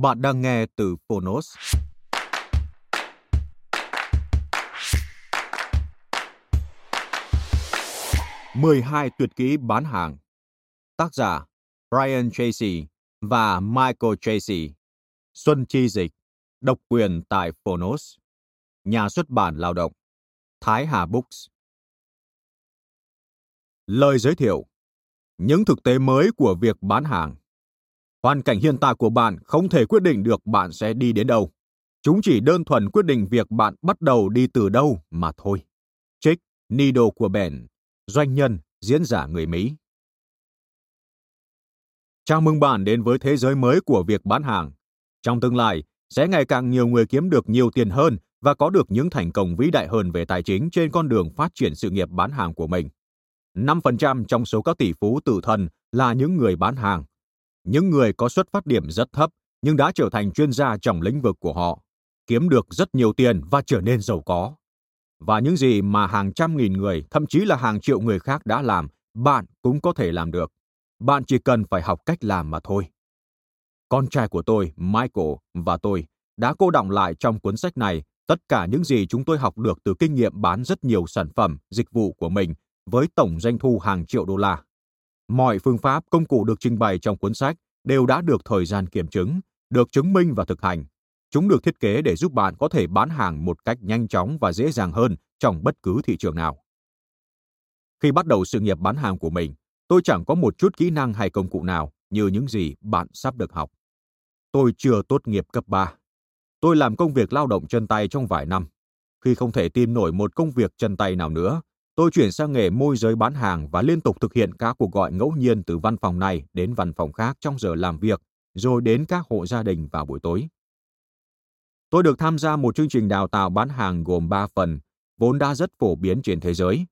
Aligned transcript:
Bạn 0.00 0.22
đang 0.22 0.40
nghe 0.40 0.66
từ 0.76 0.96
Phonos. 1.08 1.56
mười 8.54 8.82
hai 8.82 9.10
tuyệt 9.18 9.36
kỹ 9.36 9.56
bán 9.56 9.84
hàng. 9.84 10.18
Tác 10.96 11.14
giả, 11.14 11.44
Brian 11.90 12.30
Tracy 12.30 12.86
và 13.20 13.60
Michael 13.60 14.14
Tracy. 14.20 14.74
Xuân 15.34 15.66
Chi 15.66 15.88
Dịch, 15.88 16.12
Độc 16.60 16.78
quyền 16.88 17.22
tại 17.28 17.50
Phonos. 17.64 18.16
Nhà 18.84 19.08
xuất 19.08 19.28
bản 19.28 19.56
lao 19.56 19.72
động, 19.72 19.92
Thái 20.60 20.86
Hà 20.86 21.06
Books. 21.06 21.46
Lời 23.86 24.18
giới 24.18 24.34
thiệu, 24.34 24.66
Những 25.38 25.64
thực 25.64 25.82
tế 25.82 25.98
mới 25.98 26.30
của 26.36 26.56
việc 26.60 26.82
bán 26.82 27.04
hàng. 27.04 27.36
Hoàn 28.28 28.42
cảnh 28.42 28.60
hiện 28.60 28.78
tại 28.78 28.94
của 28.94 29.10
bạn 29.10 29.38
không 29.44 29.68
thể 29.68 29.84
quyết 29.84 30.02
định 30.02 30.22
được 30.22 30.46
bạn 30.46 30.72
sẽ 30.72 30.92
đi 30.92 31.12
đến 31.12 31.26
đâu. 31.26 31.50
Chúng 32.02 32.22
chỉ 32.22 32.40
đơn 32.40 32.64
thuần 32.64 32.90
quyết 32.90 33.04
định 33.04 33.26
việc 33.30 33.50
bạn 33.50 33.74
bắt 33.82 34.00
đầu 34.00 34.28
đi 34.28 34.46
từ 34.46 34.68
đâu 34.68 35.00
mà 35.10 35.32
thôi. 35.36 35.62
Trích 36.20 36.38
Nido 36.68 37.10
của 37.10 37.28
Ben, 37.28 37.66
doanh 38.06 38.34
nhân, 38.34 38.58
diễn 38.80 39.04
giả 39.04 39.26
người 39.26 39.46
Mỹ. 39.46 39.72
Chào 42.24 42.40
mừng 42.40 42.60
bạn 42.60 42.84
đến 42.84 43.02
với 43.02 43.18
thế 43.18 43.36
giới 43.36 43.54
mới 43.54 43.80
của 43.80 44.04
việc 44.06 44.24
bán 44.24 44.42
hàng. 44.42 44.72
Trong 45.22 45.40
tương 45.40 45.56
lai, 45.56 45.82
sẽ 46.10 46.28
ngày 46.28 46.44
càng 46.44 46.70
nhiều 46.70 46.86
người 46.86 47.06
kiếm 47.06 47.30
được 47.30 47.48
nhiều 47.48 47.70
tiền 47.70 47.90
hơn 47.90 48.16
và 48.40 48.54
có 48.54 48.70
được 48.70 48.90
những 48.90 49.10
thành 49.10 49.32
công 49.32 49.56
vĩ 49.56 49.70
đại 49.70 49.88
hơn 49.88 50.10
về 50.10 50.24
tài 50.24 50.42
chính 50.42 50.70
trên 50.70 50.90
con 50.90 51.08
đường 51.08 51.30
phát 51.36 51.52
triển 51.54 51.74
sự 51.74 51.90
nghiệp 51.90 52.08
bán 52.10 52.30
hàng 52.30 52.54
của 52.54 52.66
mình. 52.66 52.88
5% 53.54 54.24
trong 54.24 54.44
số 54.44 54.62
các 54.62 54.78
tỷ 54.78 54.92
phú 55.00 55.20
tự 55.24 55.40
thân 55.42 55.68
là 55.92 56.12
những 56.12 56.36
người 56.36 56.56
bán 56.56 56.76
hàng 56.76 57.04
những 57.70 57.90
người 57.90 58.12
có 58.12 58.28
xuất 58.28 58.46
phát 58.52 58.66
điểm 58.66 58.90
rất 58.90 59.12
thấp 59.12 59.30
nhưng 59.62 59.76
đã 59.76 59.92
trở 59.94 60.08
thành 60.12 60.32
chuyên 60.32 60.52
gia 60.52 60.76
trong 60.82 61.02
lĩnh 61.02 61.20
vực 61.20 61.36
của 61.40 61.52
họ, 61.52 61.80
kiếm 62.26 62.48
được 62.48 62.66
rất 62.70 62.94
nhiều 62.94 63.12
tiền 63.12 63.40
và 63.50 63.62
trở 63.66 63.80
nên 63.80 64.00
giàu 64.00 64.22
có. 64.26 64.54
Và 65.20 65.40
những 65.40 65.56
gì 65.56 65.82
mà 65.82 66.06
hàng 66.06 66.32
trăm 66.32 66.56
nghìn 66.56 66.72
người, 66.72 67.04
thậm 67.10 67.26
chí 67.26 67.38
là 67.38 67.56
hàng 67.56 67.80
triệu 67.80 68.00
người 68.00 68.18
khác 68.18 68.46
đã 68.46 68.62
làm, 68.62 68.88
bạn 69.14 69.44
cũng 69.62 69.80
có 69.80 69.92
thể 69.92 70.12
làm 70.12 70.30
được. 70.30 70.52
Bạn 70.98 71.24
chỉ 71.24 71.38
cần 71.38 71.64
phải 71.70 71.82
học 71.82 72.00
cách 72.06 72.24
làm 72.24 72.50
mà 72.50 72.60
thôi. 72.64 72.86
Con 73.88 74.08
trai 74.08 74.28
của 74.28 74.42
tôi, 74.42 74.72
Michael, 74.76 75.32
và 75.54 75.76
tôi 75.76 76.04
đã 76.36 76.54
cô 76.58 76.70
đọng 76.70 76.90
lại 76.90 77.14
trong 77.14 77.40
cuốn 77.40 77.56
sách 77.56 77.76
này 77.76 78.02
tất 78.26 78.38
cả 78.48 78.66
những 78.66 78.84
gì 78.84 79.06
chúng 79.06 79.24
tôi 79.24 79.38
học 79.38 79.58
được 79.58 79.78
từ 79.84 79.94
kinh 79.98 80.14
nghiệm 80.14 80.40
bán 80.40 80.64
rất 80.64 80.84
nhiều 80.84 81.06
sản 81.06 81.28
phẩm, 81.36 81.58
dịch 81.70 81.90
vụ 81.92 82.12
của 82.12 82.28
mình 82.28 82.54
với 82.90 83.06
tổng 83.14 83.40
doanh 83.40 83.58
thu 83.58 83.78
hàng 83.78 84.06
triệu 84.06 84.24
đô 84.24 84.36
la. 84.36 84.62
Mọi 85.28 85.58
phương 85.58 85.78
pháp, 85.78 86.04
công 86.10 86.24
cụ 86.24 86.44
được 86.44 86.60
trình 86.60 86.78
bày 86.78 86.98
trong 86.98 87.18
cuốn 87.18 87.34
sách 87.34 87.56
đều 87.84 88.06
đã 88.06 88.20
được 88.20 88.44
thời 88.44 88.66
gian 88.66 88.86
kiểm 88.86 89.08
chứng, 89.08 89.40
được 89.70 89.92
chứng 89.92 90.12
minh 90.12 90.34
và 90.34 90.44
thực 90.44 90.62
hành. 90.62 90.84
Chúng 91.30 91.48
được 91.48 91.62
thiết 91.62 91.80
kế 91.80 92.02
để 92.02 92.16
giúp 92.16 92.32
bạn 92.32 92.54
có 92.56 92.68
thể 92.68 92.86
bán 92.86 93.08
hàng 93.08 93.44
một 93.44 93.64
cách 93.64 93.78
nhanh 93.80 94.08
chóng 94.08 94.38
và 94.40 94.52
dễ 94.52 94.70
dàng 94.70 94.92
hơn 94.92 95.16
trong 95.38 95.64
bất 95.64 95.74
cứ 95.82 96.00
thị 96.04 96.16
trường 96.16 96.34
nào. 96.34 96.62
Khi 98.02 98.12
bắt 98.12 98.26
đầu 98.26 98.44
sự 98.44 98.60
nghiệp 98.60 98.78
bán 98.78 98.96
hàng 98.96 99.18
của 99.18 99.30
mình, 99.30 99.54
tôi 99.88 100.00
chẳng 100.04 100.24
có 100.24 100.34
một 100.34 100.58
chút 100.58 100.76
kỹ 100.76 100.90
năng 100.90 101.12
hay 101.12 101.30
công 101.30 101.50
cụ 101.50 101.62
nào 101.62 101.92
như 102.10 102.26
những 102.26 102.48
gì 102.48 102.74
bạn 102.80 103.06
sắp 103.12 103.36
được 103.36 103.52
học. 103.52 103.70
Tôi 104.52 104.72
chưa 104.76 105.02
tốt 105.08 105.28
nghiệp 105.28 105.46
cấp 105.52 105.64
3. 105.66 105.94
Tôi 106.60 106.76
làm 106.76 106.96
công 106.96 107.12
việc 107.12 107.32
lao 107.32 107.46
động 107.46 107.66
chân 107.66 107.86
tay 107.86 108.08
trong 108.08 108.26
vài 108.26 108.46
năm. 108.46 108.66
Khi 109.24 109.34
không 109.34 109.52
thể 109.52 109.68
tìm 109.68 109.94
nổi 109.94 110.12
một 110.12 110.34
công 110.34 110.50
việc 110.50 110.72
chân 110.76 110.96
tay 110.96 111.16
nào 111.16 111.28
nữa, 111.28 111.60
Tôi 111.98 112.10
chuyển 112.10 112.32
sang 112.32 112.52
nghề 112.52 112.70
môi 112.70 112.96
giới 112.96 113.16
bán 113.16 113.34
hàng 113.34 113.68
và 113.70 113.82
liên 113.82 114.00
tục 114.00 114.20
thực 114.20 114.34
hiện 114.34 114.54
các 114.54 114.76
cuộc 114.78 114.92
gọi 114.92 115.12
ngẫu 115.12 115.32
nhiên 115.32 115.62
từ 115.62 115.78
văn 115.78 115.96
phòng 115.96 116.18
này 116.18 116.44
đến 116.52 116.74
văn 116.74 116.92
phòng 116.92 117.12
khác 117.12 117.36
trong 117.40 117.58
giờ 117.58 117.74
làm 117.74 117.98
việc, 117.98 118.22
rồi 118.54 118.82
đến 118.82 119.04
các 119.04 119.26
hộ 119.30 119.46
gia 119.46 119.62
đình 119.62 119.88
vào 119.92 120.06
buổi 120.06 120.20
tối. 120.22 120.48
Tôi 121.90 122.02
được 122.02 122.18
tham 122.18 122.38
gia 122.38 122.56
một 122.56 122.74
chương 122.74 122.88
trình 122.88 123.08
đào 123.08 123.28
tạo 123.28 123.50
bán 123.50 123.68
hàng 123.68 124.04
gồm 124.04 124.28
3 124.28 124.46
phần, 124.54 124.80
vốn 125.16 125.38
đã 125.38 125.54
rất 125.54 125.70
phổ 125.78 125.94
biến 125.94 126.22
trên 126.22 126.40
thế 126.40 126.54
giới. 126.54 126.86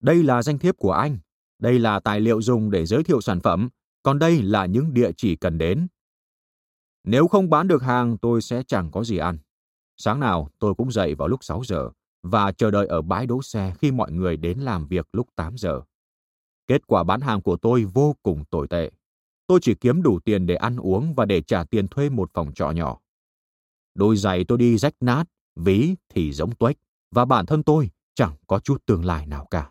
Đây 0.00 0.22
là 0.22 0.42
danh 0.42 0.58
thiếp 0.58 0.76
của 0.76 0.92
anh, 0.92 1.18
đây 1.58 1.78
là 1.78 2.00
tài 2.00 2.20
liệu 2.20 2.42
dùng 2.42 2.70
để 2.70 2.86
giới 2.86 3.04
thiệu 3.04 3.20
sản 3.20 3.40
phẩm, 3.40 3.68
còn 4.02 4.18
đây 4.18 4.42
là 4.42 4.66
những 4.66 4.94
địa 4.94 5.10
chỉ 5.16 5.36
cần 5.36 5.58
đến. 5.58 5.86
Nếu 7.04 7.28
không 7.28 7.50
bán 7.50 7.68
được 7.68 7.82
hàng, 7.82 8.18
tôi 8.18 8.42
sẽ 8.42 8.62
chẳng 8.66 8.90
có 8.90 9.04
gì 9.04 9.16
ăn. 9.16 9.38
Sáng 9.96 10.20
nào 10.20 10.48
tôi 10.58 10.74
cũng 10.74 10.92
dậy 10.92 11.14
vào 11.14 11.28
lúc 11.28 11.44
6 11.44 11.62
giờ 11.64 11.90
và 12.22 12.52
chờ 12.52 12.70
đợi 12.70 12.86
ở 12.86 13.02
bãi 13.02 13.26
đỗ 13.26 13.42
xe 13.42 13.72
khi 13.78 13.90
mọi 13.90 14.12
người 14.12 14.36
đến 14.36 14.58
làm 14.58 14.86
việc 14.86 15.08
lúc 15.12 15.28
8 15.36 15.56
giờ. 15.58 15.80
Kết 16.66 16.86
quả 16.86 17.04
bán 17.04 17.20
hàng 17.20 17.42
của 17.42 17.56
tôi 17.56 17.84
vô 17.84 18.16
cùng 18.22 18.44
tồi 18.50 18.68
tệ. 18.68 18.90
Tôi 19.46 19.58
chỉ 19.62 19.74
kiếm 19.74 20.02
đủ 20.02 20.20
tiền 20.24 20.46
để 20.46 20.54
ăn 20.54 20.76
uống 20.76 21.14
và 21.14 21.24
để 21.24 21.42
trả 21.42 21.64
tiền 21.64 21.88
thuê 21.88 22.10
một 22.10 22.30
phòng 22.34 22.52
trọ 22.54 22.70
nhỏ. 22.70 22.98
Đôi 23.94 24.16
giày 24.16 24.44
tôi 24.44 24.58
đi 24.58 24.78
rách 24.78 24.94
nát, 25.00 25.24
ví 25.56 25.94
thì 26.08 26.32
giống 26.32 26.54
tuếch, 26.54 26.76
và 27.10 27.24
bản 27.24 27.46
thân 27.46 27.62
tôi 27.62 27.90
chẳng 28.14 28.36
có 28.46 28.58
chút 28.58 28.86
tương 28.86 29.04
lai 29.04 29.26
nào 29.26 29.46
cả. 29.50 29.70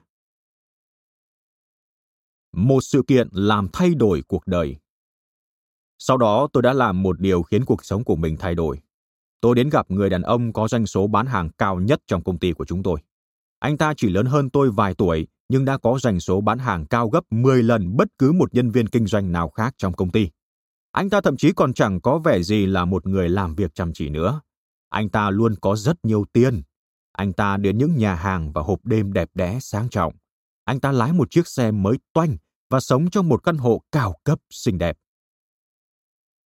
Một 2.51 2.81
sự 2.81 3.03
kiện 3.07 3.27
làm 3.31 3.67
thay 3.73 3.93
đổi 3.95 4.23
cuộc 4.27 4.47
đời. 4.47 4.77
Sau 5.97 6.17
đó 6.17 6.47
tôi 6.53 6.63
đã 6.63 6.73
làm 6.73 7.03
một 7.03 7.19
điều 7.19 7.43
khiến 7.43 7.65
cuộc 7.65 7.85
sống 7.85 8.03
của 8.03 8.15
mình 8.15 8.37
thay 8.39 8.55
đổi. 8.55 8.81
Tôi 9.41 9.55
đến 9.55 9.69
gặp 9.69 9.91
người 9.91 10.09
đàn 10.09 10.21
ông 10.21 10.53
có 10.53 10.67
doanh 10.67 10.87
số 10.87 11.07
bán 11.07 11.25
hàng 11.25 11.49
cao 11.57 11.79
nhất 11.79 12.01
trong 12.07 12.23
công 12.23 12.39
ty 12.39 12.53
của 12.53 12.65
chúng 12.65 12.83
tôi. 12.83 12.99
Anh 13.59 13.77
ta 13.77 13.93
chỉ 13.97 14.09
lớn 14.09 14.25
hơn 14.25 14.49
tôi 14.49 14.71
vài 14.71 14.95
tuổi, 14.95 15.27
nhưng 15.49 15.65
đã 15.65 15.77
có 15.77 15.99
doanh 15.99 16.19
số 16.19 16.41
bán 16.41 16.59
hàng 16.59 16.85
cao 16.85 17.09
gấp 17.09 17.23
10 17.29 17.63
lần 17.63 17.97
bất 17.97 18.07
cứ 18.17 18.31
một 18.31 18.53
nhân 18.53 18.69
viên 18.69 18.87
kinh 18.87 19.07
doanh 19.07 19.31
nào 19.31 19.49
khác 19.49 19.73
trong 19.77 19.93
công 19.93 20.11
ty. 20.11 20.29
Anh 20.91 21.09
ta 21.09 21.21
thậm 21.21 21.37
chí 21.37 21.51
còn 21.51 21.73
chẳng 21.73 22.01
có 22.01 22.17
vẻ 22.17 22.43
gì 22.43 22.65
là 22.65 22.85
một 22.85 23.07
người 23.07 23.29
làm 23.29 23.55
việc 23.55 23.75
chăm 23.75 23.93
chỉ 23.93 24.09
nữa. 24.09 24.41
Anh 24.89 25.09
ta 25.09 25.29
luôn 25.29 25.55
có 25.61 25.75
rất 25.75 26.05
nhiều 26.05 26.25
tiền. 26.33 26.61
Anh 27.11 27.33
ta 27.33 27.57
đến 27.57 27.77
những 27.77 27.95
nhà 27.95 28.15
hàng 28.15 28.51
và 28.53 28.61
hộp 28.61 28.85
đêm 28.85 29.13
đẹp 29.13 29.29
đẽ 29.33 29.57
sang 29.61 29.89
trọng. 29.89 30.13
Anh 30.65 30.79
ta 30.79 30.91
lái 30.91 31.13
một 31.13 31.31
chiếc 31.31 31.47
xe 31.47 31.71
mới 31.71 31.97
toanh 32.13 32.37
và 32.69 32.79
sống 32.79 33.09
trong 33.09 33.29
một 33.29 33.43
căn 33.43 33.57
hộ 33.57 33.81
cao 33.91 34.15
cấp 34.23 34.39
xinh 34.49 34.77
đẹp. 34.77 34.97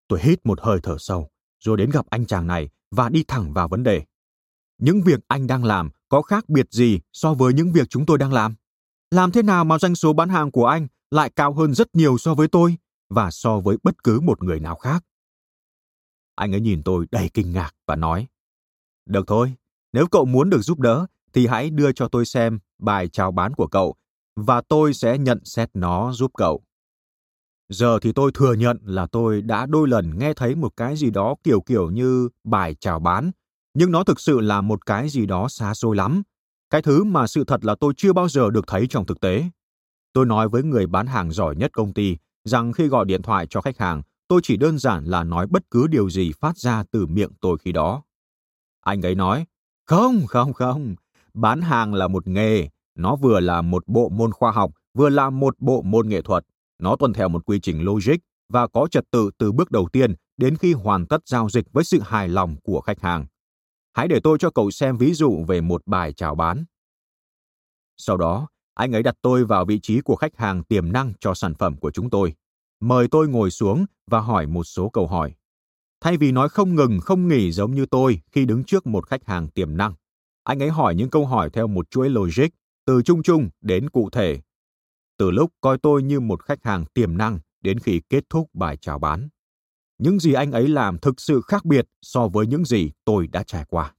Tôi 0.08 0.20
hít 0.22 0.46
một 0.46 0.60
hơi 0.60 0.78
thở 0.82 0.96
sâu, 0.98 1.28
rồi 1.60 1.76
đến 1.76 1.90
gặp 1.90 2.06
anh 2.10 2.26
chàng 2.26 2.46
này 2.46 2.68
và 2.96 3.08
đi 3.08 3.24
thẳng 3.28 3.52
vào 3.52 3.68
vấn 3.68 3.82
đề. 3.82 4.02
Những 4.78 5.02
việc 5.02 5.20
anh 5.28 5.46
đang 5.46 5.64
làm 5.64 5.90
có 6.08 6.22
khác 6.22 6.48
biệt 6.48 6.66
gì 6.70 7.00
so 7.12 7.34
với 7.34 7.54
những 7.54 7.72
việc 7.72 7.90
chúng 7.90 8.06
tôi 8.06 8.18
đang 8.18 8.32
làm? 8.32 8.54
Làm 9.10 9.32
thế 9.32 9.42
nào 9.42 9.64
mà 9.64 9.78
doanh 9.78 9.94
số 9.94 10.12
bán 10.12 10.28
hàng 10.28 10.50
của 10.50 10.66
anh 10.66 10.86
lại 11.10 11.30
cao 11.36 11.52
hơn 11.52 11.74
rất 11.74 11.94
nhiều 11.94 12.18
so 12.18 12.34
với 12.34 12.48
tôi 12.48 12.76
và 13.10 13.30
so 13.30 13.60
với 13.60 13.76
bất 13.82 14.04
cứ 14.04 14.20
một 14.20 14.42
người 14.42 14.60
nào 14.60 14.76
khác? 14.76 15.04
Anh 16.34 16.54
ấy 16.54 16.60
nhìn 16.60 16.82
tôi 16.82 17.06
đầy 17.10 17.30
kinh 17.34 17.52
ngạc 17.52 17.74
và 17.86 17.96
nói, 17.96 18.26
Được 19.06 19.24
thôi, 19.26 19.54
nếu 19.92 20.06
cậu 20.06 20.24
muốn 20.24 20.50
được 20.50 20.60
giúp 20.62 20.80
đỡ 20.80 21.06
thì 21.32 21.46
hãy 21.46 21.70
đưa 21.70 21.92
cho 21.92 22.08
tôi 22.08 22.26
xem 22.26 22.58
bài 22.78 23.08
chào 23.08 23.32
bán 23.32 23.54
của 23.54 23.66
cậu 23.66 23.94
và 24.36 24.60
tôi 24.60 24.94
sẽ 24.94 25.18
nhận 25.18 25.44
xét 25.44 25.70
nó 25.74 26.12
giúp 26.12 26.30
cậu. 26.36 26.64
Giờ 27.68 27.98
thì 28.02 28.12
tôi 28.12 28.30
thừa 28.34 28.52
nhận 28.52 28.78
là 28.84 29.06
tôi 29.06 29.42
đã 29.42 29.66
đôi 29.66 29.88
lần 29.88 30.18
nghe 30.18 30.34
thấy 30.34 30.54
một 30.54 30.72
cái 30.76 30.96
gì 30.96 31.10
đó 31.10 31.34
kiểu 31.44 31.60
kiểu 31.60 31.90
như 31.90 32.28
bài 32.44 32.74
chào 32.80 33.00
bán, 33.00 33.30
nhưng 33.74 33.92
nó 33.92 34.04
thực 34.04 34.20
sự 34.20 34.40
là 34.40 34.60
một 34.60 34.86
cái 34.86 35.08
gì 35.08 35.26
đó 35.26 35.48
xa 35.48 35.74
xôi 35.74 35.96
lắm. 35.96 36.22
Cái 36.70 36.82
thứ 36.82 37.04
mà 37.04 37.26
sự 37.26 37.44
thật 37.44 37.64
là 37.64 37.74
tôi 37.80 37.92
chưa 37.96 38.12
bao 38.12 38.28
giờ 38.28 38.50
được 38.50 38.66
thấy 38.66 38.86
trong 38.86 39.06
thực 39.06 39.20
tế. 39.20 39.44
Tôi 40.12 40.26
nói 40.26 40.48
với 40.48 40.62
người 40.62 40.86
bán 40.86 41.06
hàng 41.06 41.30
giỏi 41.30 41.56
nhất 41.56 41.70
công 41.72 41.92
ty 41.92 42.16
rằng 42.44 42.72
khi 42.72 42.86
gọi 42.86 43.04
điện 43.04 43.22
thoại 43.22 43.46
cho 43.50 43.60
khách 43.60 43.78
hàng, 43.78 44.02
tôi 44.28 44.40
chỉ 44.42 44.56
đơn 44.56 44.78
giản 44.78 45.04
là 45.04 45.24
nói 45.24 45.46
bất 45.46 45.70
cứ 45.70 45.86
điều 45.86 46.10
gì 46.10 46.32
phát 46.40 46.58
ra 46.58 46.84
từ 46.90 47.06
miệng 47.06 47.30
tôi 47.40 47.58
khi 47.58 47.72
đó. 47.72 48.02
Anh 48.80 49.02
ấy 49.02 49.14
nói, 49.14 49.46
không, 49.86 50.26
không, 50.26 50.52
không, 50.52 50.94
bán 51.34 51.60
hàng 51.60 51.94
là 51.94 52.08
một 52.08 52.26
nghề, 52.26 52.68
nó 52.94 53.16
vừa 53.16 53.40
là 53.40 53.62
một 53.62 53.84
bộ 53.86 54.08
môn 54.08 54.32
khoa 54.32 54.50
học, 54.50 54.70
vừa 54.94 55.08
là 55.08 55.30
một 55.30 55.56
bộ 55.58 55.82
môn 55.82 56.08
nghệ 56.08 56.22
thuật. 56.22 56.44
Nó 56.84 56.96
tuân 56.96 57.12
theo 57.12 57.28
một 57.28 57.46
quy 57.46 57.60
trình 57.60 57.84
logic 57.84 58.16
và 58.52 58.66
có 58.66 58.88
trật 58.90 59.04
tự 59.10 59.30
từ 59.38 59.52
bước 59.52 59.70
đầu 59.70 59.88
tiên 59.92 60.14
đến 60.36 60.56
khi 60.56 60.72
hoàn 60.72 61.06
tất 61.06 61.28
giao 61.28 61.48
dịch 61.48 61.72
với 61.72 61.84
sự 61.84 62.00
hài 62.00 62.28
lòng 62.28 62.56
của 62.62 62.80
khách 62.80 63.00
hàng. 63.00 63.26
Hãy 63.92 64.08
để 64.08 64.20
tôi 64.22 64.38
cho 64.40 64.50
cậu 64.50 64.70
xem 64.70 64.96
ví 64.96 65.14
dụ 65.14 65.44
về 65.48 65.60
một 65.60 65.82
bài 65.86 66.12
chào 66.12 66.34
bán. 66.34 66.64
Sau 67.96 68.16
đó, 68.16 68.48
anh 68.74 68.92
ấy 68.92 69.02
đặt 69.02 69.14
tôi 69.22 69.44
vào 69.44 69.64
vị 69.64 69.80
trí 69.82 70.00
của 70.00 70.16
khách 70.16 70.36
hàng 70.36 70.64
tiềm 70.64 70.92
năng 70.92 71.12
cho 71.20 71.34
sản 71.34 71.54
phẩm 71.54 71.76
của 71.76 71.90
chúng 71.90 72.10
tôi. 72.10 72.34
Mời 72.80 73.08
tôi 73.10 73.28
ngồi 73.28 73.50
xuống 73.50 73.86
và 74.10 74.20
hỏi 74.20 74.46
một 74.46 74.64
số 74.64 74.88
câu 74.88 75.06
hỏi. 75.06 75.34
Thay 76.00 76.16
vì 76.16 76.32
nói 76.32 76.48
không 76.48 76.74
ngừng, 76.74 77.00
không 77.00 77.28
nghỉ 77.28 77.52
giống 77.52 77.74
như 77.74 77.86
tôi 77.86 78.20
khi 78.32 78.44
đứng 78.44 78.64
trước 78.64 78.86
một 78.86 79.06
khách 79.06 79.24
hàng 79.24 79.48
tiềm 79.48 79.76
năng, 79.76 79.94
anh 80.44 80.62
ấy 80.62 80.70
hỏi 80.70 80.94
những 80.94 81.10
câu 81.10 81.26
hỏi 81.26 81.50
theo 81.50 81.66
một 81.66 81.90
chuỗi 81.90 82.10
logic, 82.10 82.48
từ 82.86 83.02
chung 83.02 83.22
chung 83.22 83.48
đến 83.60 83.90
cụ 83.90 84.10
thể. 84.10 84.40
Từ 85.18 85.30
lúc 85.30 85.52
coi 85.60 85.78
tôi 85.78 86.02
như 86.02 86.20
một 86.20 86.42
khách 86.42 86.64
hàng 86.64 86.84
tiềm 86.94 87.18
năng 87.18 87.38
đến 87.60 87.78
khi 87.78 88.00
kết 88.08 88.24
thúc 88.30 88.50
bài 88.52 88.76
chào 88.76 88.98
bán. 88.98 89.28
Những 89.98 90.20
gì 90.20 90.32
anh 90.32 90.52
ấy 90.52 90.68
làm 90.68 90.98
thực 90.98 91.20
sự 91.20 91.40
khác 91.46 91.64
biệt 91.64 91.88
so 92.02 92.28
với 92.28 92.46
những 92.46 92.64
gì 92.64 92.92
tôi 93.04 93.26
đã 93.26 93.42
trải 93.42 93.64
qua. 93.64 93.94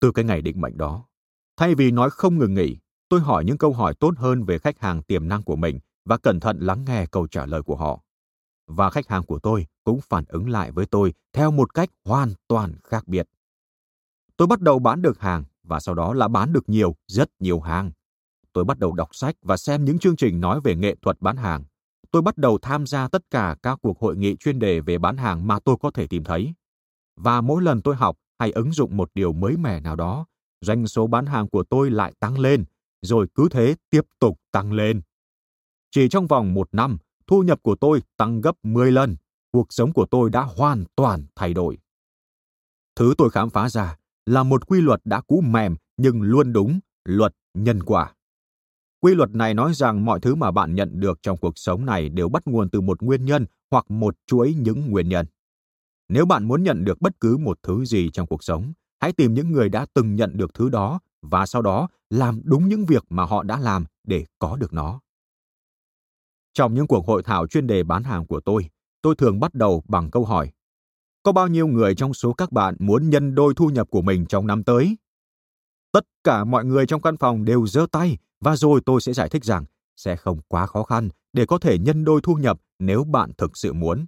Từ 0.00 0.12
cái 0.12 0.24
ngày 0.24 0.42
định 0.42 0.60
mệnh 0.60 0.76
đó, 0.76 1.06
thay 1.56 1.74
vì 1.74 1.90
nói 1.90 2.10
không 2.10 2.38
ngừng 2.38 2.54
nghỉ, 2.54 2.76
tôi 3.08 3.20
hỏi 3.20 3.44
những 3.44 3.58
câu 3.58 3.72
hỏi 3.72 3.94
tốt 4.00 4.14
hơn 4.16 4.44
về 4.44 4.58
khách 4.58 4.78
hàng 4.78 5.02
tiềm 5.02 5.28
năng 5.28 5.42
của 5.42 5.56
mình 5.56 5.78
và 6.04 6.16
cẩn 6.16 6.40
thận 6.40 6.58
lắng 6.60 6.84
nghe 6.86 7.06
câu 7.06 7.26
trả 7.26 7.46
lời 7.46 7.62
của 7.62 7.76
họ. 7.76 8.00
Và 8.66 8.90
khách 8.90 9.08
hàng 9.08 9.24
của 9.24 9.38
tôi 9.38 9.66
cũng 9.84 10.00
phản 10.00 10.24
ứng 10.28 10.48
lại 10.48 10.72
với 10.72 10.86
tôi 10.86 11.14
theo 11.32 11.50
một 11.50 11.74
cách 11.74 11.88
hoàn 12.04 12.32
toàn 12.48 12.74
khác 12.84 13.08
biệt. 13.08 13.28
Tôi 14.36 14.48
bắt 14.48 14.60
đầu 14.60 14.78
bán 14.78 15.02
được 15.02 15.20
hàng 15.20 15.44
và 15.62 15.80
sau 15.80 15.94
đó 15.94 16.14
là 16.14 16.28
bán 16.28 16.52
được 16.52 16.68
nhiều, 16.68 16.96
rất 17.06 17.30
nhiều 17.38 17.60
hàng. 17.60 17.90
Tôi 18.52 18.64
bắt 18.64 18.78
đầu 18.78 18.92
đọc 18.92 19.08
sách 19.14 19.34
và 19.42 19.56
xem 19.56 19.84
những 19.84 19.98
chương 19.98 20.16
trình 20.16 20.40
nói 20.40 20.60
về 20.64 20.76
nghệ 20.76 20.94
thuật 21.02 21.20
bán 21.20 21.36
hàng. 21.36 21.64
Tôi 22.10 22.22
bắt 22.22 22.38
đầu 22.38 22.58
tham 22.62 22.86
gia 22.86 23.08
tất 23.08 23.22
cả 23.30 23.56
các 23.62 23.78
cuộc 23.82 24.00
hội 24.00 24.16
nghị 24.16 24.36
chuyên 24.36 24.58
đề 24.58 24.80
về 24.80 24.98
bán 24.98 25.16
hàng 25.16 25.46
mà 25.46 25.58
tôi 25.60 25.76
có 25.80 25.90
thể 25.90 26.06
tìm 26.06 26.24
thấy. 26.24 26.54
Và 27.16 27.40
mỗi 27.40 27.62
lần 27.62 27.82
tôi 27.82 27.96
học 27.96 28.16
hay 28.38 28.50
ứng 28.50 28.72
dụng 28.72 28.96
một 28.96 29.10
điều 29.14 29.32
mới 29.32 29.56
mẻ 29.56 29.80
nào 29.80 29.96
đó, 29.96 30.26
doanh 30.60 30.86
số 30.86 31.06
bán 31.06 31.26
hàng 31.26 31.48
của 31.48 31.64
tôi 31.64 31.90
lại 31.90 32.12
tăng 32.20 32.38
lên, 32.38 32.64
rồi 33.02 33.26
cứ 33.34 33.48
thế 33.50 33.74
tiếp 33.90 34.02
tục 34.18 34.40
tăng 34.52 34.72
lên. 34.72 35.02
Chỉ 35.90 36.08
trong 36.08 36.26
vòng 36.26 36.54
một 36.54 36.68
năm, 36.72 36.98
thu 37.26 37.42
nhập 37.42 37.58
của 37.62 37.76
tôi 37.76 38.02
tăng 38.16 38.40
gấp 38.40 38.56
10 38.62 38.92
lần, 38.92 39.16
cuộc 39.52 39.66
sống 39.70 39.92
của 39.92 40.06
tôi 40.06 40.30
đã 40.30 40.42
hoàn 40.42 40.84
toàn 40.96 41.24
thay 41.36 41.54
đổi. 41.54 41.78
Thứ 42.96 43.14
tôi 43.18 43.30
khám 43.30 43.50
phá 43.50 43.68
ra 43.68 43.96
là 44.26 44.42
một 44.42 44.66
quy 44.66 44.80
luật 44.80 45.00
đã 45.04 45.20
cũ 45.20 45.40
mềm 45.40 45.76
nhưng 45.96 46.22
luôn 46.22 46.52
đúng, 46.52 46.80
luật 47.04 47.34
nhân 47.54 47.82
quả. 47.82 48.14
Quy 49.00 49.14
luật 49.14 49.30
này 49.30 49.54
nói 49.54 49.74
rằng 49.74 50.04
mọi 50.04 50.20
thứ 50.20 50.34
mà 50.34 50.50
bạn 50.50 50.74
nhận 50.74 51.00
được 51.00 51.18
trong 51.22 51.36
cuộc 51.36 51.58
sống 51.58 51.86
này 51.86 52.08
đều 52.08 52.28
bắt 52.28 52.42
nguồn 52.46 52.70
từ 52.70 52.80
một 52.80 53.02
nguyên 53.02 53.24
nhân 53.24 53.46
hoặc 53.70 53.90
một 53.90 54.16
chuỗi 54.26 54.54
những 54.54 54.90
nguyên 54.90 55.08
nhân. 55.08 55.26
Nếu 56.08 56.26
bạn 56.26 56.48
muốn 56.48 56.62
nhận 56.62 56.84
được 56.84 57.00
bất 57.00 57.20
cứ 57.20 57.36
một 57.36 57.58
thứ 57.62 57.84
gì 57.84 58.10
trong 58.12 58.26
cuộc 58.26 58.44
sống, 58.44 58.72
hãy 59.00 59.12
tìm 59.12 59.34
những 59.34 59.52
người 59.52 59.68
đã 59.68 59.86
từng 59.94 60.16
nhận 60.16 60.36
được 60.36 60.54
thứ 60.54 60.68
đó 60.68 61.00
và 61.22 61.46
sau 61.46 61.62
đó 61.62 61.88
làm 62.10 62.40
đúng 62.44 62.68
những 62.68 62.86
việc 62.86 63.04
mà 63.10 63.24
họ 63.24 63.42
đã 63.42 63.60
làm 63.60 63.84
để 64.04 64.24
có 64.38 64.56
được 64.56 64.72
nó. 64.72 65.00
Trong 66.52 66.74
những 66.74 66.86
cuộc 66.86 67.06
hội 67.06 67.22
thảo 67.22 67.46
chuyên 67.46 67.66
đề 67.66 67.82
bán 67.82 68.04
hàng 68.04 68.26
của 68.26 68.40
tôi, 68.40 68.70
tôi 69.02 69.14
thường 69.14 69.40
bắt 69.40 69.54
đầu 69.54 69.82
bằng 69.88 70.10
câu 70.10 70.24
hỏi 70.24 70.50
có 71.22 71.32
bao 71.32 71.48
nhiêu 71.48 71.66
người 71.66 71.94
trong 71.94 72.14
số 72.14 72.32
các 72.32 72.52
bạn 72.52 72.76
muốn 72.78 73.10
nhân 73.10 73.34
đôi 73.34 73.54
thu 73.56 73.68
nhập 73.68 73.90
của 73.90 74.02
mình 74.02 74.26
trong 74.26 74.46
năm 74.46 74.64
tới? 74.64 74.96
Tất 75.92 76.06
cả 76.24 76.44
mọi 76.44 76.64
người 76.64 76.86
trong 76.86 77.00
căn 77.00 77.16
phòng 77.16 77.44
đều 77.44 77.66
giơ 77.66 77.86
tay 77.92 78.18
và 78.40 78.56
rồi 78.56 78.80
tôi 78.86 79.00
sẽ 79.00 79.12
giải 79.12 79.28
thích 79.28 79.44
rằng 79.44 79.64
sẽ 79.96 80.16
không 80.16 80.40
quá 80.48 80.66
khó 80.66 80.82
khăn 80.82 81.08
để 81.32 81.46
có 81.46 81.58
thể 81.58 81.78
nhân 81.78 82.04
đôi 82.04 82.20
thu 82.22 82.34
nhập 82.34 82.60
nếu 82.78 83.04
bạn 83.04 83.30
thực 83.38 83.56
sự 83.56 83.72
muốn. 83.72 84.06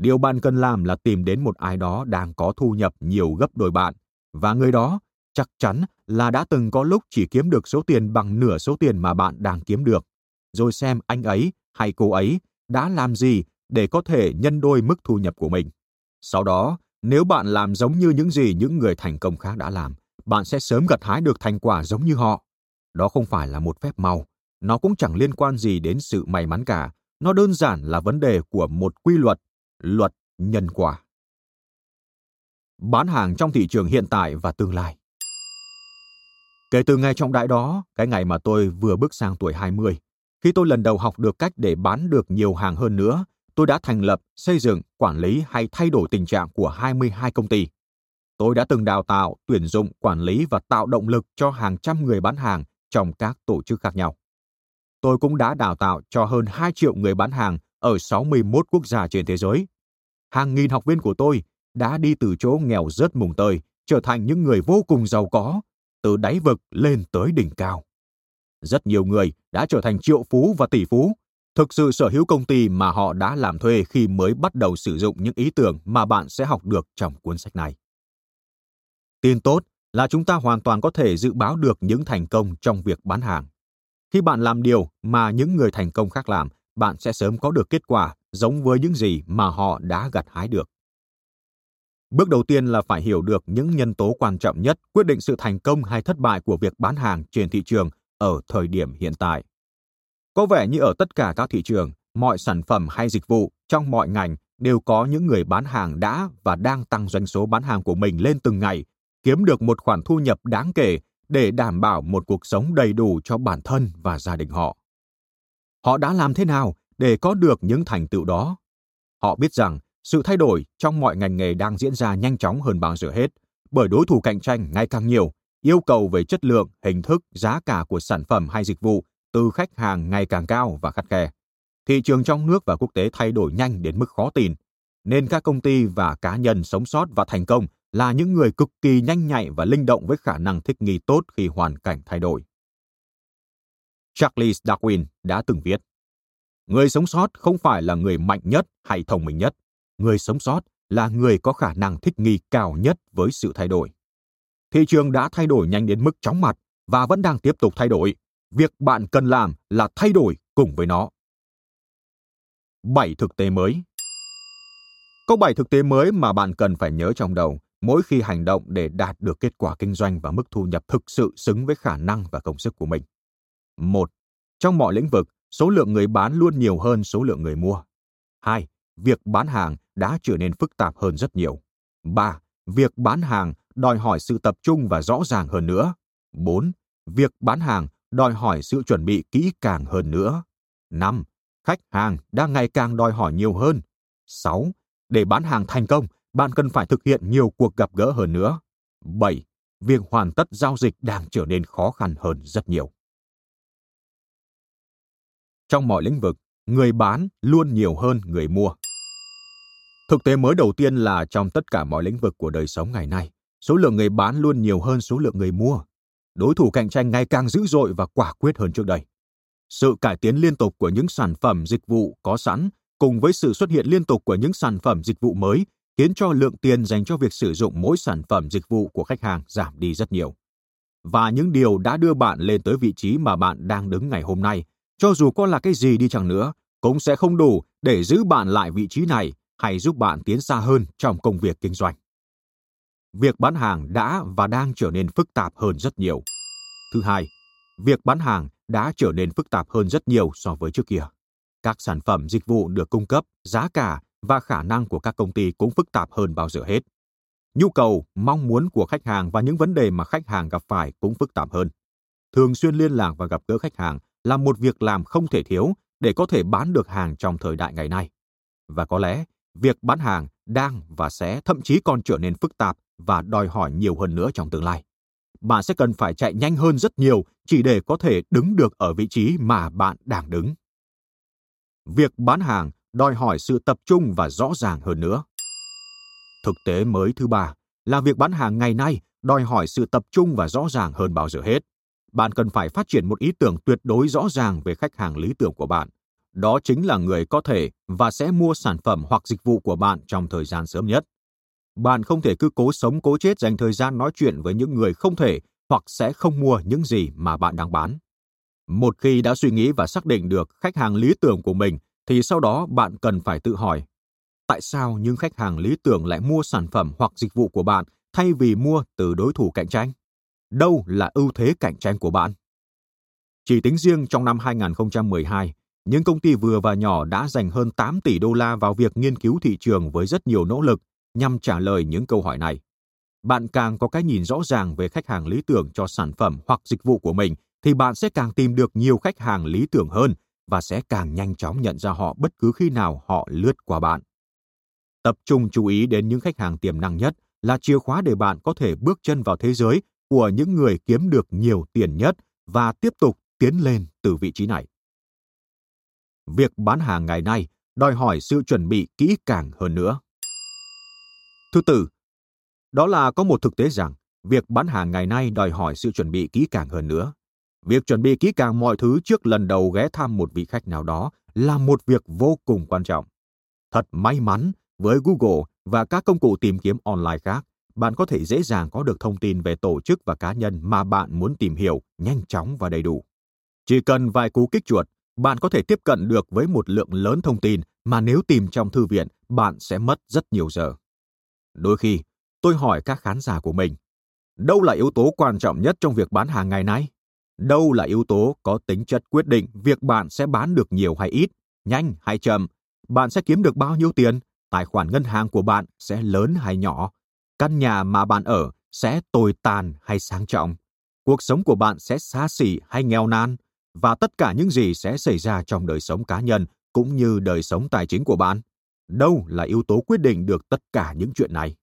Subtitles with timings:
[0.00, 3.34] Điều bạn cần làm là tìm đến một ai đó đang có thu nhập nhiều
[3.34, 3.94] gấp đôi bạn
[4.32, 5.00] và người đó
[5.34, 8.76] chắc chắn là đã từng có lúc chỉ kiếm được số tiền bằng nửa số
[8.76, 10.04] tiền mà bạn đang kiếm được.
[10.52, 14.82] Rồi xem anh ấy hay cô ấy đã làm gì để có thể nhân đôi
[14.82, 15.70] mức thu nhập của mình.
[16.20, 19.70] Sau đó, nếu bạn làm giống như những gì những người thành công khác đã
[19.70, 19.94] làm,
[20.26, 22.42] bạn sẽ sớm gặt hái được thành quả giống như họ.
[22.94, 24.26] Đó không phải là một phép màu,
[24.60, 26.90] nó cũng chẳng liên quan gì đến sự may mắn cả,
[27.20, 29.38] nó đơn giản là vấn đề của một quy luật,
[29.82, 31.02] luật nhân quả.
[32.78, 34.96] Bán hàng trong thị trường hiện tại và tương lai.
[36.70, 39.98] Kể từ ngày trọng đại đó, cái ngày mà tôi vừa bước sang tuổi 20,
[40.44, 43.24] khi tôi lần đầu học được cách để bán được nhiều hàng hơn nữa,
[43.54, 47.30] tôi đã thành lập, xây dựng, quản lý hay thay đổi tình trạng của 22
[47.30, 47.68] công ty.
[48.36, 51.78] Tôi đã từng đào tạo, tuyển dụng, quản lý và tạo động lực cho hàng
[51.78, 54.16] trăm người bán hàng trong các tổ chức khác nhau.
[55.00, 58.86] Tôi cũng đã đào tạo cho hơn 2 triệu người bán hàng ở 61 quốc
[58.86, 59.66] gia trên thế giới.
[60.30, 61.42] Hàng nghìn học viên của tôi
[61.74, 65.28] đã đi từ chỗ nghèo rớt mùng tơi trở thành những người vô cùng giàu
[65.28, 65.60] có,
[66.02, 67.84] từ đáy vực lên tới đỉnh cao.
[68.60, 71.12] Rất nhiều người đã trở thành triệu phú và tỷ phú
[71.54, 74.76] thực sự sở hữu công ty mà họ đã làm thuê khi mới bắt đầu
[74.76, 77.74] sử dụng những ý tưởng mà bạn sẽ học được trong cuốn sách này.
[79.20, 79.62] Tin tốt
[79.92, 83.04] là chúng ta hoàn toàn có thể dự báo được những thành công trong việc
[83.04, 83.46] bán hàng.
[84.12, 87.50] Khi bạn làm điều mà những người thành công khác làm, bạn sẽ sớm có
[87.50, 90.68] được kết quả giống với những gì mà họ đã gặt hái được.
[92.10, 95.20] Bước đầu tiên là phải hiểu được những nhân tố quan trọng nhất quyết định
[95.20, 98.68] sự thành công hay thất bại của việc bán hàng trên thị trường ở thời
[98.68, 99.44] điểm hiện tại.
[100.34, 103.52] Có vẻ như ở tất cả các thị trường, mọi sản phẩm hay dịch vụ
[103.68, 107.46] trong mọi ngành đều có những người bán hàng đã và đang tăng doanh số
[107.46, 108.84] bán hàng của mình lên từng ngày,
[109.22, 110.98] kiếm được một khoản thu nhập đáng kể
[111.28, 114.76] để đảm bảo một cuộc sống đầy đủ cho bản thân và gia đình họ.
[115.84, 118.56] Họ đã làm thế nào để có được những thành tựu đó?
[119.22, 122.62] Họ biết rằng sự thay đổi trong mọi ngành nghề đang diễn ra nhanh chóng
[122.62, 123.30] hơn bao giờ hết,
[123.70, 127.22] bởi đối thủ cạnh tranh ngày càng nhiều, yêu cầu về chất lượng, hình thức,
[127.34, 130.90] giá cả của sản phẩm hay dịch vụ từ khách hàng ngày càng cao và
[130.90, 131.30] khắt khe.
[131.88, 134.54] Thị trường trong nước và quốc tế thay đổi nhanh đến mức khó tin,
[135.04, 138.52] nên các công ty và cá nhân sống sót và thành công là những người
[138.52, 141.78] cực kỳ nhanh nhạy và linh động với khả năng thích nghi tốt khi hoàn
[141.78, 142.44] cảnh thay đổi.
[144.14, 145.80] Charles Darwin đã từng viết,
[146.66, 149.54] Người sống sót không phải là người mạnh nhất hay thông minh nhất.
[149.98, 153.68] Người sống sót là người có khả năng thích nghi cao nhất với sự thay
[153.68, 153.90] đổi.
[154.70, 157.72] Thị trường đã thay đổi nhanh đến mức chóng mặt và vẫn đang tiếp tục
[157.76, 158.14] thay đổi.
[158.50, 161.10] Việc bạn cần làm là thay đổi cùng với nó.
[162.82, 163.82] 7 thực tế mới
[165.26, 168.44] Có 7 thực tế mới mà bạn cần phải nhớ trong đầu mỗi khi hành
[168.44, 171.66] động để đạt được kết quả kinh doanh và mức thu nhập thực sự xứng
[171.66, 173.02] với khả năng và công sức của mình.
[173.76, 174.10] Một,
[174.58, 177.82] Trong mọi lĩnh vực, số lượng người bán luôn nhiều hơn số lượng người mua.
[178.40, 178.68] 2.
[178.96, 181.62] Việc bán hàng đã trở nên phức tạp hơn rất nhiều.
[182.02, 182.40] 3.
[182.66, 185.94] Việc bán hàng đòi hỏi sự tập trung và rõ ràng hơn nữa.
[186.32, 186.72] 4.
[187.06, 190.42] Việc bán hàng đòi hỏi sự chuẩn bị kỹ càng hơn nữa.
[190.90, 191.24] 5.
[191.66, 193.80] Khách hàng đang ngày càng đòi hỏi nhiều hơn.
[194.26, 194.66] 6.
[195.08, 198.32] Để bán hàng thành công, bạn cần phải thực hiện nhiều cuộc gặp gỡ hơn
[198.32, 198.60] nữa.
[199.04, 199.44] 7.
[199.80, 202.92] Việc hoàn tất giao dịch đang trở nên khó khăn hơn rất nhiều.
[205.68, 206.36] Trong mọi lĩnh vực,
[206.66, 208.74] người bán luôn nhiều hơn người mua.
[210.10, 212.92] Thực tế mới đầu tiên là trong tất cả mọi lĩnh vực của đời sống
[212.92, 215.82] ngày nay, số lượng người bán luôn nhiều hơn số lượng người mua.
[216.34, 219.04] Đối thủ cạnh tranh ngày càng dữ dội và quả quyết hơn trước đây.
[219.68, 223.32] Sự cải tiến liên tục của những sản phẩm dịch vụ có sẵn cùng với
[223.32, 225.64] sự xuất hiện liên tục của những sản phẩm dịch vụ mới
[225.98, 229.04] khiến cho lượng tiền dành cho việc sử dụng mỗi sản phẩm dịch vụ của
[229.04, 230.34] khách hàng giảm đi rất nhiều.
[231.04, 234.22] Và những điều đã đưa bạn lên tới vị trí mà bạn đang đứng ngày
[234.22, 234.64] hôm nay,
[234.98, 238.24] cho dù có là cái gì đi chăng nữa, cũng sẽ không đủ để giữ
[238.24, 241.74] bạn lại vị trí này hay giúp bạn tiến xa hơn trong công việc kinh
[241.74, 241.94] doanh.
[243.12, 246.22] Việc bán hàng đã và đang trở nên phức tạp hơn rất nhiều.
[246.94, 247.26] Thứ hai,
[247.78, 251.06] việc bán hàng đã trở nên phức tạp hơn rất nhiều so với trước kia.
[251.62, 255.16] Các sản phẩm dịch vụ được cung cấp, giá cả và khả năng của các
[255.16, 256.80] công ty cũng phức tạp hơn bao giờ hết.
[257.54, 260.62] Nhu cầu, mong muốn của khách hàng và những vấn đề mà khách hàng gặp
[260.68, 261.68] phải cũng phức tạp hơn.
[262.36, 265.42] Thường xuyên liên lạc và gặp gỡ khách hàng là một việc làm không thể
[265.42, 268.10] thiếu để có thể bán được hàng trong thời đại ngày nay.
[268.68, 269.24] Và có lẽ,
[269.54, 273.48] việc bán hàng đang và sẽ thậm chí còn trở nên phức tạp và đòi
[273.48, 274.84] hỏi nhiều hơn nữa trong tương lai.
[275.40, 278.78] Bạn sẽ cần phải chạy nhanh hơn rất nhiều chỉ để có thể đứng được
[278.78, 280.54] ở vị trí mà bạn đang đứng.
[281.86, 285.24] Việc bán hàng đòi hỏi sự tập trung và rõ ràng hơn nữa.
[286.44, 290.02] Thực tế mới thứ ba là việc bán hàng ngày nay đòi hỏi sự tập
[290.10, 291.62] trung và rõ ràng hơn bao giờ hết.
[292.12, 295.16] Bạn cần phải phát triển một ý tưởng tuyệt đối rõ ràng về khách hàng
[295.16, 295.88] lý tưởng của bạn.
[296.34, 299.76] Đó chính là người có thể và sẽ mua sản phẩm hoặc dịch vụ của
[299.76, 301.04] bạn trong thời gian sớm nhất.
[301.76, 304.74] Bạn không thể cứ cố sống cố chết dành thời gian nói chuyện với những
[304.74, 307.98] người không thể hoặc sẽ không mua những gì mà bạn đang bán.
[308.68, 311.78] Một khi đã suy nghĩ và xác định được khách hàng lý tưởng của mình
[312.06, 313.84] thì sau đó bạn cần phải tự hỏi
[314.52, 317.62] tại sao những khách hàng lý tưởng lại mua sản phẩm hoặc dịch vụ của
[317.62, 319.92] bạn thay vì mua từ đối thủ cạnh tranh?
[320.50, 322.32] Đâu là ưu thế cạnh tranh của bạn?
[323.44, 325.52] Chỉ tính riêng trong năm 2012,
[325.84, 328.96] những công ty vừa và nhỏ đã dành hơn 8 tỷ đô la vào việc
[328.96, 330.82] nghiên cứu thị trường với rất nhiều nỗ lực
[331.14, 332.60] nhằm trả lời những câu hỏi này.
[333.22, 336.38] Bạn càng có cái nhìn rõ ràng về khách hàng lý tưởng cho sản phẩm
[336.46, 339.66] hoặc dịch vụ của mình thì bạn sẽ càng tìm được nhiều khách hàng lý
[339.70, 340.14] tưởng hơn
[340.52, 343.80] và sẽ càng nhanh chóng nhận ra họ bất cứ khi nào họ lướt qua
[343.80, 344.00] bạn.
[345.02, 348.14] Tập trung chú ý đến những khách hàng tiềm năng nhất là chìa khóa để
[348.14, 351.96] bạn có thể bước chân vào thế giới của những người kiếm được nhiều tiền
[351.96, 352.16] nhất
[352.46, 354.66] và tiếp tục tiến lên từ vị trí này.
[356.26, 360.00] Việc bán hàng ngày nay đòi hỏi sự chuẩn bị kỹ càng hơn nữa.
[361.52, 361.88] Thứ tư,
[362.72, 365.92] đó là có một thực tế rằng việc bán hàng ngày nay đòi hỏi sự
[365.92, 367.12] chuẩn bị kỹ càng hơn nữa.
[367.66, 370.68] Việc chuẩn bị kỹ càng mọi thứ trước lần đầu ghé thăm một vị khách
[370.68, 373.04] nào đó là một việc vô cùng quan trọng.
[373.72, 378.06] Thật may mắn, với Google và các công cụ tìm kiếm online khác, bạn có
[378.06, 381.18] thể dễ dàng có được thông tin về tổ chức và cá nhân mà bạn
[381.18, 383.04] muốn tìm hiểu nhanh chóng và đầy đủ.
[383.66, 386.94] Chỉ cần vài cú kích chuột, bạn có thể tiếp cận được với một lượng
[386.94, 390.74] lớn thông tin mà nếu tìm trong thư viện, bạn sẽ mất rất nhiều giờ.
[391.54, 392.00] Đôi khi,
[392.40, 393.74] tôi hỏi các khán giả của mình,
[394.38, 396.88] đâu là yếu tố quan trọng nhất trong việc bán hàng ngày nay?
[397.38, 400.94] Đâu là yếu tố có tính chất quyết định việc bạn sẽ bán được nhiều
[400.94, 401.30] hay ít,
[401.64, 402.46] nhanh hay chậm,
[402.88, 404.20] bạn sẽ kiếm được bao nhiêu tiền,
[404.50, 406.90] tài khoản ngân hàng của bạn sẽ lớn hay nhỏ,
[407.38, 410.54] căn nhà mà bạn ở sẽ tồi tàn hay sang trọng,
[411.04, 413.36] cuộc sống của bạn sẽ xa xỉ hay nghèo nàn,
[413.74, 417.18] và tất cả những gì sẽ xảy ra trong đời sống cá nhân cũng như
[417.18, 418.40] đời sống tài chính của bạn.
[418.88, 421.56] Đâu là yếu tố quyết định được tất cả những chuyện này?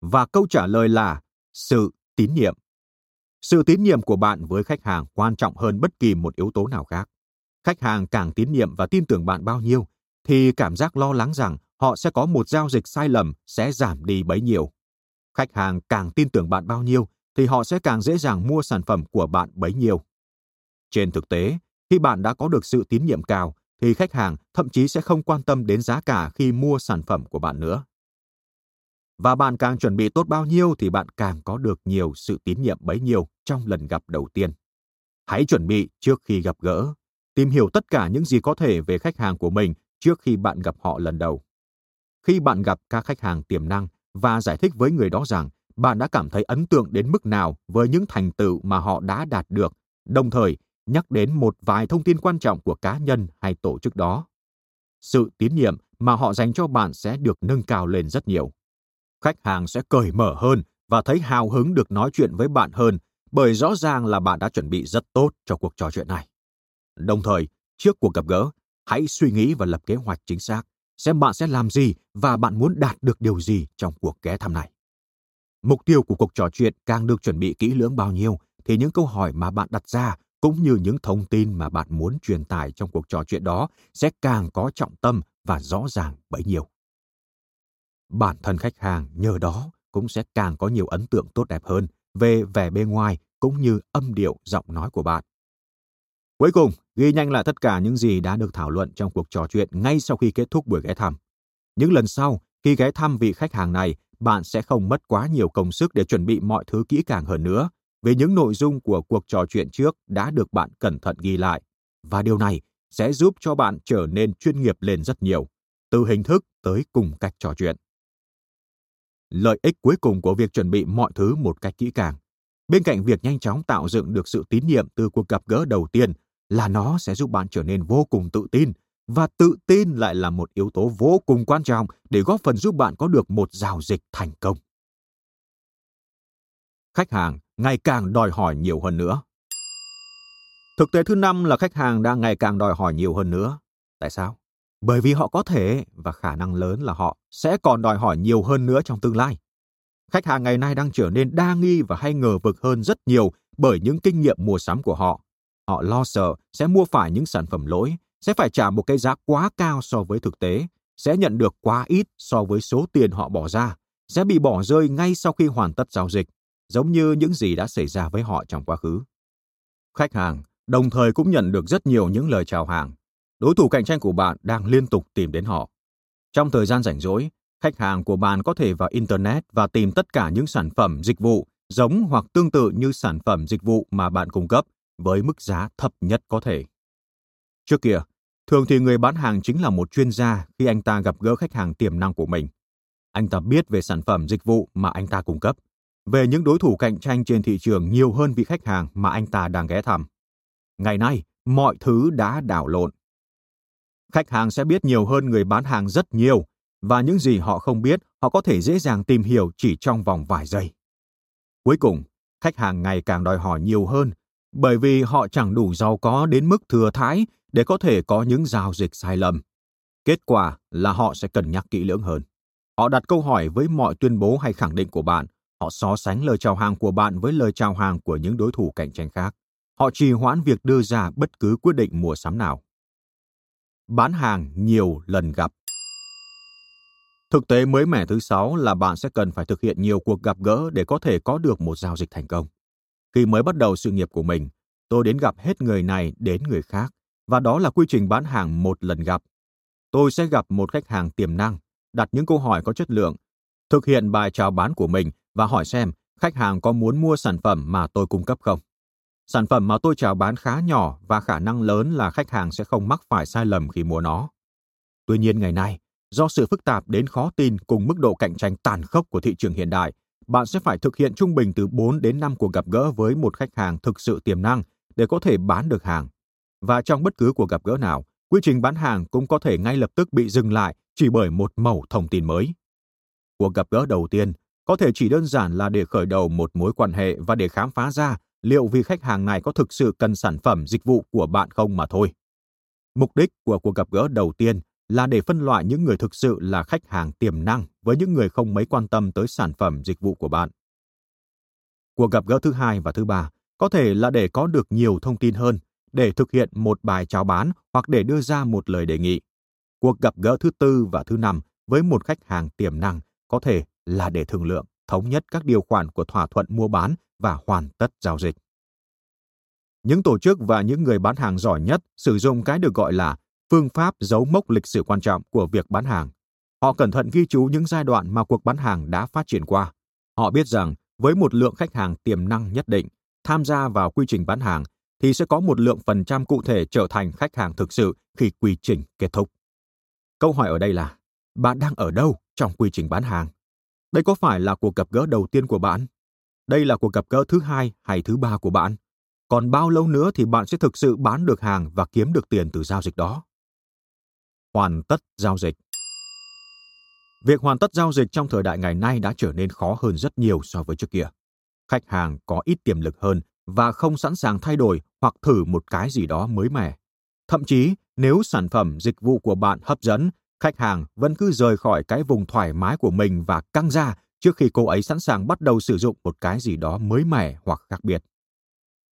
[0.00, 1.20] Và câu trả lời là
[1.52, 2.54] sự tín nhiệm.
[3.42, 6.50] Sự tín nhiệm của bạn với khách hàng quan trọng hơn bất kỳ một yếu
[6.54, 7.08] tố nào khác.
[7.66, 9.86] Khách hàng càng tín nhiệm và tin tưởng bạn bao nhiêu,
[10.28, 13.72] thì cảm giác lo lắng rằng họ sẽ có một giao dịch sai lầm sẽ
[13.72, 14.70] giảm đi bấy nhiêu.
[15.38, 18.62] Khách hàng càng tin tưởng bạn bao nhiêu, thì họ sẽ càng dễ dàng mua
[18.62, 20.00] sản phẩm của bạn bấy nhiêu.
[20.90, 21.58] Trên thực tế,
[21.90, 25.00] khi bạn đã có được sự tín nhiệm cao, thì khách hàng thậm chí sẽ
[25.00, 27.84] không quan tâm đến giá cả khi mua sản phẩm của bạn nữa.
[29.22, 32.38] Và bạn càng chuẩn bị tốt bao nhiêu thì bạn càng có được nhiều sự
[32.44, 34.52] tín nhiệm bấy nhiêu trong lần gặp đầu tiên.
[35.26, 36.94] Hãy chuẩn bị trước khi gặp gỡ,
[37.34, 40.36] tìm hiểu tất cả những gì có thể về khách hàng của mình trước khi
[40.36, 41.42] bạn gặp họ lần đầu.
[42.26, 45.48] Khi bạn gặp các khách hàng tiềm năng và giải thích với người đó rằng
[45.76, 49.00] bạn đã cảm thấy ấn tượng đến mức nào với những thành tựu mà họ
[49.00, 49.72] đã đạt được,
[50.04, 53.78] đồng thời nhắc đến một vài thông tin quan trọng của cá nhân hay tổ
[53.78, 54.26] chức đó.
[55.00, 58.52] Sự tín nhiệm mà họ dành cho bạn sẽ được nâng cao lên rất nhiều.
[59.22, 62.72] Khách hàng sẽ cởi mở hơn và thấy hào hứng được nói chuyện với bạn
[62.72, 62.98] hơn
[63.32, 66.28] bởi rõ ràng là bạn đã chuẩn bị rất tốt cho cuộc trò chuyện này.
[66.96, 67.48] Đồng thời,
[67.78, 68.50] trước cuộc gặp gỡ,
[68.86, 70.62] hãy suy nghĩ và lập kế hoạch chính xác,
[70.98, 74.36] xem bạn sẽ làm gì và bạn muốn đạt được điều gì trong cuộc ghé
[74.36, 74.70] thăm này.
[75.62, 78.76] Mục tiêu của cuộc trò chuyện càng được chuẩn bị kỹ lưỡng bao nhiêu thì
[78.76, 82.18] những câu hỏi mà bạn đặt ra cũng như những thông tin mà bạn muốn
[82.22, 86.14] truyền tải trong cuộc trò chuyện đó sẽ càng có trọng tâm và rõ ràng
[86.30, 86.71] bấy nhiêu.
[88.12, 91.64] Bản thân khách hàng nhờ đó cũng sẽ càng có nhiều ấn tượng tốt đẹp
[91.64, 95.24] hơn về vẻ bề ngoài cũng như âm điệu giọng nói của bạn.
[96.38, 99.26] Cuối cùng, ghi nhanh lại tất cả những gì đã được thảo luận trong cuộc
[99.30, 101.16] trò chuyện ngay sau khi kết thúc buổi ghé thăm.
[101.76, 105.26] Những lần sau, khi ghé thăm vị khách hàng này, bạn sẽ không mất quá
[105.26, 107.68] nhiều công sức để chuẩn bị mọi thứ kỹ càng hơn nữa
[108.02, 111.36] vì những nội dung của cuộc trò chuyện trước đã được bạn cẩn thận ghi
[111.36, 111.62] lại.
[112.02, 115.48] Và điều này sẽ giúp cho bạn trở nên chuyên nghiệp lên rất nhiều,
[115.90, 117.76] từ hình thức tới cùng cách trò chuyện.
[119.32, 122.14] Lợi ích cuối cùng của việc chuẩn bị mọi thứ một cách kỹ càng,
[122.68, 125.64] bên cạnh việc nhanh chóng tạo dựng được sự tín nhiệm từ cuộc gặp gỡ
[125.64, 126.12] đầu tiên,
[126.48, 128.72] là nó sẽ giúp bạn trở nên vô cùng tự tin
[129.06, 132.56] và tự tin lại là một yếu tố vô cùng quan trọng để góp phần
[132.56, 134.56] giúp bạn có được một giao dịch thành công.
[136.94, 139.22] Khách hàng ngày càng đòi hỏi nhiều hơn nữa.
[140.78, 143.58] Thực tế thứ năm là khách hàng đang ngày càng đòi hỏi nhiều hơn nữa.
[143.98, 144.38] Tại sao?
[144.82, 148.16] Bởi vì họ có thể và khả năng lớn là họ sẽ còn đòi hỏi
[148.16, 149.38] nhiều hơn nữa trong tương lai.
[150.12, 152.98] Khách hàng ngày nay đang trở nên đa nghi và hay ngờ vực hơn rất
[153.06, 155.20] nhiều bởi những kinh nghiệm mua sắm của họ.
[155.68, 158.98] Họ lo sợ sẽ mua phải những sản phẩm lỗi, sẽ phải trả một cái
[158.98, 160.66] giá quá cao so với thực tế,
[160.96, 163.76] sẽ nhận được quá ít so với số tiền họ bỏ ra,
[164.08, 166.28] sẽ bị bỏ rơi ngay sau khi hoàn tất giao dịch,
[166.68, 169.02] giống như những gì đã xảy ra với họ trong quá khứ.
[169.98, 172.92] Khách hàng đồng thời cũng nhận được rất nhiều những lời chào hàng.
[173.42, 175.70] Đối thủ cạnh tranh của bạn đang liên tục tìm đến họ.
[176.32, 177.30] Trong thời gian rảnh rỗi,
[177.62, 181.02] khách hàng của bạn có thể vào Internet và tìm tất cả những sản phẩm,
[181.02, 184.64] dịch vụ giống hoặc tương tự như sản phẩm, dịch vụ mà bạn cung cấp
[184.98, 186.64] với mức giá thấp nhất có thể.
[187.66, 187.98] Trước kia,
[188.46, 191.36] thường thì người bán hàng chính là một chuyên gia khi anh ta gặp gỡ
[191.36, 192.48] khách hàng tiềm năng của mình.
[193.12, 195.56] Anh ta biết về sản phẩm, dịch vụ mà anh ta cung cấp,
[196.06, 199.10] về những đối thủ cạnh tranh trên thị trường nhiều hơn vị khách hàng mà
[199.10, 200.06] anh ta đang ghé thăm.
[200.78, 202.90] Ngày nay, mọi thứ đã đảo lộn.
[204.14, 206.44] Khách hàng sẽ biết nhiều hơn người bán hàng rất nhiều,
[206.82, 210.02] và những gì họ không biết, họ có thể dễ dàng tìm hiểu chỉ trong
[210.02, 210.70] vòng vài giây.
[211.64, 212.02] Cuối cùng,
[212.44, 214.12] khách hàng ngày càng đòi hỏi nhiều hơn,
[214.52, 218.22] bởi vì họ chẳng đủ giàu có đến mức thừa thãi để có thể có
[218.22, 219.40] những giao dịch sai lầm.
[220.04, 222.22] Kết quả là họ sẽ cân nhắc kỹ lưỡng hơn.
[222.78, 225.26] Họ đặt câu hỏi với mọi tuyên bố hay khẳng định của bạn.
[225.60, 228.52] Họ so sánh lời chào hàng của bạn với lời chào hàng của những đối
[228.52, 229.34] thủ cạnh tranh khác.
[229.80, 232.62] Họ trì hoãn việc đưa ra bất cứ quyết định mua sắm nào.
[233.88, 235.52] Bán hàng nhiều lần gặp
[237.30, 240.22] Thực tế mới mẻ thứ sáu là bạn sẽ cần phải thực hiện nhiều cuộc
[240.22, 242.46] gặp gỡ để có thể có được một giao dịch thành công.
[243.14, 244.48] Khi mới bắt đầu sự nghiệp của mình,
[244.88, 246.92] tôi đến gặp hết người này đến người khác,
[247.26, 249.22] và đó là quy trình bán hàng một lần gặp.
[249.90, 251.58] Tôi sẽ gặp một khách hàng tiềm năng,
[251.92, 253.16] đặt những câu hỏi có chất lượng,
[253.70, 257.16] thực hiện bài chào bán của mình và hỏi xem khách hàng có muốn mua
[257.16, 258.60] sản phẩm mà tôi cung cấp không.
[259.32, 262.52] Sản phẩm mà tôi chào bán khá nhỏ và khả năng lớn là khách hàng
[262.52, 264.28] sẽ không mắc phải sai lầm khi mua nó.
[265.06, 265.78] Tuy nhiên ngày nay,
[266.10, 269.20] do sự phức tạp đến khó tin cùng mức độ cạnh tranh tàn khốc của
[269.20, 269.92] thị trường hiện đại,
[270.26, 273.14] bạn sẽ phải thực hiện trung bình từ 4 đến 5 cuộc gặp gỡ với
[273.14, 274.62] một khách hàng thực sự tiềm năng
[274.96, 276.08] để có thể bán được hàng.
[276.60, 279.58] Và trong bất cứ cuộc gặp gỡ nào, quy trình bán hàng cũng có thể
[279.58, 282.54] ngay lập tức bị dừng lại chỉ bởi một mẩu thông tin mới.
[283.38, 284.32] Cuộc gặp gỡ đầu tiên
[284.64, 287.48] có thể chỉ đơn giản là để khởi đầu một mối quan hệ và để
[287.48, 290.84] khám phá ra liệu vì khách hàng này có thực sự cần sản phẩm dịch
[290.84, 292.12] vụ của bạn không mà thôi.
[292.94, 296.14] Mục đích của cuộc gặp gỡ đầu tiên là để phân loại những người thực
[296.14, 299.52] sự là khách hàng tiềm năng với những người không mấy quan tâm tới sản
[299.58, 300.50] phẩm dịch vụ của bạn.
[301.94, 304.98] Cuộc gặp gỡ thứ hai và thứ ba có thể là để có được nhiều
[305.02, 305.58] thông tin hơn,
[305.92, 309.20] để thực hiện một bài chào bán hoặc để đưa ra một lời đề nghị.
[309.78, 313.40] Cuộc gặp gỡ thứ tư và thứ năm với một khách hàng tiềm năng có
[313.40, 316.94] thể là để thương lượng, thống nhất các điều khoản của thỏa thuận mua bán
[317.22, 318.36] và hoàn tất giao dịch.
[319.82, 322.92] Những tổ chức và những người bán hàng giỏi nhất sử dụng cái được gọi
[322.92, 323.16] là
[323.50, 326.10] phương pháp dấu mốc lịch sử quan trọng của việc bán hàng.
[326.62, 329.44] Họ cẩn thận ghi chú những giai đoạn mà cuộc bán hàng đã phát triển
[329.44, 329.72] qua.
[330.18, 332.88] Họ biết rằng với một lượng khách hàng tiềm năng nhất định
[333.24, 334.62] tham gia vào quy trình bán hàng
[335.02, 337.96] thì sẽ có một lượng phần trăm cụ thể trở thành khách hàng thực sự
[338.18, 339.30] khi quy trình kết thúc.
[340.18, 340.96] Câu hỏi ở đây là,
[341.34, 343.28] bạn đang ở đâu trong quy trình bán hàng?
[343.92, 345.86] Đây có phải là cuộc gặp gỡ đầu tiên của bạn?
[346.52, 348.76] Đây là cuộc gặp gỡ thứ hai hay thứ ba của bạn?
[349.28, 352.28] Còn bao lâu nữa thì bạn sẽ thực sự bán được hàng và kiếm được
[352.28, 353.24] tiền từ giao dịch đó?
[354.54, 355.54] Hoàn tất giao dịch
[357.24, 359.96] Việc hoàn tất giao dịch trong thời đại ngày nay đã trở nên khó hơn
[359.96, 361.08] rất nhiều so với trước kia.
[361.70, 365.44] Khách hàng có ít tiềm lực hơn và không sẵn sàng thay đổi hoặc thử
[365.44, 366.76] một cái gì đó mới mẻ.
[367.28, 370.10] Thậm chí, nếu sản phẩm, dịch vụ của bạn hấp dẫn,
[370.40, 373.94] khách hàng vẫn cứ rời khỏi cái vùng thoải mái của mình và căng ra
[374.22, 377.04] trước khi cô ấy sẵn sàng bắt đầu sử dụng một cái gì đó mới
[377.04, 378.04] mẻ hoặc khác biệt.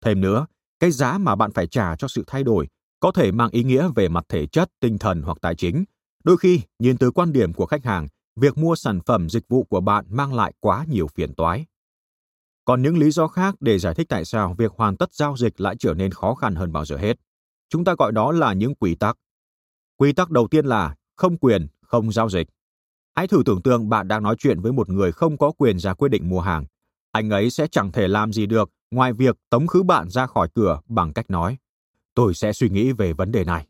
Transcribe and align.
Thêm 0.04 0.20
nữa, 0.20 0.46
cái 0.80 0.90
giá 0.90 1.18
mà 1.18 1.36
bạn 1.36 1.52
phải 1.52 1.66
trả 1.66 1.96
cho 1.96 2.08
sự 2.08 2.24
thay 2.26 2.44
đổi 2.44 2.68
có 3.00 3.12
thể 3.12 3.32
mang 3.32 3.50
ý 3.50 3.62
nghĩa 3.64 3.88
về 3.94 4.08
mặt 4.08 4.24
thể 4.28 4.46
chất, 4.46 4.70
tinh 4.80 4.98
thần 4.98 5.22
hoặc 5.22 5.38
tài 5.40 5.54
chính. 5.54 5.84
Đôi 6.24 6.36
khi, 6.36 6.60
nhìn 6.78 6.96
từ 6.96 7.10
quan 7.10 7.32
điểm 7.32 7.52
của 7.52 7.66
khách 7.66 7.84
hàng, 7.84 8.08
việc 8.36 8.58
mua 8.58 8.76
sản 8.76 9.00
phẩm 9.06 9.28
dịch 9.28 9.44
vụ 9.48 9.64
của 9.64 9.80
bạn 9.80 10.04
mang 10.08 10.34
lại 10.34 10.52
quá 10.60 10.84
nhiều 10.88 11.06
phiền 11.06 11.34
toái. 11.34 11.66
Còn 12.64 12.82
những 12.82 12.98
lý 12.98 13.10
do 13.10 13.26
khác 13.26 13.54
để 13.60 13.78
giải 13.78 13.94
thích 13.94 14.06
tại 14.08 14.24
sao 14.24 14.54
việc 14.58 14.72
hoàn 14.72 14.96
tất 14.96 15.14
giao 15.14 15.36
dịch 15.36 15.60
lại 15.60 15.76
trở 15.78 15.94
nên 15.94 16.10
khó 16.10 16.34
khăn 16.34 16.54
hơn 16.54 16.72
bao 16.72 16.84
giờ 16.84 16.96
hết. 16.96 17.16
Chúng 17.68 17.84
ta 17.84 17.94
gọi 17.98 18.12
đó 18.12 18.32
là 18.32 18.52
những 18.52 18.74
quy 18.74 18.94
tắc. 18.94 19.16
Quy 19.96 20.12
tắc 20.12 20.30
đầu 20.30 20.48
tiên 20.48 20.66
là 20.66 20.96
không 21.16 21.36
quyền, 21.36 21.66
không 21.82 22.12
giao 22.12 22.28
dịch. 22.28 22.48
Hãy 23.14 23.26
thử 23.26 23.42
tưởng 23.46 23.62
tượng 23.62 23.88
bạn 23.88 24.08
đang 24.08 24.22
nói 24.22 24.36
chuyện 24.38 24.60
với 24.60 24.72
một 24.72 24.88
người 24.88 25.12
không 25.12 25.38
có 25.38 25.52
quyền 25.58 25.78
ra 25.78 25.94
quyết 25.94 26.08
định 26.08 26.28
mua 26.28 26.40
hàng. 26.40 26.64
Anh 27.12 27.30
ấy 27.30 27.50
sẽ 27.50 27.66
chẳng 27.66 27.92
thể 27.92 28.08
làm 28.08 28.32
gì 28.32 28.46
được 28.46 28.70
ngoài 28.90 29.12
việc 29.12 29.36
tống 29.50 29.66
khứ 29.66 29.82
bạn 29.82 30.08
ra 30.08 30.26
khỏi 30.26 30.48
cửa 30.54 30.80
bằng 30.88 31.12
cách 31.12 31.30
nói 31.30 31.58
tôi 32.14 32.34
sẽ 32.34 32.52
suy 32.52 32.68
nghĩ 32.68 32.92
về 32.92 33.12
vấn 33.12 33.32
đề 33.32 33.44
này. 33.44 33.66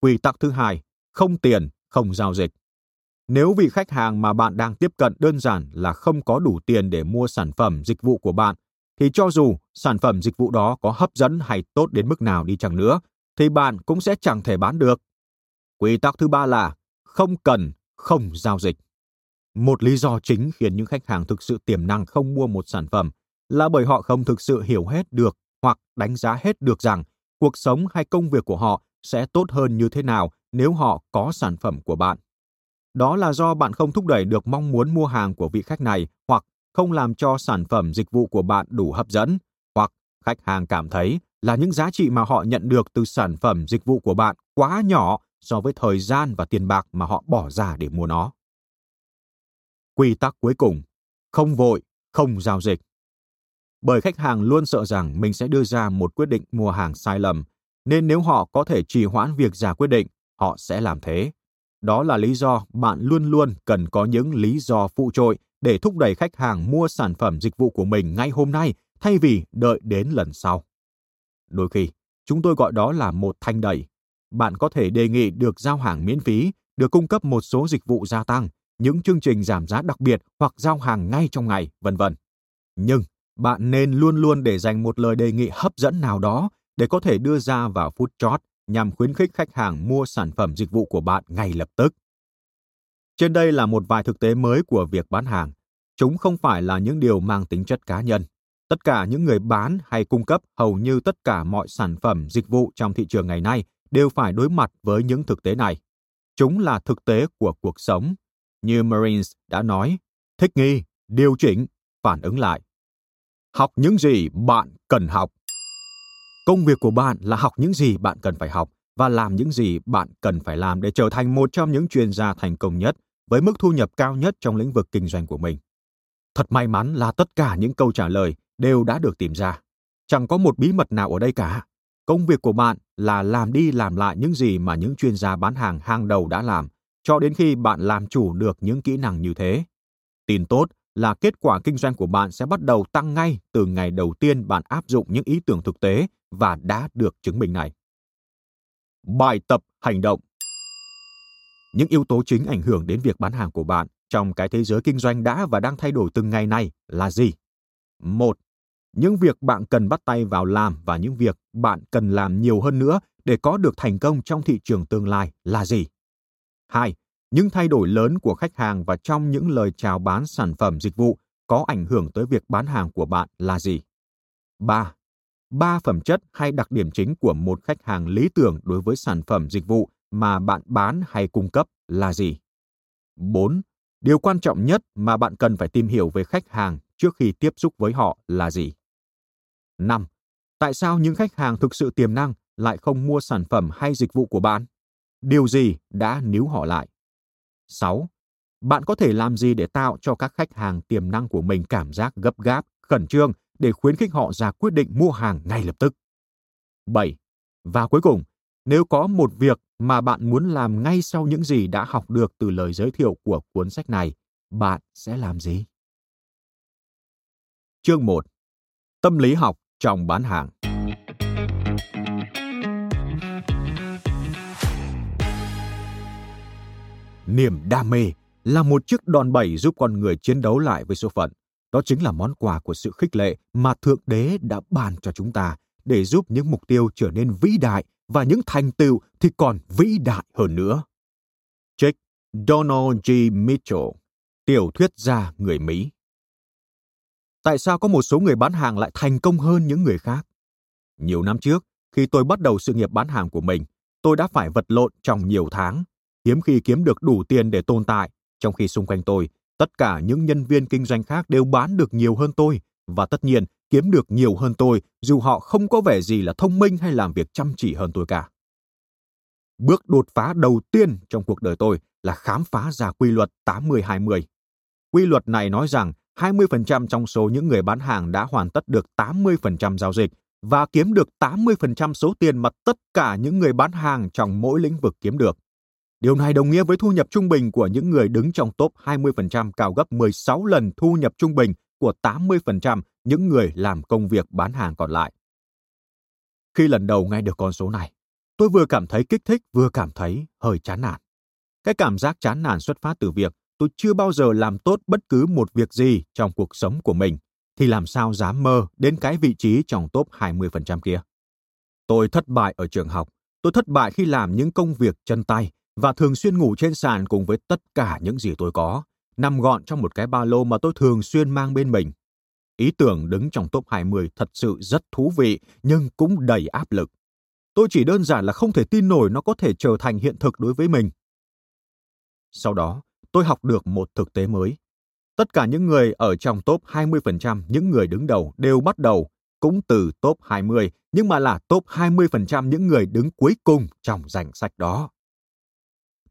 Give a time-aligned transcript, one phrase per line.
[0.00, 2.50] Quy tắc thứ hai, không tiền, không giao dịch.
[3.28, 6.60] Nếu vị khách hàng mà bạn đang tiếp cận đơn giản là không có đủ
[6.66, 8.54] tiền để mua sản phẩm dịch vụ của bạn,
[9.00, 12.22] thì cho dù sản phẩm dịch vụ đó có hấp dẫn hay tốt đến mức
[12.22, 13.00] nào đi chăng nữa,
[13.38, 15.00] thì bạn cũng sẽ chẳng thể bán được.
[15.78, 18.76] Quy tắc thứ ba là không cần, không giao dịch.
[19.54, 22.68] Một lý do chính khiến những khách hàng thực sự tiềm năng không mua một
[22.68, 23.10] sản phẩm
[23.48, 27.04] là bởi họ không thực sự hiểu hết được hoặc đánh giá hết được rằng
[27.38, 31.02] cuộc sống hay công việc của họ sẽ tốt hơn như thế nào nếu họ
[31.12, 32.18] có sản phẩm của bạn.
[32.94, 35.80] Đó là do bạn không thúc đẩy được mong muốn mua hàng của vị khách
[35.80, 39.38] này hoặc không làm cho sản phẩm dịch vụ của bạn đủ hấp dẫn,
[39.74, 39.90] hoặc
[40.24, 43.66] khách hàng cảm thấy là những giá trị mà họ nhận được từ sản phẩm
[43.68, 47.22] dịch vụ của bạn quá nhỏ so với thời gian và tiền bạc mà họ
[47.26, 48.32] bỏ ra để mua nó.
[49.94, 50.82] Quy tắc cuối cùng,
[51.32, 52.80] không vội, không giao dịch.
[53.82, 56.94] Bởi khách hàng luôn sợ rằng mình sẽ đưa ra một quyết định mua hàng
[56.94, 57.44] sai lầm,
[57.84, 60.06] nên nếu họ có thể trì hoãn việc ra quyết định,
[60.40, 61.32] họ sẽ làm thế.
[61.80, 65.78] Đó là lý do bạn luôn luôn cần có những lý do phụ trội để
[65.78, 69.18] thúc đẩy khách hàng mua sản phẩm dịch vụ của mình ngay hôm nay thay
[69.18, 70.64] vì đợi đến lần sau.
[71.50, 71.88] Đôi khi,
[72.24, 73.86] chúng tôi gọi đó là một thanh đẩy.
[74.34, 77.68] Bạn có thể đề nghị được giao hàng miễn phí, được cung cấp một số
[77.68, 81.28] dịch vụ gia tăng, những chương trình giảm giá đặc biệt hoặc giao hàng ngay
[81.32, 82.14] trong ngày, vân vân.
[82.76, 83.02] Nhưng
[83.38, 86.86] bạn nên luôn luôn để dành một lời đề nghị hấp dẫn nào đó để
[86.86, 90.56] có thể đưa ra vào phút chót nhằm khuyến khích khách hàng mua sản phẩm
[90.56, 91.94] dịch vụ của bạn ngay lập tức.
[93.16, 95.52] Trên đây là một vài thực tế mới của việc bán hàng.
[95.96, 98.24] Chúng không phải là những điều mang tính chất cá nhân.
[98.68, 102.28] Tất cả những người bán hay cung cấp hầu như tất cả mọi sản phẩm
[102.30, 105.54] dịch vụ trong thị trường ngày nay đều phải đối mặt với những thực tế
[105.54, 105.80] này.
[106.36, 108.14] Chúng là thực tế của cuộc sống.
[108.62, 109.98] Như Marines đã nói,
[110.38, 111.66] thích nghi, điều chỉnh,
[112.02, 112.60] phản ứng lại.
[113.56, 115.32] Học những gì bạn cần học.
[116.46, 119.52] Công việc của bạn là học những gì bạn cần phải học và làm những
[119.52, 122.78] gì bạn cần phải làm để trở thành một trong những chuyên gia thành công
[122.78, 122.96] nhất
[123.30, 125.58] với mức thu nhập cao nhất trong lĩnh vực kinh doanh của mình.
[126.34, 129.60] Thật may mắn là tất cả những câu trả lời đều đã được tìm ra.
[130.06, 131.64] Chẳng có một bí mật nào ở đây cả.
[132.06, 135.36] Công việc của bạn là làm đi làm lại những gì mà những chuyên gia
[135.36, 136.68] bán hàng hàng đầu đã làm,
[137.02, 139.64] cho đến khi bạn làm chủ được những kỹ năng như thế.
[140.26, 143.66] Tin tốt là kết quả kinh doanh của bạn sẽ bắt đầu tăng ngay từ
[143.66, 147.38] ngày đầu tiên bạn áp dụng những ý tưởng thực tế và đã được chứng
[147.38, 147.72] minh này.
[149.06, 150.20] Bài tập hành động
[151.74, 154.64] Những yếu tố chính ảnh hưởng đến việc bán hàng của bạn trong cái thế
[154.64, 157.32] giới kinh doanh đã và đang thay đổi từng ngày này là gì?
[158.02, 158.38] Một,
[158.96, 162.60] những việc bạn cần bắt tay vào làm và những việc bạn cần làm nhiều
[162.60, 165.86] hơn nữa để có được thành công trong thị trường tương lai là gì?
[166.68, 166.94] Hai,
[167.30, 170.80] những thay đổi lớn của khách hàng và trong những lời chào bán sản phẩm
[170.80, 173.80] dịch vụ có ảnh hưởng tới việc bán hàng của bạn là gì?
[174.58, 174.94] 3.
[175.50, 178.96] Ba phẩm chất hay đặc điểm chính của một khách hàng lý tưởng đối với
[178.96, 182.38] sản phẩm dịch vụ mà bạn bán hay cung cấp là gì?
[183.16, 183.62] 4.
[184.00, 187.32] Điều quan trọng nhất mà bạn cần phải tìm hiểu về khách hàng trước khi
[187.32, 188.72] tiếp xúc với họ là gì?
[189.86, 190.06] 5.
[190.58, 193.94] Tại sao những khách hàng thực sự tiềm năng lại không mua sản phẩm hay
[193.94, 194.66] dịch vụ của bạn?
[195.20, 196.88] Điều gì đã níu họ lại?
[197.68, 198.08] 6.
[198.60, 201.64] Bạn có thể làm gì để tạo cho các khách hàng tiềm năng của mình
[201.64, 205.40] cảm giác gấp gáp, khẩn trương để khuyến khích họ ra quyết định mua hàng
[205.44, 205.94] ngay lập tức?
[206.86, 207.16] 7.
[207.64, 208.22] Và cuối cùng,
[208.64, 212.32] nếu có một việc mà bạn muốn làm ngay sau những gì đã học được
[212.38, 214.14] từ lời giới thiệu của cuốn sách này,
[214.50, 215.64] bạn sẽ làm gì?
[217.82, 218.26] Chương 1.
[219.00, 220.48] Tâm lý học trong bán hàng.
[227.26, 228.12] Niềm đam mê
[228.44, 231.32] là một chiếc đòn bẩy giúp con người chiến đấu lại với số phận.
[231.72, 235.12] Đó chính là món quà của sự khích lệ mà Thượng Đế đã ban cho
[235.12, 239.00] chúng ta để giúp những mục tiêu trở nên vĩ đại và những thành tựu
[239.20, 240.82] thì còn vĩ đại hơn nữa.
[241.82, 241.92] Jake
[242.48, 243.12] Donald G.
[243.32, 243.88] Mitchell,
[244.44, 245.90] tiểu thuyết gia người Mỹ.
[247.44, 250.26] Tại sao có một số người bán hàng lại thành công hơn những người khác?
[250.98, 251.64] Nhiều năm trước,
[251.96, 253.64] khi tôi bắt đầu sự nghiệp bán hàng của mình,
[254.02, 255.84] tôi đã phải vật lộn trong nhiều tháng,
[256.24, 259.28] hiếm khi kiếm được đủ tiền để tồn tại, trong khi xung quanh tôi,
[259.58, 263.06] tất cả những nhân viên kinh doanh khác đều bán được nhiều hơn tôi và
[263.06, 266.58] tất nhiên kiếm được nhiều hơn tôi dù họ không có vẻ gì là thông
[266.58, 268.28] minh hay làm việc chăm chỉ hơn tôi cả.
[269.58, 273.30] Bước đột phá đầu tiên trong cuộc đời tôi là khám phá ra quy luật
[273.44, 274.22] 80-20.
[274.90, 278.68] Quy luật này nói rằng 20% trong số những người bán hàng đã hoàn tất
[278.68, 280.10] được 80% giao dịch
[280.42, 284.60] và kiếm được 80% số tiền mà tất cả những người bán hàng trong mỗi
[284.60, 285.38] lĩnh vực kiếm được.
[286.00, 288.72] Điều này đồng nghĩa với thu nhập trung bình của những người đứng trong top
[288.84, 294.08] 20% cao gấp 16 lần thu nhập trung bình của 80% những người làm công
[294.08, 295.12] việc bán hàng còn lại.
[296.54, 297.92] Khi lần đầu nghe được con số này,
[298.36, 301.00] tôi vừa cảm thấy kích thích vừa cảm thấy hơi chán nản.
[301.64, 304.80] Cái cảm giác chán nản xuất phát từ việc tôi chưa bao giờ làm tốt
[304.86, 307.18] bất cứ một việc gì trong cuộc sống của mình,
[307.58, 311.00] thì làm sao dám mơ đến cái vị trí trong top 20% kia.
[311.86, 313.08] Tôi thất bại ở trường học,
[313.42, 316.74] tôi thất bại khi làm những công việc chân tay và thường xuyên ngủ trên
[316.74, 318.82] sàn cùng với tất cả những gì tôi có,
[319.16, 321.92] nằm gọn trong một cái ba lô mà tôi thường xuyên mang bên mình.
[322.56, 326.72] Ý tưởng đứng trong top 20 thật sự rất thú vị nhưng cũng đầy áp
[326.72, 326.90] lực.
[327.54, 330.18] Tôi chỉ đơn giản là không thể tin nổi nó có thể trở thành hiện
[330.18, 330.90] thực đối với mình.
[332.32, 332.82] Sau đó,
[333.14, 334.56] tôi học được một thực tế mới.
[335.16, 339.08] Tất cả những người ở trong top 20% những người đứng đầu đều bắt đầu
[339.40, 344.08] cũng từ top 20 nhưng mà là top 20% những người đứng cuối cùng trong
[344.08, 344.90] danh sách đó.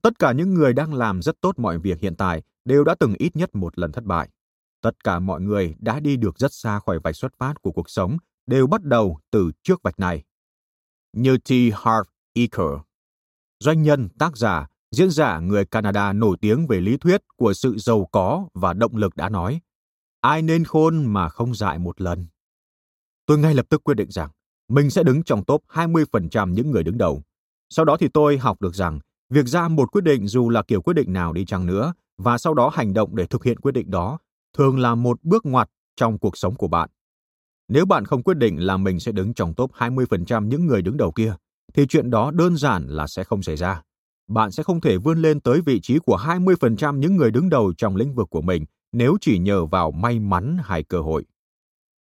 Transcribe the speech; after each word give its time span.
Tất 0.02 0.20
cả 0.20 0.32
những 0.32 0.54
người 0.54 0.74
đang 0.74 0.94
làm 0.94 1.22
rất 1.22 1.42
tốt 1.42 1.60
mọi 1.60 1.80
việc 1.80 2.00
hiện 2.00 2.16
tại 2.16 2.42
đều 2.66 2.84
đã 2.84 2.96
từng 3.00 3.14
ít 3.20 3.36
nhất 3.36 3.56
một 3.56 3.80
lần 3.80 3.92
thất 3.92 4.04
bại. 4.04 4.30
Tất 4.82 5.04
cả 5.04 5.20
mọi 5.20 5.42
người 5.42 5.76
đã 5.80 6.00
đi 6.00 6.18
được 6.18 6.40
rất 6.40 6.54
xa 6.54 6.80
khỏi 6.80 7.00
vạch 7.00 7.16
xuất 7.16 7.34
phát 7.38 7.62
của 7.62 7.72
cuộc 7.72 7.90
sống 7.90 8.18
đều 8.48 8.68
bắt 8.68 8.84
đầu 8.84 9.20
từ 9.32 9.52
trước 9.64 9.84
vạch 9.84 10.00
này. 10.00 10.24
Như 11.14 11.38
T. 11.38 11.52
Harv 11.74 12.08
Eker, 12.34 12.80
doanh 13.60 13.84
nhân, 13.84 14.10
tác 14.10 14.38
giả, 14.38 14.68
diễn 14.94 15.10
giả 15.10 15.40
người 15.40 15.66
Canada 15.66 16.14
nổi 16.14 16.38
tiếng 16.42 16.68
về 16.68 16.82
lý 16.82 16.98
thuyết 16.98 17.22
của 17.36 17.54
sự 17.54 17.78
giàu 17.78 18.10
có 18.12 18.48
và 18.54 18.74
động 18.74 18.96
lực 18.96 19.16
đã 19.16 19.30
nói, 19.30 19.62
ai 20.22 20.42
nên 20.42 20.64
khôn 20.64 21.06
mà 21.06 21.30
không 21.30 21.56
dại 21.56 21.80
một 21.80 22.02
lần. 22.02 22.28
Tôi 23.26 23.38
ngay 23.38 23.54
lập 23.54 23.66
tức 23.70 23.84
quyết 23.84 23.94
định 23.94 24.12
rằng 24.12 24.30
mình 24.70 24.90
sẽ 24.90 25.04
đứng 25.04 25.24
trong 25.24 25.46
top 25.46 25.64
20% 25.68 26.54
những 26.54 26.72
người 26.72 26.84
đứng 26.84 26.98
đầu. 26.98 27.24
Sau 27.70 27.86
đó 27.86 27.98
thì 28.00 28.08
tôi 28.08 28.38
học 28.38 28.62
được 28.62 28.76
rằng 28.76 29.00
việc 29.30 29.46
ra 29.46 29.68
một 29.68 29.92
quyết 29.92 30.04
định 30.04 30.28
dù 30.28 30.50
là 30.50 30.62
kiểu 30.62 30.82
quyết 30.82 30.94
định 30.94 31.14
nào 31.14 31.34
đi 31.34 31.46
chăng 31.46 31.66
nữa 31.66 31.94
và 32.18 32.38
sau 32.38 32.54
đó 32.54 32.70
hành 32.74 32.94
động 32.94 33.16
để 33.16 33.26
thực 33.26 33.44
hiện 33.44 33.60
quyết 33.60 33.72
định 33.72 33.92
đó 33.92 34.18
thường 34.58 34.80
là 34.80 34.96
một 34.96 35.24
bước 35.24 35.46
ngoặt 35.46 35.70
trong 35.96 36.20
cuộc 36.20 36.38
sống 36.38 36.56
của 36.56 36.68
bạn. 36.68 36.90
Nếu 37.68 37.86
bạn 37.86 38.06
không 38.06 38.24
quyết 38.24 38.38
định 38.38 38.60
là 38.60 38.78
mình 38.78 39.00
sẽ 39.00 39.12
đứng 39.12 39.34
trong 39.34 39.54
top 39.54 39.72
20% 39.72 40.48
những 40.48 40.66
người 40.66 40.82
đứng 40.82 40.98
đầu 40.98 41.12
kia, 41.12 41.36
thì 41.74 41.86
chuyện 41.88 42.10
đó 42.10 42.32
đơn 42.32 42.58
giản 42.58 42.88
là 42.88 43.08
sẽ 43.08 43.24
không 43.24 43.44
xảy 43.44 43.56
ra. 43.56 43.82
Bạn 44.28 44.52
sẽ 44.52 44.64
không 44.64 44.82
thể 44.82 44.98
vươn 44.98 45.22
lên 45.22 45.40
tới 45.40 45.62
vị 45.62 45.80
trí 45.82 46.00
của 46.00 46.18
20% 46.18 46.98
những 46.98 47.16
người 47.16 47.32
đứng 47.32 47.50
đầu 47.50 47.74
trong 47.78 47.96
lĩnh 47.96 48.16
vực 48.16 48.30
của 48.30 48.42
mình 48.42 48.66
nếu 48.92 49.18
chỉ 49.22 49.40
nhờ 49.40 49.66
vào 49.66 49.92
may 49.92 50.20
mắn 50.20 50.58
hay 50.64 50.84
cơ 50.84 51.00
hội. 51.00 51.26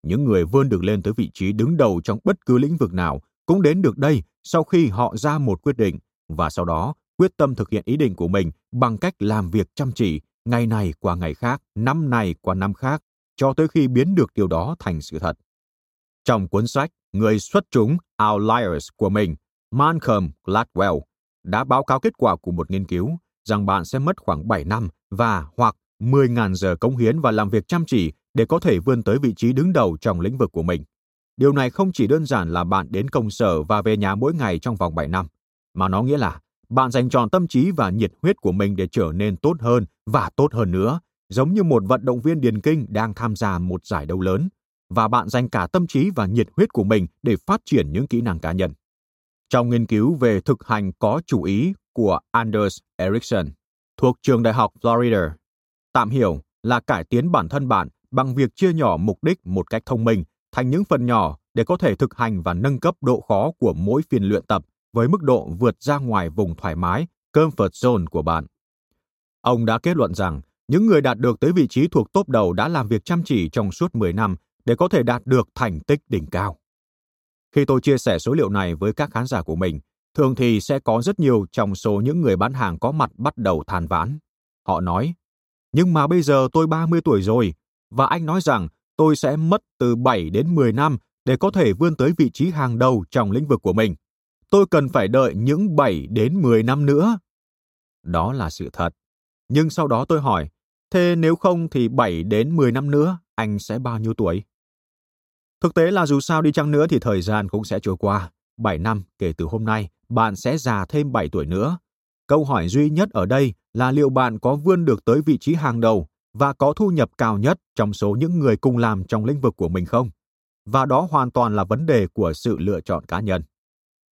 Những 0.02 0.24
người 0.24 0.44
vươn 0.44 0.68
được 0.68 0.84
lên 0.84 1.02
tới 1.02 1.12
vị 1.16 1.30
trí 1.34 1.52
đứng 1.52 1.76
đầu 1.76 2.00
trong 2.04 2.18
bất 2.24 2.46
cứ 2.46 2.58
lĩnh 2.58 2.76
vực 2.76 2.92
nào 2.92 3.20
cũng 3.46 3.62
đến 3.62 3.82
được 3.82 3.98
đây 3.98 4.22
sau 4.42 4.64
khi 4.64 4.88
họ 4.88 5.16
ra 5.16 5.38
một 5.38 5.62
quyết 5.62 5.76
định 5.76 5.98
và 6.28 6.50
sau 6.50 6.64
đó 6.64 6.94
quyết 7.16 7.36
tâm 7.36 7.54
thực 7.54 7.70
hiện 7.70 7.82
ý 7.86 7.96
định 7.96 8.14
của 8.14 8.28
mình 8.28 8.50
bằng 8.72 8.98
cách 8.98 9.14
làm 9.18 9.50
việc 9.50 9.68
chăm 9.74 9.92
chỉ, 9.92 10.20
ngày 10.44 10.66
này 10.66 10.92
qua 11.00 11.14
ngày 11.16 11.34
khác, 11.34 11.62
năm 11.74 12.10
này 12.10 12.34
qua 12.40 12.54
năm 12.54 12.74
khác, 12.74 13.02
cho 13.36 13.52
tới 13.52 13.68
khi 13.68 13.88
biến 13.88 14.14
được 14.14 14.30
điều 14.34 14.46
đó 14.46 14.76
thành 14.78 15.00
sự 15.00 15.18
thật. 15.18 15.38
Trong 16.24 16.48
cuốn 16.48 16.66
sách 16.66 16.90
Người 17.12 17.38
xuất 17.38 17.64
chúng 17.70 17.96
Outliers 18.32 18.88
của 18.96 19.08
mình, 19.08 19.36
Malcolm 19.70 20.30
Gladwell 20.44 21.00
đã 21.44 21.64
báo 21.64 21.84
cáo 21.84 22.00
kết 22.00 22.12
quả 22.16 22.36
của 22.36 22.52
một 22.52 22.70
nghiên 22.70 22.86
cứu 22.86 23.10
rằng 23.48 23.66
bạn 23.66 23.84
sẽ 23.84 23.98
mất 23.98 24.20
khoảng 24.20 24.48
7 24.48 24.64
năm 24.64 24.88
và 25.10 25.46
hoặc 25.56 25.76
10.000 26.00 26.54
giờ 26.54 26.76
cống 26.76 26.96
hiến 26.96 27.20
và 27.20 27.30
làm 27.30 27.48
việc 27.48 27.68
chăm 27.68 27.84
chỉ 27.86 28.12
để 28.34 28.44
có 28.46 28.60
thể 28.60 28.78
vươn 28.78 29.02
tới 29.02 29.18
vị 29.18 29.34
trí 29.36 29.52
đứng 29.52 29.72
đầu 29.72 29.96
trong 30.00 30.20
lĩnh 30.20 30.38
vực 30.38 30.52
của 30.52 30.62
mình. 30.62 30.84
Điều 31.36 31.52
này 31.52 31.70
không 31.70 31.92
chỉ 31.92 32.06
đơn 32.06 32.26
giản 32.26 32.52
là 32.52 32.64
bạn 32.64 32.86
đến 32.90 33.08
công 33.08 33.30
sở 33.30 33.62
và 33.62 33.82
về 33.82 33.96
nhà 33.96 34.14
mỗi 34.14 34.34
ngày 34.34 34.58
trong 34.58 34.76
vòng 34.76 34.94
7 34.94 35.08
năm, 35.08 35.26
mà 35.74 35.88
nó 35.88 36.02
nghĩa 36.02 36.18
là 36.18 36.40
bạn 36.68 36.90
dành 36.90 37.10
trọn 37.10 37.30
tâm 37.30 37.48
trí 37.48 37.70
và 37.70 37.90
nhiệt 37.90 38.12
huyết 38.22 38.36
của 38.36 38.52
mình 38.52 38.76
để 38.76 38.86
trở 38.92 39.12
nên 39.14 39.36
tốt 39.36 39.56
hơn 39.60 39.84
và 40.06 40.30
tốt 40.36 40.54
hơn 40.54 40.70
nữa, 40.70 41.00
giống 41.28 41.54
như 41.54 41.62
một 41.62 41.82
vận 41.86 42.04
động 42.04 42.20
viên 42.20 42.40
điền 42.40 42.60
kinh 42.60 42.86
đang 42.88 43.14
tham 43.14 43.36
gia 43.36 43.58
một 43.58 43.86
giải 43.86 44.06
đấu 44.06 44.20
lớn, 44.20 44.48
và 44.90 45.08
bạn 45.08 45.28
dành 45.28 45.50
cả 45.50 45.66
tâm 45.72 45.86
trí 45.86 46.10
và 46.10 46.26
nhiệt 46.26 46.46
huyết 46.56 46.72
của 46.72 46.84
mình 46.84 47.06
để 47.22 47.36
phát 47.46 47.60
triển 47.64 47.92
những 47.92 48.06
kỹ 48.06 48.20
năng 48.20 48.38
cá 48.38 48.52
nhân. 48.52 48.72
Trong 49.50 49.70
nghiên 49.70 49.86
cứu 49.86 50.14
về 50.14 50.40
thực 50.40 50.66
hành 50.66 50.92
có 50.98 51.20
chủ 51.26 51.42
ý 51.42 51.72
của 51.92 52.18
Anders 52.30 52.78
Ericsson 52.96 53.46
thuộc 53.96 54.16
trường 54.22 54.42
đại 54.42 54.54
học 54.54 54.72
Florida, 54.82 55.30
tạm 55.92 56.10
hiểu 56.10 56.40
là 56.62 56.80
cải 56.80 57.04
tiến 57.04 57.32
bản 57.32 57.48
thân 57.48 57.68
bạn 57.68 57.88
bằng 58.10 58.34
việc 58.34 58.50
chia 58.56 58.72
nhỏ 58.72 58.96
mục 58.96 59.18
đích 59.22 59.46
một 59.46 59.70
cách 59.70 59.82
thông 59.86 60.04
minh 60.04 60.24
thành 60.52 60.70
những 60.70 60.84
phần 60.84 61.06
nhỏ 61.06 61.36
để 61.54 61.64
có 61.64 61.76
thể 61.76 61.94
thực 61.94 62.16
hành 62.16 62.42
và 62.42 62.54
nâng 62.54 62.80
cấp 62.80 62.94
độ 63.00 63.20
khó 63.28 63.50
của 63.58 63.72
mỗi 63.72 64.02
phiên 64.10 64.22
luyện 64.22 64.46
tập 64.46 64.64
với 64.92 65.08
mức 65.08 65.22
độ 65.22 65.48
vượt 65.58 65.82
ra 65.82 65.98
ngoài 65.98 66.30
vùng 66.30 66.56
thoải 66.56 66.76
mái, 66.76 67.06
comfort 67.32 67.68
zone 67.68 68.06
của 68.06 68.22
bạn. 68.22 68.46
Ông 69.40 69.66
đã 69.66 69.78
kết 69.78 69.96
luận 69.96 70.14
rằng 70.14 70.40
những 70.68 70.86
người 70.86 71.00
đạt 71.00 71.18
được 71.18 71.40
tới 71.40 71.52
vị 71.52 71.66
trí 71.68 71.88
thuộc 71.88 72.12
top 72.12 72.28
đầu 72.28 72.52
đã 72.52 72.68
làm 72.68 72.88
việc 72.88 73.04
chăm 73.04 73.22
chỉ 73.24 73.48
trong 73.48 73.72
suốt 73.72 73.94
10 73.94 74.12
năm 74.12 74.36
để 74.64 74.74
có 74.74 74.88
thể 74.88 75.02
đạt 75.02 75.22
được 75.24 75.48
thành 75.54 75.80
tích 75.80 76.00
đỉnh 76.08 76.26
cao. 76.26 76.59
Khi 77.54 77.64
tôi 77.64 77.80
chia 77.80 77.98
sẻ 77.98 78.18
số 78.18 78.32
liệu 78.32 78.48
này 78.48 78.74
với 78.74 78.92
các 78.92 79.10
khán 79.12 79.26
giả 79.26 79.42
của 79.42 79.56
mình, 79.56 79.80
thường 80.14 80.34
thì 80.34 80.60
sẽ 80.60 80.78
có 80.78 81.02
rất 81.02 81.18
nhiều 81.18 81.46
trong 81.52 81.74
số 81.74 82.00
những 82.00 82.20
người 82.20 82.36
bán 82.36 82.52
hàng 82.52 82.78
có 82.78 82.92
mặt 82.92 83.10
bắt 83.16 83.36
đầu 83.36 83.64
than 83.66 83.86
vãn. 83.86 84.18
Họ 84.66 84.80
nói, 84.80 85.14
nhưng 85.72 85.92
mà 85.92 86.06
bây 86.06 86.22
giờ 86.22 86.48
tôi 86.52 86.66
30 86.66 87.00
tuổi 87.04 87.22
rồi, 87.22 87.54
và 87.90 88.06
anh 88.06 88.26
nói 88.26 88.40
rằng 88.40 88.68
tôi 88.96 89.16
sẽ 89.16 89.36
mất 89.36 89.60
từ 89.78 89.96
7 89.96 90.30
đến 90.30 90.54
10 90.54 90.72
năm 90.72 90.98
để 91.24 91.36
có 91.36 91.50
thể 91.50 91.72
vươn 91.72 91.96
tới 91.96 92.12
vị 92.18 92.30
trí 92.30 92.50
hàng 92.50 92.78
đầu 92.78 93.04
trong 93.10 93.30
lĩnh 93.30 93.46
vực 93.46 93.62
của 93.62 93.72
mình 93.72 93.94
tôi 94.50 94.66
cần 94.70 94.88
phải 94.88 95.08
đợi 95.08 95.34
những 95.34 95.76
7 95.76 96.06
đến 96.10 96.42
10 96.42 96.62
năm 96.62 96.86
nữa. 96.86 97.18
Đó 98.02 98.32
là 98.32 98.50
sự 98.50 98.70
thật. 98.72 98.94
Nhưng 99.48 99.70
sau 99.70 99.88
đó 99.88 100.04
tôi 100.04 100.20
hỏi, 100.20 100.48
thế 100.90 101.14
nếu 101.16 101.36
không 101.36 101.68
thì 101.68 101.88
7 101.88 102.22
đến 102.22 102.56
10 102.56 102.72
năm 102.72 102.90
nữa, 102.90 103.18
anh 103.34 103.58
sẽ 103.58 103.78
bao 103.78 103.98
nhiêu 103.98 104.14
tuổi? 104.14 104.42
Thực 105.60 105.74
tế 105.74 105.90
là 105.90 106.06
dù 106.06 106.20
sao 106.20 106.42
đi 106.42 106.52
chăng 106.52 106.70
nữa 106.70 106.86
thì 106.86 106.98
thời 106.98 107.22
gian 107.22 107.48
cũng 107.48 107.64
sẽ 107.64 107.80
trôi 107.80 107.96
qua, 107.96 108.30
7 108.56 108.78
năm 108.78 109.02
kể 109.18 109.32
từ 109.36 109.44
hôm 109.44 109.64
nay, 109.64 109.88
bạn 110.08 110.36
sẽ 110.36 110.58
già 110.58 110.84
thêm 110.88 111.12
7 111.12 111.28
tuổi 111.28 111.46
nữa. 111.46 111.78
Câu 112.26 112.44
hỏi 112.44 112.68
duy 112.68 112.90
nhất 112.90 113.10
ở 113.10 113.26
đây 113.26 113.54
là 113.72 113.90
liệu 113.90 114.10
bạn 114.10 114.38
có 114.38 114.54
vươn 114.54 114.84
được 114.84 115.04
tới 115.04 115.20
vị 115.26 115.38
trí 115.38 115.54
hàng 115.54 115.80
đầu 115.80 116.06
và 116.32 116.52
có 116.52 116.72
thu 116.76 116.88
nhập 116.88 117.10
cao 117.18 117.38
nhất 117.38 117.58
trong 117.74 117.92
số 117.92 118.16
những 118.18 118.38
người 118.38 118.56
cùng 118.56 118.78
làm 118.78 119.04
trong 119.04 119.24
lĩnh 119.24 119.40
vực 119.40 119.56
của 119.56 119.68
mình 119.68 119.86
không? 119.86 120.10
Và 120.66 120.86
đó 120.86 121.08
hoàn 121.10 121.30
toàn 121.30 121.56
là 121.56 121.64
vấn 121.64 121.86
đề 121.86 122.06
của 122.06 122.32
sự 122.32 122.58
lựa 122.58 122.80
chọn 122.80 123.04
cá 123.04 123.20
nhân. 123.20 123.42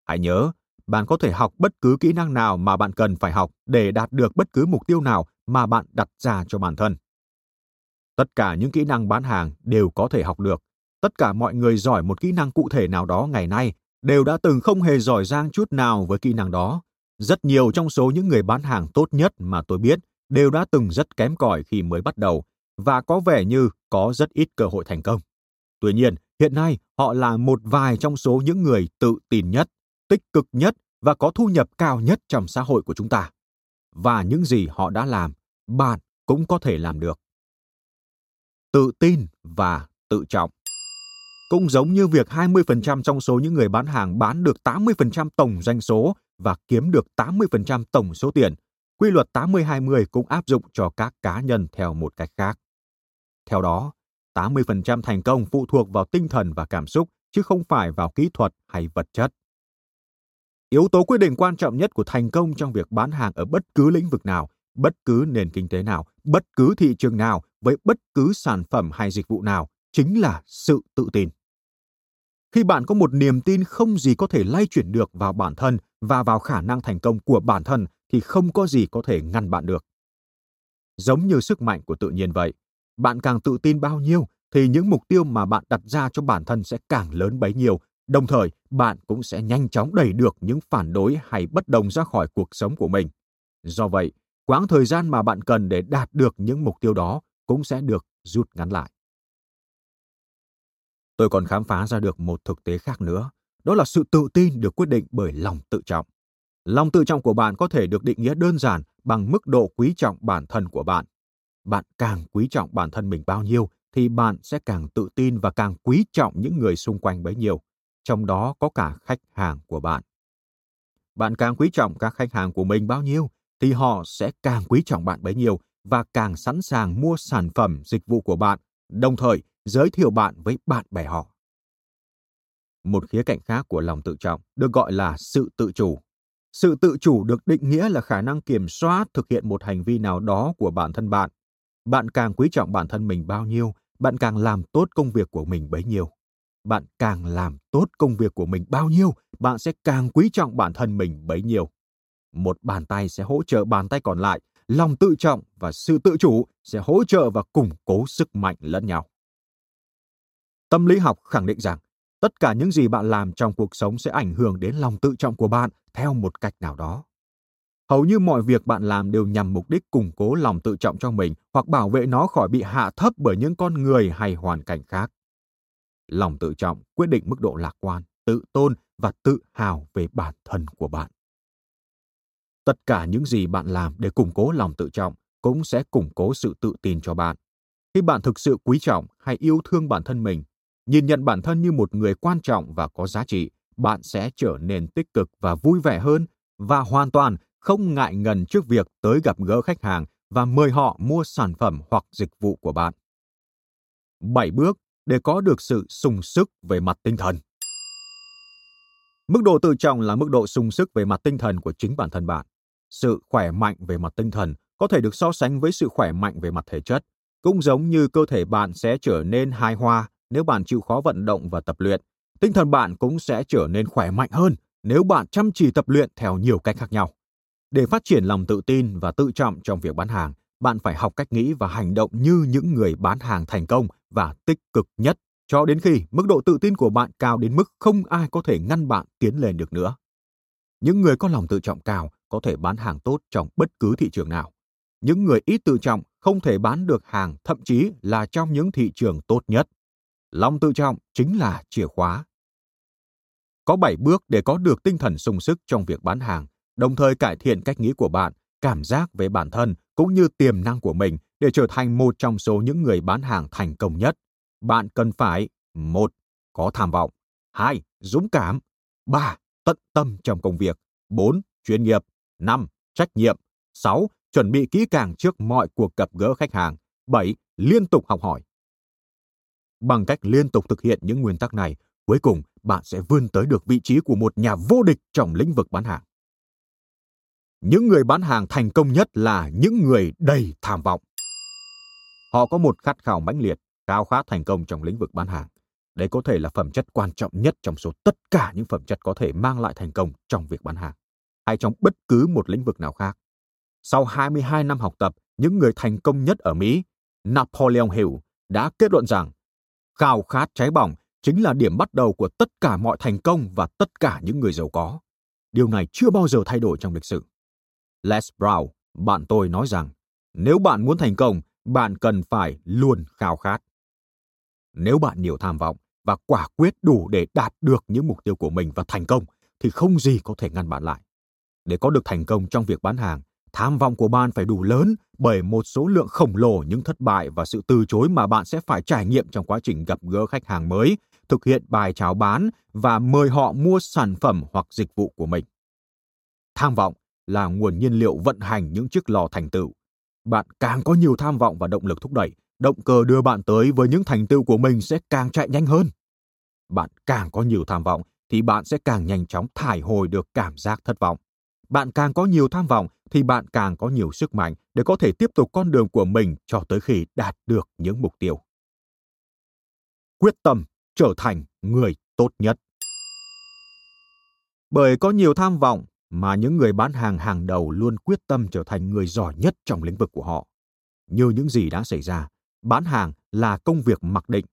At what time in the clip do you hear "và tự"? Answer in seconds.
39.43-40.23, 178.97-179.39, 228.99-229.31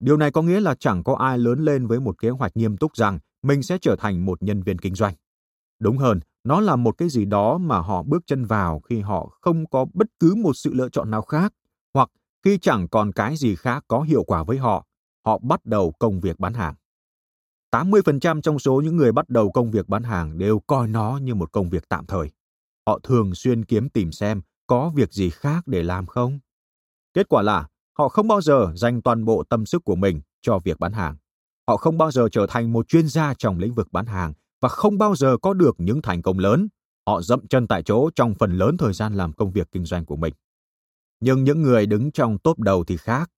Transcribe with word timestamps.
Điều 0.00 0.16
này 0.16 0.30
có 0.30 0.42
nghĩa 0.42 0.60
là 0.60 0.74
chẳng 0.74 1.04
có 1.04 1.14
ai 1.14 1.38
lớn 1.38 1.64
lên 1.64 1.86
với 1.86 2.00
một 2.00 2.18
kế 2.18 2.30
hoạch 2.30 2.56
nghiêm 2.56 2.76
túc 2.76 2.96
rằng 2.96 3.18
mình 3.42 3.62
sẽ 3.62 3.78
trở 3.80 3.96
thành 3.96 4.24
một 4.24 4.42
nhân 4.42 4.62
viên 4.62 4.78
kinh 4.78 4.94
doanh. 4.94 5.14
Đúng 5.78 5.98
hơn, 5.98 6.20
nó 6.44 6.60
là 6.60 6.76
một 6.76 6.98
cái 6.98 7.08
gì 7.08 7.24
đó 7.24 7.58
mà 7.58 7.78
họ 7.78 8.02
bước 8.02 8.22
chân 8.26 8.44
vào 8.44 8.80
khi 8.80 9.00
họ 9.00 9.38
không 9.40 9.66
có 9.66 9.86
bất 9.94 10.06
cứ 10.20 10.34
một 10.34 10.52
sự 10.56 10.74
lựa 10.74 10.88
chọn 10.88 11.10
nào 11.10 11.22
khác, 11.22 11.52
hoặc 11.94 12.10
khi 12.44 12.58
chẳng 12.58 12.88
còn 12.88 13.12
cái 13.12 13.36
gì 13.36 13.56
khác 13.56 13.84
có 13.88 14.00
hiệu 14.00 14.24
quả 14.24 14.44
với 14.44 14.58
họ, 14.58 14.86
họ 15.26 15.38
bắt 15.38 15.64
đầu 15.64 15.92
công 15.98 16.20
việc 16.20 16.38
bán 16.40 16.54
hàng. 16.54 16.74
80% 17.70 18.40
trong 18.40 18.58
số 18.58 18.80
những 18.84 18.96
người 18.96 19.12
bắt 19.12 19.28
đầu 19.28 19.50
công 19.50 19.70
việc 19.70 19.88
bán 19.88 20.02
hàng 20.02 20.38
đều 20.38 20.60
coi 20.66 20.88
nó 20.88 21.18
như 21.22 21.34
một 21.34 21.52
công 21.52 21.70
việc 21.70 21.88
tạm 21.88 22.06
thời. 22.06 22.30
Họ 22.86 22.98
thường 23.02 23.34
xuyên 23.34 23.64
kiếm 23.64 23.88
tìm 23.88 24.12
xem 24.12 24.42
có 24.66 24.92
việc 24.94 25.12
gì 25.12 25.30
khác 25.30 25.66
để 25.66 25.82
làm 25.82 26.06
không. 26.06 26.38
Kết 27.14 27.28
quả 27.28 27.42
là 27.42 27.68
họ 27.98 28.08
không 28.08 28.28
bao 28.28 28.40
giờ 28.40 28.72
dành 28.76 29.02
toàn 29.02 29.24
bộ 29.24 29.44
tâm 29.44 29.66
sức 29.66 29.84
của 29.84 29.96
mình 29.96 30.20
cho 30.42 30.58
việc 30.58 30.78
bán 30.78 30.92
hàng. 30.92 31.16
Họ 31.68 31.76
không 31.76 31.98
bao 31.98 32.10
giờ 32.10 32.28
trở 32.32 32.46
thành 32.48 32.72
một 32.72 32.88
chuyên 32.88 33.08
gia 33.08 33.34
trong 33.34 33.58
lĩnh 33.58 33.74
vực 33.74 33.88
bán 33.92 34.06
hàng 34.06 34.32
và 34.60 34.68
không 34.68 34.98
bao 34.98 35.16
giờ 35.16 35.36
có 35.42 35.54
được 35.54 35.74
những 35.78 36.02
thành 36.02 36.22
công 36.22 36.38
lớn. 36.38 36.68
Họ 37.06 37.22
dậm 37.22 37.46
chân 37.46 37.66
tại 37.66 37.82
chỗ 37.82 38.10
trong 38.16 38.34
phần 38.34 38.52
lớn 38.52 38.76
thời 38.76 38.92
gian 38.92 39.14
làm 39.14 39.32
công 39.32 39.52
việc 39.52 39.68
kinh 39.72 39.84
doanh 39.84 40.04
của 40.04 40.16
mình. 40.16 40.34
Nhưng 41.20 41.44
những 41.44 41.62
người 41.62 41.86
đứng 41.86 42.12
trong 42.12 42.38
top 42.38 42.58
đầu 42.58 42.84
thì 42.84 42.96
khác. 42.96 43.30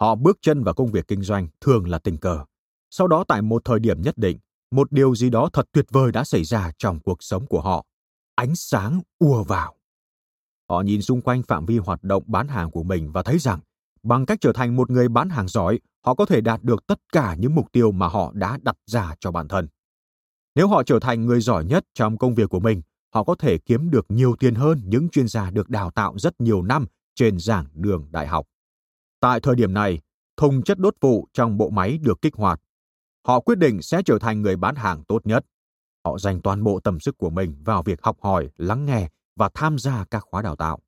Họ 0.00 0.14
bước 0.14 0.38
chân 0.42 0.64
vào 0.64 0.74
công 0.74 0.92
việc 0.92 1.08
kinh 1.08 1.22
doanh 1.22 1.48
thường 1.60 1.88
là 1.88 1.98
tình 1.98 2.16
cờ. 2.16 2.44
Sau 2.90 3.08
đó 3.08 3.24
tại 3.28 3.42
một 3.42 3.62
thời 3.64 3.80
điểm 3.80 4.02
nhất 4.02 4.18
định, 4.18 4.38
một 4.70 4.92
điều 4.92 5.14
gì 5.14 5.30
đó 5.30 5.50
thật 5.52 5.66
tuyệt 5.72 5.86
vời 5.90 6.12
đã 6.12 6.24
xảy 6.24 6.44
ra 6.44 6.72
trong 6.78 7.00
cuộc 7.00 7.22
sống 7.22 7.46
của 7.46 7.60
họ. 7.60 7.84
Ánh 8.34 8.56
sáng 8.56 9.00
ùa 9.18 9.44
vào. 9.44 9.74
Họ 10.70 10.80
nhìn 10.80 11.02
xung 11.02 11.20
quanh 11.20 11.42
phạm 11.42 11.66
vi 11.66 11.78
hoạt 11.78 12.04
động 12.04 12.22
bán 12.26 12.48
hàng 12.48 12.70
của 12.70 12.82
mình 12.82 13.12
và 13.12 13.22
thấy 13.22 13.38
rằng 13.38 13.60
bằng 14.02 14.26
cách 14.26 14.38
trở 14.40 14.52
thành 14.52 14.76
một 14.76 14.90
người 14.90 15.08
bán 15.08 15.28
hàng 15.30 15.48
giỏi, 15.48 15.80
họ 16.04 16.14
có 16.14 16.24
thể 16.26 16.40
đạt 16.40 16.62
được 16.62 16.86
tất 16.86 16.98
cả 17.12 17.34
những 17.38 17.54
mục 17.54 17.72
tiêu 17.72 17.92
mà 17.92 18.08
họ 18.08 18.32
đã 18.34 18.58
đặt 18.62 18.76
ra 18.86 19.14
cho 19.20 19.30
bản 19.30 19.48
thân. 19.48 19.68
Nếu 20.58 20.68
họ 20.68 20.82
trở 20.82 20.98
thành 21.00 21.26
người 21.26 21.40
giỏi 21.40 21.64
nhất 21.64 21.84
trong 21.94 22.18
công 22.18 22.34
việc 22.34 22.50
của 22.50 22.60
mình, 22.60 22.82
họ 23.14 23.24
có 23.24 23.34
thể 23.34 23.58
kiếm 23.58 23.90
được 23.90 24.06
nhiều 24.08 24.36
tiền 24.38 24.54
hơn 24.54 24.80
những 24.84 25.08
chuyên 25.08 25.28
gia 25.28 25.50
được 25.50 25.68
đào 25.68 25.90
tạo 25.90 26.14
rất 26.18 26.40
nhiều 26.40 26.62
năm 26.62 26.86
trên 27.14 27.38
giảng 27.38 27.66
đường 27.74 28.06
đại 28.10 28.26
học. 28.26 28.46
Tại 29.20 29.40
thời 29.40 29.54
điểm 29.54 29.74
này, 29.74 30.00
thùng 30.36 30.62
chất 30.62 30.78
đốt 30.78 30.94
vụ 31.00 31.28
trong 31.32 31.58
bộ 31.58 31.70
máy 31.70 31.98
được 31.98 32.22
kích 32.22 32.34
hoạt. 32.34 32.60
Họ 33.26 33.40
quyết 33.40 33.58
định 33.58 33.82
sẽ 33.82 34.02
trở 34.04 34.18
thành 34.18 34.42
người 34.42 34.56
bán 34.56 34.74
hàng 34.74 35.04
tốt 35.04 35.26
nhất. 35.26 35.46
Họ 36.04 36.18
dành 36.18 36.40
toàn 36.42 36.64
bộ 36.64 36.80
tâm 36.80 37.00
sức 37.00 37.18
của 37.18 37.30
mình 37.30 37.56
vào 37.64 37.82
việc 37.82 38.02
học 38.02 38.16
hỏi, 38.20 38.50
lắng 38.56 38.86
nghe 38.86 39.08
và 39.36 39.50
tham 39.54 39.78
gia 39.78 40.04
các 40.04 40.24
khóa 40.30 40.42
đào 40.42 40.56
tạo. 40.56 40.78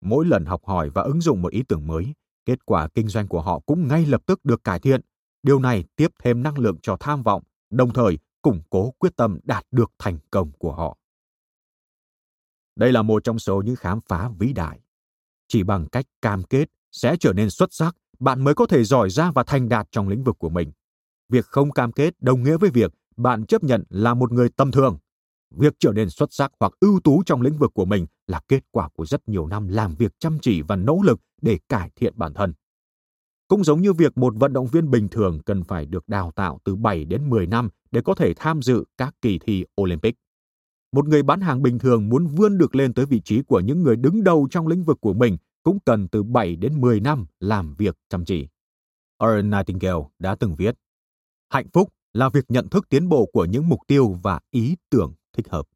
Mỗi 0.00 0.26
lần 0.26 0.44
học 0.44 0.60
hỏi 0.64 0.90
và 0.90 1.02
ứng 1.02 1.20
dụng 1.20 1.42
một 1.42 1.52
ý 1.52 1.62
tưởng 1.68 1.86
mới, 1.86 2.14
kết 2.46 2.66
quả 2.66 2.88
kinh 2.94 3.08
doanh 3.08 3.28
của 3.28 3.40
họ 3.40 3.60
cũng 3.66 3.88
ngay 3.88 4.06
lập 4.06 4.22
tức 4.26 4.44
được 4.44 4.64
cải 4.64 4.80
thiện. 4.80 5.00
Điều 5.42 5.58
này 5.58 5.84
tiếp 5.96 6.08
thêm 6.22 6.42
năng 6.42 6.58
lượng 6.58 6.76
cho 6.82 6.96
tham 7.00 7.22
vọng, 7.22 7.42
đồng 7.70 7.92
thời 7.92 8.18
củng 8.42 8.62
cố 8.70 8.90
quyết 8.90 9.16
tâm 9.16 9.38
đạt 9.42 9.66
được 9.70 9.92
thành 9.98 10.18
công 10.30 10.52
của 10.58 10.72
họ. 10.72 10.98
Đây 12.76 12.92
là 12.92 13.02
một 13.02 13.24
trong 13.24 13.38
số 13.38 13.62
những 13.62 13.76
khám 13.76 14.00
phá 14.08 14.30
vĩ 14.38 14.52
đại. 14.52 14.80
Chỉ 15.48 15.62
bằng 15.62 15.88
cách 15.88 16.06
cam 16.22 16.42
kết 16.42 16.68
sẽ 16.92 17.16
trở 17.20 17.32
nên 17.32 17.50
xuất 17.50 17.72
sắc, 17.72 17.96
bạn 18.18 18.44
mới 18.44 18.54
có 18.54 18.66
thể 18.66 18.84
giỏi 18.84 19.10
ra 19.10 19.30
và 19.30 19.44
thành 19.46 19.68
đạt 19.68 19.88
trong 19.90 20.08
lĩnh 20.08 20.24
vực 20.24 20.36
của 20.38 20.48
mình. 20.48 20.72
Việc 21.28 21.46
không 21.46 21.70
cam 21.70 21.92
kết 21.92 22.14
đồng 22.20 22.42
nghĩa 22.42 22.56
với 22.56 22.70
việc 22.70 22.92
bạn 23.16 23.46
chấp 23.46 23.64
nhận 23.64 23.84
là 23.88 24.14
một 24.14 24.32
người 24.32 24.48
tầm 24.48 24.70
thường. 24.70 24.98
Việc 25.50 25.74
trở 25.78 25.92
nên 25.92 26.10
xuất 26.10 26.32
sắc 26.32 26.52
hoặc 26.60 26.72
ưu 26.80 27.00
tú 27.00 27.22
trong 27.26 27.42
lĩnh 27.42 27.58
vực 27.58 27.70
của 27.74 27.84
mình 27.84 28.06
là 28.26 28.40
kết 28.48 28.64
quả 28.70 28.88
của 28.88 29.06
rất 29.06 29.28
nhiều 29.28 29.46
năm 29.46 29.68
làm 29.68 29.94
việc 29.94 30.12
chăm 30.18 30.38
chỉ 30.42 30.62
và 30.62 30.76
nỗ 30.76 31.00
lực 31.04 31.20
để 31.42 31.58
cải 31.68 31.90
thiện 31.96 32.12
bản 32.16 32.34
thân. 32.34 32.52
Cũng 33.52 33.64
giống 33.64 33.82
như 33.82 33.92
việc 33.92 34.18
một 34.18 34.34
vận 34.36 34.52
động 34.52 34.66
viên 34.66 34.90
bình 34.90 35.08
thường 35.08 35.40
cần 35.46 35.64
phải 35.64 35.86
được 35.86 36.08
đào 36.08 36.32
tạo 36.36 36.58
từ 36.64 36.76
7 36.76 37.04
đến 37.04 37.30
10 37.30 37.46
năm 37.46 37.68
để 37.90 38.00
có 38.04 38.14
thể 38.14 38.34
tham 38.36 38.62
dự 38.62 38.84
các 38.96 39.14
kỳ 39.22 39.38
thi 39.38 39.64
Olympic. 39.80 40.14
Một 40.92 41.08
người 41.08 41.22
bán 41.22 41.40
hàng 41.40 41.62
bình 41.62 41.78
thường 41.78 42.08
muốn 42.08 42.26
vươn 42.26 42.58
được 42.58 42.74
lên 42.74 42.94
tới 42.94 43.06
vị 43.06 43.20
trí 43.24 43.42
của 43.42 43.60
những 43.60 43.82
người 43.82 43.96
đứng 43.96 44.24
đầu 44.24 44.48
trong 44.50 44.66
lĩnh 44.66 44.82
vực 44.82 44.98
của 45.00 45.12
mình 45.12 45.36
cũng 45.62 45.78
cần 45.84 46.08
từ 46.08 46.22
7 46.22 46.56
đến 46.56 46.80
10 46.80 47.00
năm 47.00 47.26
làm 47.40 47.74
việc 47.74 47.96
chăm 48.08 48.24
chỉ. 48.24 48.48
Earl 49.18 49.42
Nightingale 49.42 50.04
đã 50.18 50.34
từng 50.34 50.56
viết, 50.56 50.74
Hạnh 51.48 51.68
phúc 51.72 51.92
là 52.12 52.28
việc 52.28 52.44
nhận 52.48 52.68
thức 52.68 52.88
tiến 52.88 53.08
bộ 53.08 53.26
của 53.32 53.44
những 53.44 53.68
mục 53.68 53.80
tiêu 53.86 54.18
và 54.22 54.40
ý 54.50 54.76
tưởng 54.90 55.14
thích 55.32 55.48
hợp. 55.48 55.68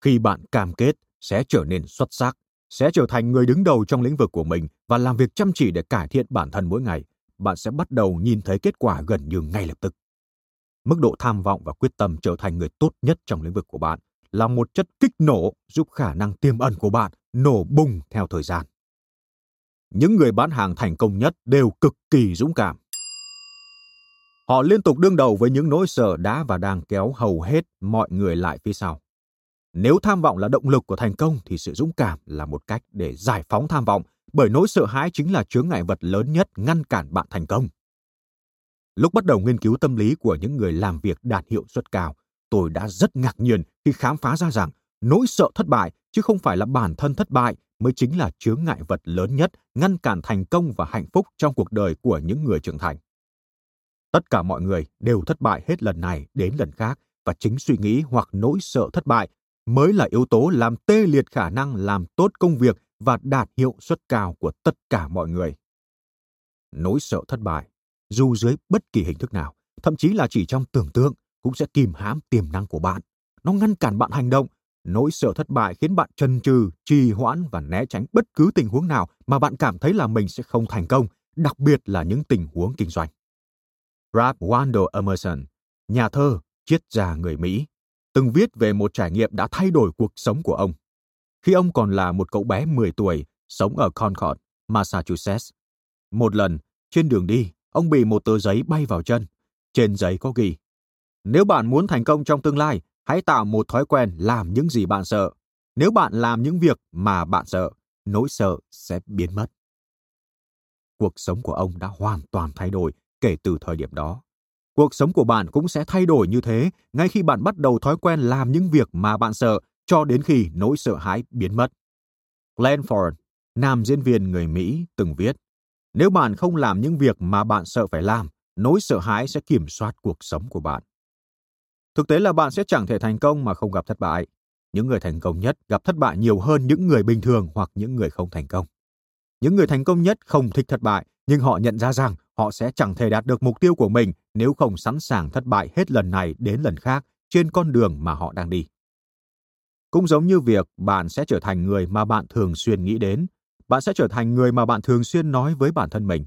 Khi 0.00 0.18
bạn 0.18 0.44
cam 0.52 0.74
kết 0.74 0.96
sẽ 1.20 1.44
trở 1.48 1.64
nên 1.64 1.86
xuất 1.86 2.08
sắc, 2.10 2.36
sẽ 2.70 2.90
trở 2.90 3.06
thành 3.08 3.32
người 3.32 3.46
đứng 3.46 3.64
đầu 3.64 3.84
trong 3.84 4.02
lĩnh 4.02 4.16
vực 4.16 4.32
của 4.32 4.44
mình 4.44 4.68
và 4.88 4.98
làm 4.98 5.16
việc 5.16 5.34
chăm 5.34 5.52
chỉ 5.54 5.70
để 5.70 5.82
cải 5.82 6.08
thiện 6.08 6.26
bản 6.30 6.50
thân 6.50 6.68
mỗi 6.68 6.80
ngày, 6.80 7.04
bạn 7.38 7.56
sẽ 7.56 7.70
bắt 7.70 7.90
đầu 7.90 8.14
nhìn 8.14 8.42
thấy 8.42 8.58
kết 8.58 8.78
quả 8.78 9.02
gần 9.06 9.28
như 9.28 9.40
ngay 9.40 9.66
lập 9.66 9.78
tức. 9.80 9.94
Mức 10.84 10.98
độ 10.98 11.14
tham 11.18 11.42
vọng 11.42 11.62
và 11.64 11.72
quyết 11.72 11.96
tâm 11.96 12.16
trở 12.22 12.36
thành 12.38 12.58
người 12.58 12.68
tốt 12.78 12.90
nhất 13.02 13.18
trong 13.26 13.42
lĩnh 13.42 13.52
vực 13.52 13.68
của 13.68 13.78
bạn 13.78 13.98
là 14.32 14.48
một 14.48 14.74
chất 14.74 14.86
kích 15.00 15.12
nổ 15.18 15.52
giúp 15.72 15.88
khả 15.90 16.14
năng 16.14 16.32
tiềm 16.32 16.58
ẩn 16.58 16.74
của 16.74 16.90
bạn 16.90 17.12
nổ 17.32 17.64
bùng 17.64 18.00
theo 18.10 18.26
thời 18.26 18.42
gian. 18.42 18.66
Những 19.90 20.16
người 20.16 20.32
bán 20.32 20.50
hàng 20.50 20.74
thành 20.76 20.96
công 20.96 21.18
nhất 21.18 21.36
đều 21.44 21.70
cực 21.80 21.94
kỳ 22.10 22.34
dũng 22.34 22.54
cảm. 22.54 22.76
Họ 24.48 24.62
liên 24.62 24.82
tục 24.82 24.98
đương 24.98 25.16
đầu 25.16 25.36
với 25.36 25.50
những 25.50 25.68
nỗi 25.68 25.86
sợ 25.86 26.16
đã 26.16 26.44
và 26.44 26.58
đang 26.58 26.82
kéo 26.82 27.12
hầu 27.16 27.42
hết 27.42 27.64
mọi 27.80 28.08
người 28.10 28.36
lại 28.36 28.58
phía 28.64 28.72
sau. 28.72 29.00
Nếu 29.72 29.98
tham 30.02 30.22
vọng 30.22 30.38
là 30.38 30.48
động 30.48 30.68
lực 30.68 30.86
của 30.86 30.96
thành 30.96 31.14
công 31.14 31.38
thì 31.44 31.58
sự 31.58 31.74
dũng 31.74 31.92
cảm 31.92 32.18
là 32.26 32.46
một 32.46 32.66
cách 32.66 32.82
để 32.92 33.16
giải 33.16 33.44
phóng 33.48 33.68
tham 33.68 33.84
vọng, 33.84 34.02
bởi 34.32 34.48
nỗi 34.48 34.68
sợ 34.68 34.86
hãi 34.86 35.10
chính 35.12 35.32
là 35.32 35.44
chướng 35.44 35.68
ngại 35.68 35.82
vật 35.82 35.98
lớn 36.04 36.32
nhất 36.32 36.48
ngăn 36.56 36.84
cản 36.84 37.12
bạn 37.14 37.26
thành 37.30 37.46
công. 37.46 37.68
Lúc 38.96 39.14
bắt 39.14 39.24
đầu 39.24 39.38
nghiên 39.40 39.58
cứu 39.58 39.76
tâm 39.76 39.96
lý 39.96 40.14
của 40.14 40.34
những 40.34 40.56
người 40.56 40.72
làm 40.72 41.00
việc 41.00 41.18
đạt 41.22 41.44
hiệu 41.50 41.64
suất 41.68 41.92
cao, 41.92 42.16
tôi 42.50 42.70
đã 42.70 42.88
rất 42.88 43.16
ngạc 43.16 43.40
nhiên 43.40 43.62
khi 43.84 43.92
khám 43.92 44.16
phá 44.16 44.36
ra 44.36 44.50
rằng 44.50 44.70
nỗi 45.00 45.26
sợ 45.26 45.48
thất 45.54 45.66
bại 45.66 45.90
chứ 46.12 46.22
không 46.22 46.38
phải 46.38 46.56
là 46.56 46.66
bản 46.66 46.94
thân 46.94 47.14
thất 47.14 47.30
bại 47.30 47.56
mới 47.78 47.92
chính 47.92 48.18
là 48.18 48.30
chướng 48.38 48.64
ngại 48.64 48.80
vật 48.88 49.00
lớn 49.04 49.36
nhất 49.36 49.52
ngăn 49.74 49.98
cản 49.98 50.20
thành 50.22 50.44
công 50.44 50.72
và 50.76 50.84
hạnh 50.84 51.06
phúc 51.12 51.26
trong 51.36 51.54
cuộc 51.54 51.72
đời 51.72 51.94
của 52.02 52.18
những 52.18 52.44
người 52.44 52.60
trưởng 52.60 52.78
thành. 52.78 52.96
Tất 54.12 54.30
cả 54.30 54.42
mọi 54.42 54.60
người 54.60 54.86
đều 55.00 55.22
thất 55.26 55.40
bại 55.40 55.64
hết 55.68 55.82
lần 55.82 56.00
này 56.00 56.26
đến 56.34 56.54
lần 56.58 56.72
khác 56.72 56.98
và 57.24 57.34
chính 57.38 57.58
suy 57.58 57.76
nghĩ 57.78 58.00
hoặc 58.00 58.28
nỗi 58.32 58.58
sợ 58.60 58.88
thất 58.92 59.06
bại 59.06 59.28
mới 59.74 59.92
là 59.92 60.08
yếu 60.10 60.24
tố 60.24 60.48
làm 60.48 60.76
tê 60.76 61.06
liệt 61.06 61.30
khả 61.30 61.50
năng 61.50 61.76
làm 61.76 62.06
tốt 62.16 62.30
công 62.38 62.58
việc 62.58 62.76
và 63.00 63.18
đạt 63.22 63.48
hiệu 63.56 63.74
suất 63.80 63.98
cao 64.08 64.36
của 64.38 64.52
tất 64.62 64.74
cả 64.90 65.08
mọi 65.08 65.28
người. 65.28 65.54
Nỗi 66.72 67.00
sợ 67.00 67.20
thất 67.28 67.40
bại, 67.40 67.68
dù 68.10 68.36
dưới 68.36 68.56
bất 68.68 68.92
kỳ 68.92 69.02
hình 69.02 69.18
thức 69.18 69.32
nào, 69.32 69.54
thậm 69.82 69.96
chí 69.96 70.08
là 70.08 70.26
chỉ 70.30 70.46
trong 70.46 70.64
tưởng 70.72 70.88
tượng, 70.94 71.12
cũng 71.42 71.54
sẽ 71.54 71.66
kìm 71.74 71.94
hãm 71.94 72.20
tiềm 72.30 72.52
năng 72.52 72.66
của 72.66 72.78
bạn. 72.78 73.02
Nó 73.44 73.52
ngăn 73.52 73.74
cản 73.74 73.98
bạn 73.98 74.10
hành 74.10 74.30
động. 74.30 74.46
Nỗi 74.84 75.10
sợ 75.10 75.32
thất 75.36 75.48
bại 75.48 75.74
khiến 75.74 75.96
bạn 75.96 76.10
chần 76.16 76.40
chừ, 76.40 76.70
trì 76.84 77.12
hoãn 77.12 77.44
và 77.52 77.60
né 77.60 77.86
tránh 77.86 78.04
bất 78.12 78.24
cứ 78.34 78.50
tình 78.54 78.68
huống 78.68 78.88
nào 78.88 79.08
mà 79.26 79.38
bạn 79.38 79.56
cảm 79.56 79.78
thấy 79.78 79.94
là 79.94 80.06
mình 80.06 80.28
sẽ 80.28 80.42
không 80.42 80.66
thành 80.68 80.86
công, 80.86 81.06
đặc 81.36 81.58
biệt 81.58 81.88
là 81.88 82.02
những 82.02 82.24
tình 82.24 82.46
huống 82.54 82.74
kinh 82.74 82.88
doanh. 82.88 83.08
Ralph 84.12 84.38
Waldo 84.38 84.86
Emerson, 84.92 85.44
nhà 85.88 86.08
thơ, 86.08 86.38
triết 86.64 86.80
gia 86.90 87.14
người 87.14 87.36
Mỹ, 87.36 87.66
từng 88.12 88.32
viết 88.32 88.50
về 88.54 88.72
một 88.72 88.94
trải 88.94 89.10
nghiệm 89.10 89.30
đã 89.32 89.48
thay 89.50 89.70
đổi 89.70 89.90
cuộc 89.98 90.12
sống 90.16 90.42
của 90.42 90.54
ông. 90.54 90.72
Khi 91.42 91.52
ông 91.52 91.72
còn 91.72 91.90
là 91.90 92.12
một 92.12 92.32
cậu 92.32 92.44
bé 92.44 92.66
10 92.66 92.92
tuổi, 92.92 93.24
sống 93.48 93.78
ở 93.78 93.90
Concord, 93.94 94.40
Massachusetts. 94.68 95.50
Một 96.10 96.36
lần, 96.36 96.58
trên 96.90 97.08
đường 97.08 97.26
đi, 97.26 97.50
ông 97.70 97.90
bị 97.90 98.04
một 98.04 98.24
tờ 98.24 98.38
giấy 98.38 98.62
bay 98.62 98.86
vào 98.86 99.02
chân. 99.02 99.26
Trên 99.72 99.96
giấy 99.96 100.18
có 100.18 100.32
ghi, 100.34 100.56
nếu 101.24 101.44
bạn 101.44 101.66
muốn 101.66 101.86
thành 101.86 102.04
công 102.04 102.24
trong 102.24 102.42
tương 102.42 102.58
lai, 102.58 102.80
hãy 103.04 103.22
tạo 103.22 103.44
một 103.44 103.68
thói 103.68 103.86
quen 103.86 104.14
làm 104.18 104.54
những 104.54 104.68
gì 104.68 104.86
bạn 104.86 105.04
sợ. 105.04 105.30
Nếu 105.76 105.90
bạn 105.90 106.12
làm 106.12 106.42
những 106.42 106.60
việc 106.60 106.80
mà 106.92 107.24
bạn 107.24 107.46
sợ, 107.46 107.70
nỗi 108.04 108.28
sợ 108.28 108.56
sẽ 108.70 109.00
biến 109.06 109.34
mất. 109.34 109.46
Cuộc 110.98 111.12
sống 111.16 111.42
của 111.42 111.54
ông 111.54 111.78
đã 111.78 111.86
hoàn 111.86 112.20
toàn 112.30 112.50
thay 112.54 112.70
đổi 112.70 112.92
kể 113.20 113.36
từ 113.42 113.58
thời 113.60 113.76
điểm 113.76 113.94
đó. 113.94 114.22
Cuộc 114.80 114.94
sống 114.94 115.12
của 115.12 115.24
bạn 115.24 115.50
cũng 115.50 115.68
sẽ 115.68 115.84
thay 115.86 116.06
đổi 116.06 116.28
như 116.28 116.40
thế 116.40 116.70
ngay 116.92 117.08
khi 117.08 117.22
bạn 117.22 117.42
bắt 117.42 117.56
đầu 117.56 117.78
thói 117.78 117.96
quen 117.96 118.20
làm 118.20 118.52
những 118.52 118.70
việc 118.70 118.88
mà 118.92 119.16
bạn 119.16 119.34
sợ 119.34 119.58
cho 119.86 120.04
đến 120.04 120.22
khi 120.22 120.48
nỗi 120.54 120.76
sợ 120.76 120.96
hãi 120.96 121.24
biến 121.30 121.56
mất. 121.56 121.72
Glenn 122.56 122.80
Ford, 122.80 123.12
nam 123.54 123.84
diễn 123.84 124.00
viên 124.00 124.30
người 124.30 124.46
Mỹ, 124.46 124.86
từng 124.96 125.14
viết, 125.14 125.36
nếu 125.94 126.10
bạn 126.10 126.36
không 126.36 126.56
làm 126.56 126.80
những 126.80 126.98
việc 126.98 127.16
mà 127.22 127.44
bạn 127.44 127.64
sợ 127.64 127.86
phải 127.86 128.02
làm, 128.02 128.28
nỗi 128.56 128.80
sợ 128.80 128.98
hãi 128.98 129.28
sẽ 129.28 129.40
kiểm 129.40 129.68
soát 129.68 129.96
cuộc 130.02 130.16
sống 130.20 130.48
của 130.48 130.60
bạn. 130.60 130.82
Thực 131.94 132.08
tế 132.08 132.18
là 132.18 132.32
bạn 132.32 132.50
sẽ 132.50 132.64
chẳng 132.64 132.86
thể 132.86 132.98
thành 132.98 133.18
công 133.18 133.44
mà 133.44 133.54
không 133.54 133.72
gặp 133.72 133.86
thất 133.86 133.98
bại. 133.98 134.26
Những 134.72 134.86
người 134.86 135.00
thành 135.00 135.20
công 135.20 135.40
nhất 135.40 135.58
gặp 135.68 135.84
thất 135.84 135.96
bại 135.96 136.16
nhiều 136.16 136.40
hơn 136.40 136.66
những 136.66 136.86
người 136.86 137.02
bình 137.02 137.20
thường 137.20 137.48
hoặc 137.54 137.70
những 137.74 137.96
người 137.96 138.10
không 138.10 138.30
thành 138.30 138.46
công. 138.46 138.66
Những 139.40 139.56
người 139.56 139.66
thành 139.66 139.84
công 139.84 140.02
nhất 140.02 140.18
không 140.26 140.50
thích 140.50 140.68
thất 140.68 140.80
bại, 140.80 141.06
nhưng 141.30 141.40
họ 141.40 141.56
nhận 141.56 141.78
ra 141.78 141.92
rằng 141.92 142.14
họ 142.38 142.50
sẽ 142.50 142.70
chẳng 142.74 142.94
thể 142.94 143.10
đạt 143.10 143.26
được 143.26 143.42
mục 143.42 143.60
tiêu 143.60 143.74
của 143.74 143.88
mình 143.88 144.12
nếu 144.34 144.54
không 144.54 144.76
sẵn 144.76 145.00
sàng 145.00 145.30
thất 145.30 145.44
bại 145.44 145.70
hết 145.76 145.90
lần 145.90 146.10
này 146.10 146.34
đến 146.38 146.60
lần 146.62 146.76
khác 146.76 147.04
trên 147.28 147.50
con 147.50 147.72
đường 147.72 147.96
mà 148.00 148.14
họ 148.14 148.32
đang 148.32 148.50
đi. 148.50 148.66
Cũng 149.90 150.06
giống 150.06 150.26
như 150.26 150.40
việc 150.40 150.68
bạn 150.76 151.08
sẽ 151.08 151.24
trở 151.24 151.40
thành 151.40 151.66
người 151.66 151.86
mà 151.86 152.04
bạn 152.04 152.26
thường 152.28 152.54
xuyên 152.54 152.84
nghĩ 152.84 152.98
đến, 152.98 153.26
bạn 153.68 153.80
sẽ 153.80 153.92
trở 153.92 154.08
thành 154.08 154.34
người 154.34 154.52
mà 154.52 154.66
bạn 154.66 154.82
thường 154.82 155.04
xuyên 155.04 155.30
nói 155.30 155.54
với 155.54 155.72
bản 155.72 155.90
thân 155.90 156.06
mình. 156.06 156.26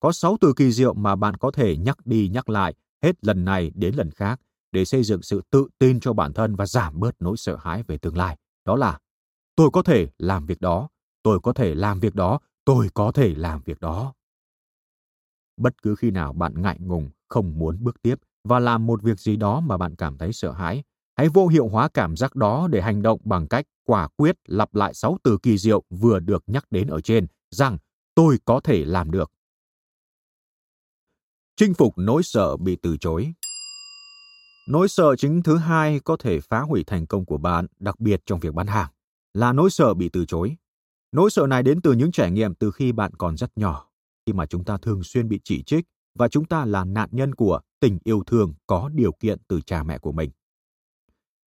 Có 0.00 0.12
6 0.12 0.36
từ 0.40 0.52
kỳ 0.56 0.72
diệu 0.72 0.94
mà 0.94 1.16
bạn 1.16 1.36
có 1.36 1.50
thể 1.50 1.76
nhắc 1.76 2.06
đi 2.06 2.28
nhắc 2.28 2.48
lại 2.48 2.74
hết 3.02 3.24
lần 3.24 3.44
này 3.44 3.72
đến 3.74 3.94
lần 3.94 4.10
khác 4.10 4.40
để 4.72 4.84
xây 4.84 5.02
dựng 5.02 5.22
sự 5.22 5.42
tự 5.50 5.68
tin 5.78 6.00
cho 6.00 6.12
bản 6.12 6.32
thân 6.32 6.56
và 6.56 6.66
giảm 6.66 7.00
bớt 7.00 7.14
nỗi 7.20 7.36
sợ 7.36 7.56
hãi 7.60 7.82
về 7.82 7.98
tương 7.98 8.16
lai. 8.16 8.36
Đó 8.64 8.76
là 8.76 8.98
tôi 9.56 9.70
có 9.72 9.82
thể 9.82 10.08
làm 10.18 10.46
việc 10.46 10.60
đó, 10.60 10.88
tôi 11.22 11.40
có 11.42 11.52
thể 11.52 11.74
làm 11.74 12.00
việc 12.00 12.14
đó, 12.14 12.38
tôi 12.64 12.88
có 12.94 13.12
thể 13.12 13.34
làm 13.34 13.62
việc 13.62 13.80
đó. 13.80 14.12
Bất 15.56 15.82
cứ 15.82 15.94
khi 15.94 16.10
nào 16.10 16.32
bạn 16.32 16.62
ngại 16.62 16.76
ngùng, 16.80 17.10
không 17.28 17.58
muốn 17.58 17.84
bước 17.84 18.02
tiếp 18.02 18.14
và 18.44 18.58
làm 18.58 18.86
một 18.86 19.02
việc 19.02 19.20
gì 19.20 19.36
đó 19.36 19.60
mà 19.60 19.76
bạn 19.76 19.96
cảm 19.96 20.18
thấy 20.18 20.32
sợ 20.32 20.52
hãi, 20.52 20.82
hãy 21.16 21.28
vô 21.28 21.46
hiệu 21.46 21.68
hóa 21.68 21.88
cảm 21.94 22.16
giác 22.16 22.36
đó 22.36 22.68
để 22.70 22.82
hành 22.82 23.02
động 23.02 23.20
bằng 23.24 23.48
cách 23.48 23.64
quả 23.86 24.08
quyết 24.16 24.36
lặp 24.46 24.74
lại 24.74 24.94
sáu 24.94 25.18
từ 25.22 25.38
kỳ 25.42 25.58
diệu 25.58 25.82
vừa 25.90 26.20
được 26.20 26.44
nhắc 26.46 26.64
đến 26.70 26.86
ở 26.86 27.00
trên 27.00 27.26
rằng 27.50 27.78
tôi 28.14 28.38
có 28.44 28.60
thể 28.60 28.84
làm 28.84 29.10
được. 29.10 29.32
Chinh 31.56 31.74
phục 31.74 31.94
nỗi 31.96 32.22
sợ 32.22 32.56
bị 32.56 32.76
từ 32.82 32.96
chối. 32.96 33.32
Nỗi 34.68 34.88
sợ 34.88 35.16
chính 35.16 35.42
thứ 35.42 35.56
hai 35.56 36.00
có 36.00 36.16
thể 36.16 36.40
phá 36.40 36.60
hủy 36.60 36.84
thành 36.86 37.06
công 37.06 37.24
của 37.24 37.38
bạn, 37.38 37.66
đặc 37.78 38.00
biệt 38.00 38.20
trong 38.26 38.40
việc 38.40 38.54
bán 38.54 38.66
hàng, 38.66 38.90
là 39.34 39.52
nỗi 39.52 39.70
sợ 39.70 39.94
bị 39.94 40.08
từ 40.08 40.24
chối. 40.24 40.56
Nỗi 41.12 41.30
sợ 41.30 41.46
này 41.46 41.62
đến 41.62 41.80
từ 41.82 41.92
những 41.92 42.12
trải 42.12 42.30
nghiệm 42.30 42.54
từ 42.54 42.70
khi 42.70 42.92
bạn 42.92 43.12
còn 43.18 43.36
rất 43.36 43.58
nhỏ, 43.58 43.85
khi 44.26 44.32
mà 44.32 44.46
chúng 44.46 44.64
ta 44.64 44.78
thường 44.82 45.02
xuyên 45.02 45.28
bị 45.28 45.40
chỉ 45.44 45.62
trích 45.62 45.84
và 46.18 46.28
chúng 46.28 46.44
ta 46.44 46.64
là 46.64 46.84
nạn 46.84 47.08
nhân 47.12 47.34
của 47.34 47.60
tình 47.80 47.98
yêu 48.04 48.22
thương 48.26 48.54
có 48.66 48.90
điều 48.94 49.12
kiện 49.12 49.38
từ 49.48 49.60
cha 49.60 49.82
mẹ 49.82 49.98
của 49.98 50.12
mình. 50.12 50.30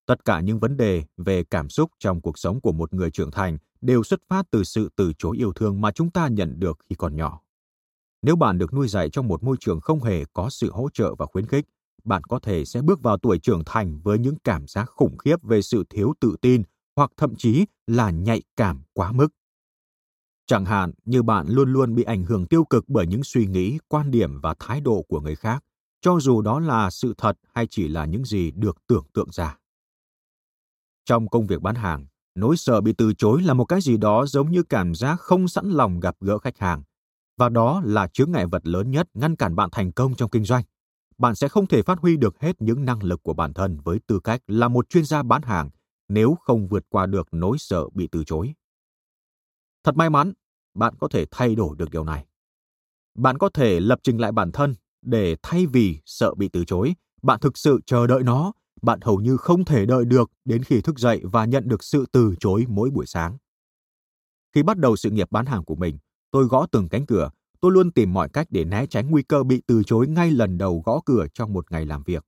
Tất 0.05 0.25
cả 0.25 0.39
những 0.39 0.59
vấn 0.59 0.77
đề 0.77 1.03
về 1.17 1.43
cảm 1.43 1.69
xúc 1.69 1.91
trong 1.99 2.21
cuộc 2.21 2.39
sống 2.39 2.61
của 2.61 2.71
một 2.71 2.93
người 2.93 3.11
trưởng 3.11 3.31
thành 3.31 3.57
đều 3.81 4.03
xuất 4.03 4.19
phát 4.27 4.45
từ 4.51 4.63
sự 4.63 4.89
từ 4.95 5.13
chối 5.17 5.37
yêu 5.37 5.53
thương 5.53 5.81
mà 5.81 5.91
chúng 5.91 6.11
ta 6.11 6.27
nhận 6.27 6.59
được 6.59 6.77
khi 6.89 6.95
còn 6.95 7.15
nhỏ. 7.15 7.41
Nếu 8.21 8.35
bạn 8.35 8.57
được 8.57 8.73
nuôi 8.73 8.87
dạy 8.87 9.09
trong 9.09 9.27
một 9.27 9.43
môi 9.43 9.57
trường 9.59 9.81
không 9.81 10.03
hề 10.03 10.25
có 10.33 10.49
sự 10.49 10.71
hỗ 10.71 10.89
trợ 10.93 11.15
và 11.15 11.25
khuyến 11.25 11.45
khích, 11.45 11.65
bạn 12.03 12.23
có 12.23 12.39
thể 12.39 12.65
sẽ 12.65 12.81
bước 12.81 13.01
vào 13.01 13.17
tuổi 13.17 13.39
trưởng 13.39 13.63
thành 13.65 13.99
với 14.03 14.19
những 14.19 14.35
cảm 14.43 14.67
giác 14.67 14.85
khủng 14.95 15.17
khiếp 15.17 15.43
về 15.43 15.61
sự 15.61 15.83
thiếu 15.89 16.13
tự 16.19 16.35
tin 16.41 16.63
hoặc 16.95 17.11
thậm 17.17 17.35
chí 17.35 17.65
là 17.87 18.09
nhạy 18.11 18.41
cảm 18.55 18.81
quá 18.93 19.11
mức. 19.11 19.27
Chẳng 20.49 20.65
hạn 20.65 20.91
như 21.05 21.23
bạn 21.23 21.47
luôn 21.49 21.73
luôn 21.73 21.95
bị 21.95 22.03
ảnh 22.03 22.23
hưởng 22.23 22.47
tiêu 22.47 22.63
cực 22.63 22.85
bởi 22.87 23.07
những 23.07 23.23
suy 23.23 23.45
nghĩ, 23.45 23.77
quan 23.87 24.11
điểm 24.11 24.41
và 24.41 24.55
thái 24.59 24.81
độ 24.81 25.05
của 25.07 25.21
người 25.21 25.35
khác, 25.35 25.63
cho 26.01 26.19
dù 26.19 26.41
đó 26.41 26.59
là 26.59 26.89
sự 26.89 27.13
thật 27.17 27.37
hay 27.53 27.67
chỉ 27.69 27.87
là 27.87 28.05
những 28.05 28.25
gì 28.25 28.51
được 28.51 28.77
tưởng 28.87 29.05
tượng 29.13 29.29
ra. 29.31 29.57
Trong 31.05 31.29
công 31.29 31.47
việc 31.47 31.61
bán 31.61 31.75
hàng, 31.75 32.05
nỗi 32.35 32.57
sợ 32.57 32.81
bị 32.81 32.93
từ 32.93 33.13
chối 33.13 33.41
là 33.41 33.53
một 33.53 33.65
cái 33.65 33.81
gì 33.81 33.97
đó 33.97 34.25
giống 34.25 34.51
như 34.51 34.63
cảm 34.63 34.95
giác 34.95 35.19
không 35.19 35.47
sẵn 35.47 35.69
lòng 35.69 35.99
gặp 35.99 36.15
gỡ 36.19 36.37
khách 36.37 36.57
hàng, 36.57 36.83
và 37.37 37.49
đó 37.49 37.81
là 37.85 38.07
chướng 38.07 38.31
ngại 38.31 38.45
vật 38.45 38.67
lớn 38.67 38.91
nhất 38.91 39.07
ngăn 39.13 39.35
cản 39.35 39.55
bạn 39.55 39.69
thành 39.71 39.91
công 39.91 40.15
trong 40.15 40.29
kinh 40.29 40.45
doanh 40.45 40.63
bạn 41.17 41.35
sẽ 41.35 41.47
không 41.47 41.67
thể 41.67 41.81
phát 41.81 41.99
huy 41.99 42.17
được 42.17 42.39
hết 42.39 42.61
những 42.61 42.85
năng 42.85 43.03
lực 43.03 43.23
của 43.23 43.33
bản 43.33 43.53
thân 43.53 43.77
với 43.83 43.99
tư 44.07 44.19
cách 44.23 44.41
là 44.47 44.67
một 44.67 44.89
chuyên 44.89 45.05
gia 45.05 45.23
bán 45.23 45.41
hàng 45.41 45.69
nếu 46.09 46.37
không 46.41 46.67
vượt 46.67 46.83
qua 46.89 47.05
được 47.05 47.27
nỗi 47.31 47.57
sợ 47.59 47.89
bị 47.93 48.07
từ 48.11 48.23
chối. 48.23 48.53
Thật 49.89 49.97
may 49.97 50.09
mắn, 50.09 50.33
bạn 50.73 50.93
có 50.99 51.07
thể 51.07 51.25
thay 51.31 51.55
đổi 51.55 51.75
được 51.77 51.89
điều 51.91 52.03
này. 52.03 52.25
Bạn 53.15 53.37
có 53.37 53.49
thể 53.53 53.79
lập 53.79 53.99
trình 54.03 54.17
lại 54.17 54.31
bản 54.31 54.51
thân 54.51 54.75
để 55.01 55.35
thay 55.43 55.65
vì 55.65 55.99
sợ 56.05 56.33
bị 56.35 56.49
từ 56.49 56.65
chối, 56.65 56.95
bạn 57.21 57.39
thực 57.39 57.57
sự 57.57 57.79
chờ 57.85 58.07
đợi 58.07 58.23
nó, 58.23 58.51
bạn 58.81 58.99
hầu 59.01 59.19
như 59.19 59.37
không 59.37 59.65
thể 59.65 59.85
đợi 59.85 60.05
được 60.05 60.31
đến 60.45 60.63
khi 60.63 60.81
thức 60.81 60.99
dậy 60.99 61.21
và 61.23 61.45
nhận 61.45 61.67
được 61.67 61.83
sự 61.83 62.05
từ 62.11 62.35
chối 62.39 62.65
mỗi 62.67 62.89
buổi 62.89 63.05
sáng. 63.05 63.37
Khi 64.55 64.63
bắt 64.63 64.77
đầu 64.77 64.95
sự 64.95 65.09
nghiệp 65.09 65.31
bán 65.31 65.45
hàng 65.45 65.65
của 65.65 65.75
mình, 65.75 65.97
tôi 66.31 66.45
gõ 66.45 66.65
từng 66.71 66.89
cánh 66.89 67.05
cửa 67.05 67.29
tôi 67.61 67.71
luôn 67.71 67.91
tìm 67.91 68.13
mọi 68.13 68.29
cách 68.29 68.47
để 68.49 68.65
né 68.65 68.85
tránh 68.85 69.11
nguy 69.11 69.23
cơ 69.23 69.43
bị 69.43 69.61
từ 69.67 69.83
chối 69.83 70.07
ngay 70.07 70.31
lần 70.31 70.57
đầu 70.57 70.81
gõ 70.85 71.01
cửa 71.05 71.25
trong 71.33 71.53
một 71.53 71.71
ngày 71.71 71.85
làm 71.85 72.03
việc. 72.03 72.25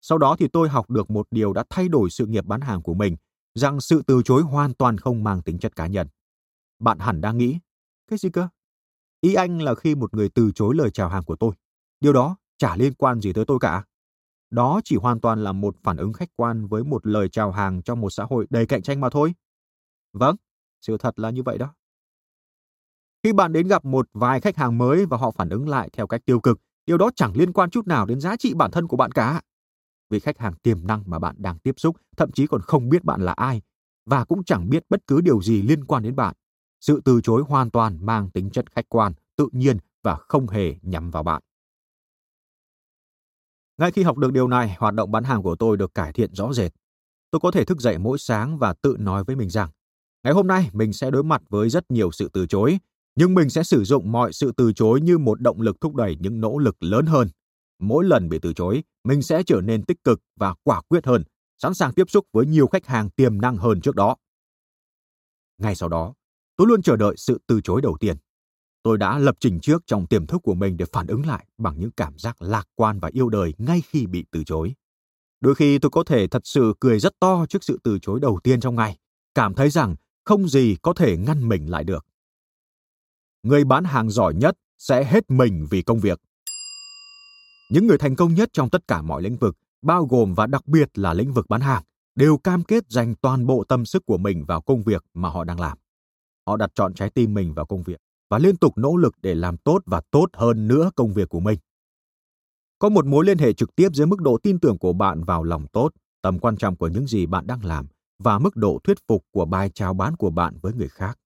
Sau 0.00 0.18
đó 0.18 0.36
thì 0.38 0.48
tôi 0.48 0.68
học 0.68 0.90
được 0.90 1.10
một 1.10 1.26
điều 1.30 1.52
đã 1.52 1.64
thay 1.70 1.88
đổi 1.88 2.10
sự 2.10 2.26
nghiệp 2.26 2.44
bán 2.44 2.60
hàng 2.60 2.82
của 2.82 2.94
mình, 2.94 3.16
rằng 3.54 3.80
sự 3.80 4.02
từ 4.06 4.22
chối 4.24 4.42
hoàn 4.42 4.74
toàn 4.74 4.98
không 4.98 5.24
mang 5.24 5.42
tính 5.42 5.58
chất 5.58 5.76
cá 5.76 5.86
nhân. 5.86 6.08
Bạn 6.80 6.98
hẳn 6.98 7.20
đang 7.20 7.38
nghĩ, 7.38 7.58
cái 8.10 8.18
gì 8.18 8.30
cơ? 8.30 8.48
Ý 9.20 9.34
anh 9.34 9.62
là 9.62 9.74
khi 9.74 9.94
một 9.94 10.14
người 10.14 10.28
từ 10.28 10.52
chối 10.54 10.74
lời 10.74 10.90
chào 10.90 11.08
hàng 11.08 11.24
của 11.24 11.36
tôi. 11.36 11.52
Điều 12.00 12.12
đó 12.12 12.36
chả 12.58 12.76
liên 12.76 12.94
quan 12.94 13.20
gì 13.20 13.32
tới 13.32 13.44
tôi 13.44 13.58
cả. 13.60 13.84
Đó 14.50 14.80
chỉ 14.84 14.96
hoàn 14.96 15.20
toàn 15.20 15.44
là 15.44 15.52
một 15.52 15.76
phản 15.82 15.96
ứng 15.96 16.12
khách 16.12 16.28
quan 16.36 16.66
với 16.66 16.84
một 16.84 17.06
lời 17.06 17.28
chào 17.28 17.50
hàng 17.50 17.82
trong 17.82 18.00
một 18.00 18.10
xã 18.10 18.24
hội 18.24 18.46
đầy 18.50 18.66
cạnh 18.66 18.82
tranh 18.82 19.00
mà 19.00 19.10
thôi. 19.10 19.34
Vâng, 20.12 20.36
sự 20.80 20.96
thật 20.98 21.18
là 21.18 21.30
như 21.30 21.42
vậy 21.42 21.58
đó. 21.58 21.74
Khi 23.22 23.32
bạn 23.32 23.52
đến 23.52 23.68
gặp 23.68 23.84
một 23.84 24.08
vài 24.12 24.40
khách 24.40 24.56
hàng 24.56 24.78
mới 24.78 25.06
và 25.06 25.16
họ 25.16 25.30
phản 25.30 25.48
ứng 25.48 25.68
lại 25.68 25.90
theo 25.92 26.06
cách 26.06 26.20
tiêu 26.24 26.40
cực, 26.40 26.60
điều 26.86 26.98
đó 26.98 27.10
chẳng 27.16 27.36
liên 27.36 27.52
quan 27.52 27.70
chút 27.70 27.86
nào 27.86 28.06
đến 28.06 28.20
giá 28.20 28.36
trị 28.36 28.54
bản 28.54 28.70
thân 28.70 28.88
của 28.88 28.96
bạn 28.96 29.12
cả. 29.12 29.42
Vì 30.10 30.20
khách 30.20 30.38
hàng 30.38 30.54
tiềm 30.54 30.86
năng 30.86 31.02
mà 31.06 31.18
bạn 31.18 31.36
đang 31.38 31.58
tiếp 31.58 31.74
xúc 31.76 31.96
thậm 32.16 32.32
chí 32.32 32.46
còn 32.46 32.60
không 32.60 32.88
biết 32.88 33.04
bạn 33.04 33.20
là 33.20 33.32
ai 33.32 33.62
và 34.06 34.24
cũng 34.24 34.44
chẳng 34.44 34.70
biết 34.70 34.82
bất 34.88 35.06
cứ 35.06 35.20
điều 35.20 35.42
gì 35.42 35.62
liên 35.62 35.84
quan 35.84 36.02
đến 36.02 36.16
bạn. 36.16 36.34
Sự 36.80 37.00
từ 37.04 37.20
chối 37.20 37.42
hoàn 37.48 37.70
toàn 37.70 38.06
mang 38.06 38.30
tính 38.30 38.50
chất 38.50 38.72
khách 38.72 38.88
quan, 38.88 39.12
tự 39.36 39.48
nhiên 39.52 39.78
và 40.02 40.16
không 40.16 40.48
hề 40.48 40.74
nhắm 40.82 41.10
vào 41.10 41.22
bạn. 41.22 41.42
Ngay 43.78 43.92
khi 43.92 44.02
học 44.02 44.16
được 44.16 44.32
điều 44.32 44.48
này, 44.48 44.76
hoạt 44.78 44.94
động 44.94 45.12
bán 45.12 45.24
hàng 45.24 45.42
của 45.42 45.56
tôi 45.56 45.76
được 45.76 45.94
cải 45.94 46.12
thiện 46.12 46.34
rõ 46.34 46.52
rệt. 46.52 46.72
Tôi 47.30 47.40
có 47.40 47.50
thể 47.50 47.64
thức 47.64 47.80
dậy 47.80 47.98
mỗi 47.98 48.18
sáng 48.18 48.58
và 48.58 48.74
tự 48.82 48.96
nói 48.98 49.24
với 49.24 49.36
mình 49.36 49.50
rằng, 49.50 49.70
ngày 50.22 50.32
hôm 50.32 50.46
nay 50.46 50.70
mình 50.72 50.92
sẽ 50.92 51.10
đối 51.10 51.24
mặt 51.24 51.42
với 51.48 51.70
rất 51.70 51.90
nhiều 51.90 52.12
sự 52.12 52.30
từ 52.32 52.46
chối 52.46 52.78
nhưng 53.20 53.34
mình 53.34 53.50
sẽ 53.50 53.62
sử 53.62 53.84
dụng 53.84 54.12
mọi 54.12 54.32
sự 54.32 54.52
từ 54.56 54.72
chối 54.72 55.00
như 55.00 55.18
một 55.18 55.40
động 55.40 55.60
lực 55.60 55.80
thúc 55.80 55.94
đẩy 55.94 56.16
những 56.20 56.40
nỗ 56.40 56.58
lực 56.58 56.82
lớn 56.82 57.06
hơn. 57.06 57.28
Mỗi 57.78 58.04
lần 58.04 58.28
bị 58.28 58.38
từ 58.42 58.52
chối, 58.52 58.82
mình 59.04 59.22
sẽ 59.22 59.42
trở 59.42 59.60
nên 59.60 59.84
tích 59.84 60.04
cực 60.04 60.20
và 60.36 60.54
quả 60.62 60.80
quyết 60.88 61.06
hơn, 61.06 61.24
sẵn 61.58 61.74
sàng 61.74 61.92
tiếp 61.92 62.10
xúc 62.10 62.26
với 62.32 62.46
nhiều 62.46 62.66
khách 62.66 62.86
hàng 62.86 63.10
tiềm 63.10 63.40
năng 63.40 63.56
hơn 63.56 63.80
trước 63.80 63.94
đó. 63.96 64.16
Ngay 65.58 65.74
sau 65.74 65.88
đó, 65.88 66.14
tôi 66.60 66.66
luôn 66.68 66.82
chờ 66.82 66.96
đợi 66.96 67.14
sự 67.16 67.40
từ 67.46 67.60
chối 67.60 67.82
đầu 67.82 67.96
tiên. 68.00 68.16
tôi 68.82 68.98
đã 68.98 69.18
lập 69.18 69.36
trình 69.40 69.60
trước 69.60 69.82
trong 69.86 70.06
tiềm 70.06 70.26
thức 70.26 70.42
của 70.42 70.54
mình 70.54 70.76
để 70.76 70.84
phản 70.92 71.06
ứng 71.06 71.26
lại 71.26 71.46
bằng 71.58 71.80
những 71.80 71.90
cảm 71.90 72.18
giác 72.18 72.42
lạc 72.42 72.68
quan 72.74 73.00
và 73.00 73.10
yêu 73.12 73.28
đời 73.28 73.54
ngay 73.58 73.82
khi 73.86 74.06
bị 74.06 74.24
từ 74.30 74.44
chối. 74.44 74.74
Đôi 75.40 75.54
khi 75.54 75.78
tôi 75.78 75.90
có 75.90 76.04
thể 76.04 76.28
thật 76.28 76.42
sự 76.44 76.74
cười 76.80 77.00
rất 77.00 77.12
to 77.20 77.46
trước 77.48 77.64
sự 77.64 77.80
từ 77.82 77.98
chối 77.98 78.20
đầu 78.20 78.40
tiên 78.42 78.60
trong 78.60 78.74
ngày, 78.74 78.98
cảm 79.34 79.54
thấy 79.54 79.70
rằng 79.70 79.96
không 80.24 80.48
gì 80.48 80.76
có 80.82 80.92
thể 80.92 81.16
ngăn 81.16 81.48
mình 81.48 81.70
lại 81.70 81.84
được. 81.84 82.06
Người 83.42 83.64
bán 83.64 83.84
hàng 83.84 84.10
giỏi 84.10 84.34
nhất 84.34 84.56
sẽ 84.78 85.04
hết 85.04 85.30
mình 85.30 85.66
vì 85.70 85.82
công 85.82 86.00
việc. 86.00 86.20
Những 87.70 87.86
người 87.86 87.98
thành 87.98 88.16
công 88.16 88.34
nhất 88.34 88.50
trong 88.52 88.70
tất 88.70 88.88
cả 88.88 89.02
mọi 89.02 89.22
lĩnh 89.22 89.36
vực, 89.36 89.56
bao 89.82 90.04
gồm 90.04 90.34
và 90.34 90.46
đặc 90.46 90.66
biệt 90.66 90.98
là 90.98 91.14
lĩnh 91.14 91.32
vực 91.32 91.48
bán 91.48 91.60
hàng, 91.60 91.82
đều 92.14 92.38
cam 92.38 92.64
kết 92.64 92.90
dành 92.90 93.14
toàn 93.14 93.46
bộ 93.46 93.64
tâm 93.64 93.84
sức 93.84 94.06
của 94.06 94.18
mình 94.18 94.44
vào 94.44 94.60
công 94.60 94.82
việc 94.82 95.04
mà 95.14 95.28
họ 95.28 95.44
đang 95.44 95.60
làm. 95.60 95.78
Họ 96.46 96.56
đặt 96.56 96.70
chọn 96.74 96.94
trái 96.94 97.10
tim 97.10 97.34
mình 97.34 97.54
vào 97.54 97.66
công 97.66 97.82
việc 97.82 98.00
và 98.30 98.38
liên 98.38 98.56
tục 98.56 98.78
nỗ 98.78 98.96
lực 98.96 99.14
để 99.22 99.34
làm 99.34 99.56
tốt 99.56 99.82
và 99.86 100.00
tốt 100.10 100.26
hơn 100.32 100.68
nữa 100.68 100.90
công 100.96 101.12
việc 101.12 101.28
của 101.28 101.40
mình. 101.40 101.58
Có 102.78 102.88
một 102.88 103.06
mối 103.06 103.24
liên 103.24 103.38
hệ 103.38 103.52
trực 103.52 103.76
tiếp 103.76 103.88
giữa 103.94 104.06
mức 104.06 104.20
độ 104.20 104.38
tin 104.42 104.60
tưởng 104.60 104.78
của 104.78 104.92
bạn 104.92 105.24
vào 105.24 105.42
lòng 105.42 105.66
tốt, 105.72 105.90
tầm 106.22 106.38
quan 106.38 106.56
trọng 106.56 106.76
của 106.76 106.88
những 106.88 107.06
gì 107.06 107.26
bạn 107.26 107.46
đang 107.46 107.64
làm 107.64 107.86
và 108.18 108.38
mức 108.38 108.56
độ 108.56 108.78
thuyết 108.84 108.98
phục 109.08 109.24
của 109.30 109.44
bài 109.44 109.70
chào 109.74 109.94
bán 109.94 110.16
của 110.16 110.30
bạn 110.30 110.58
với 110.62 110.72
người 110.72 110.88
khác. 110.88 111.18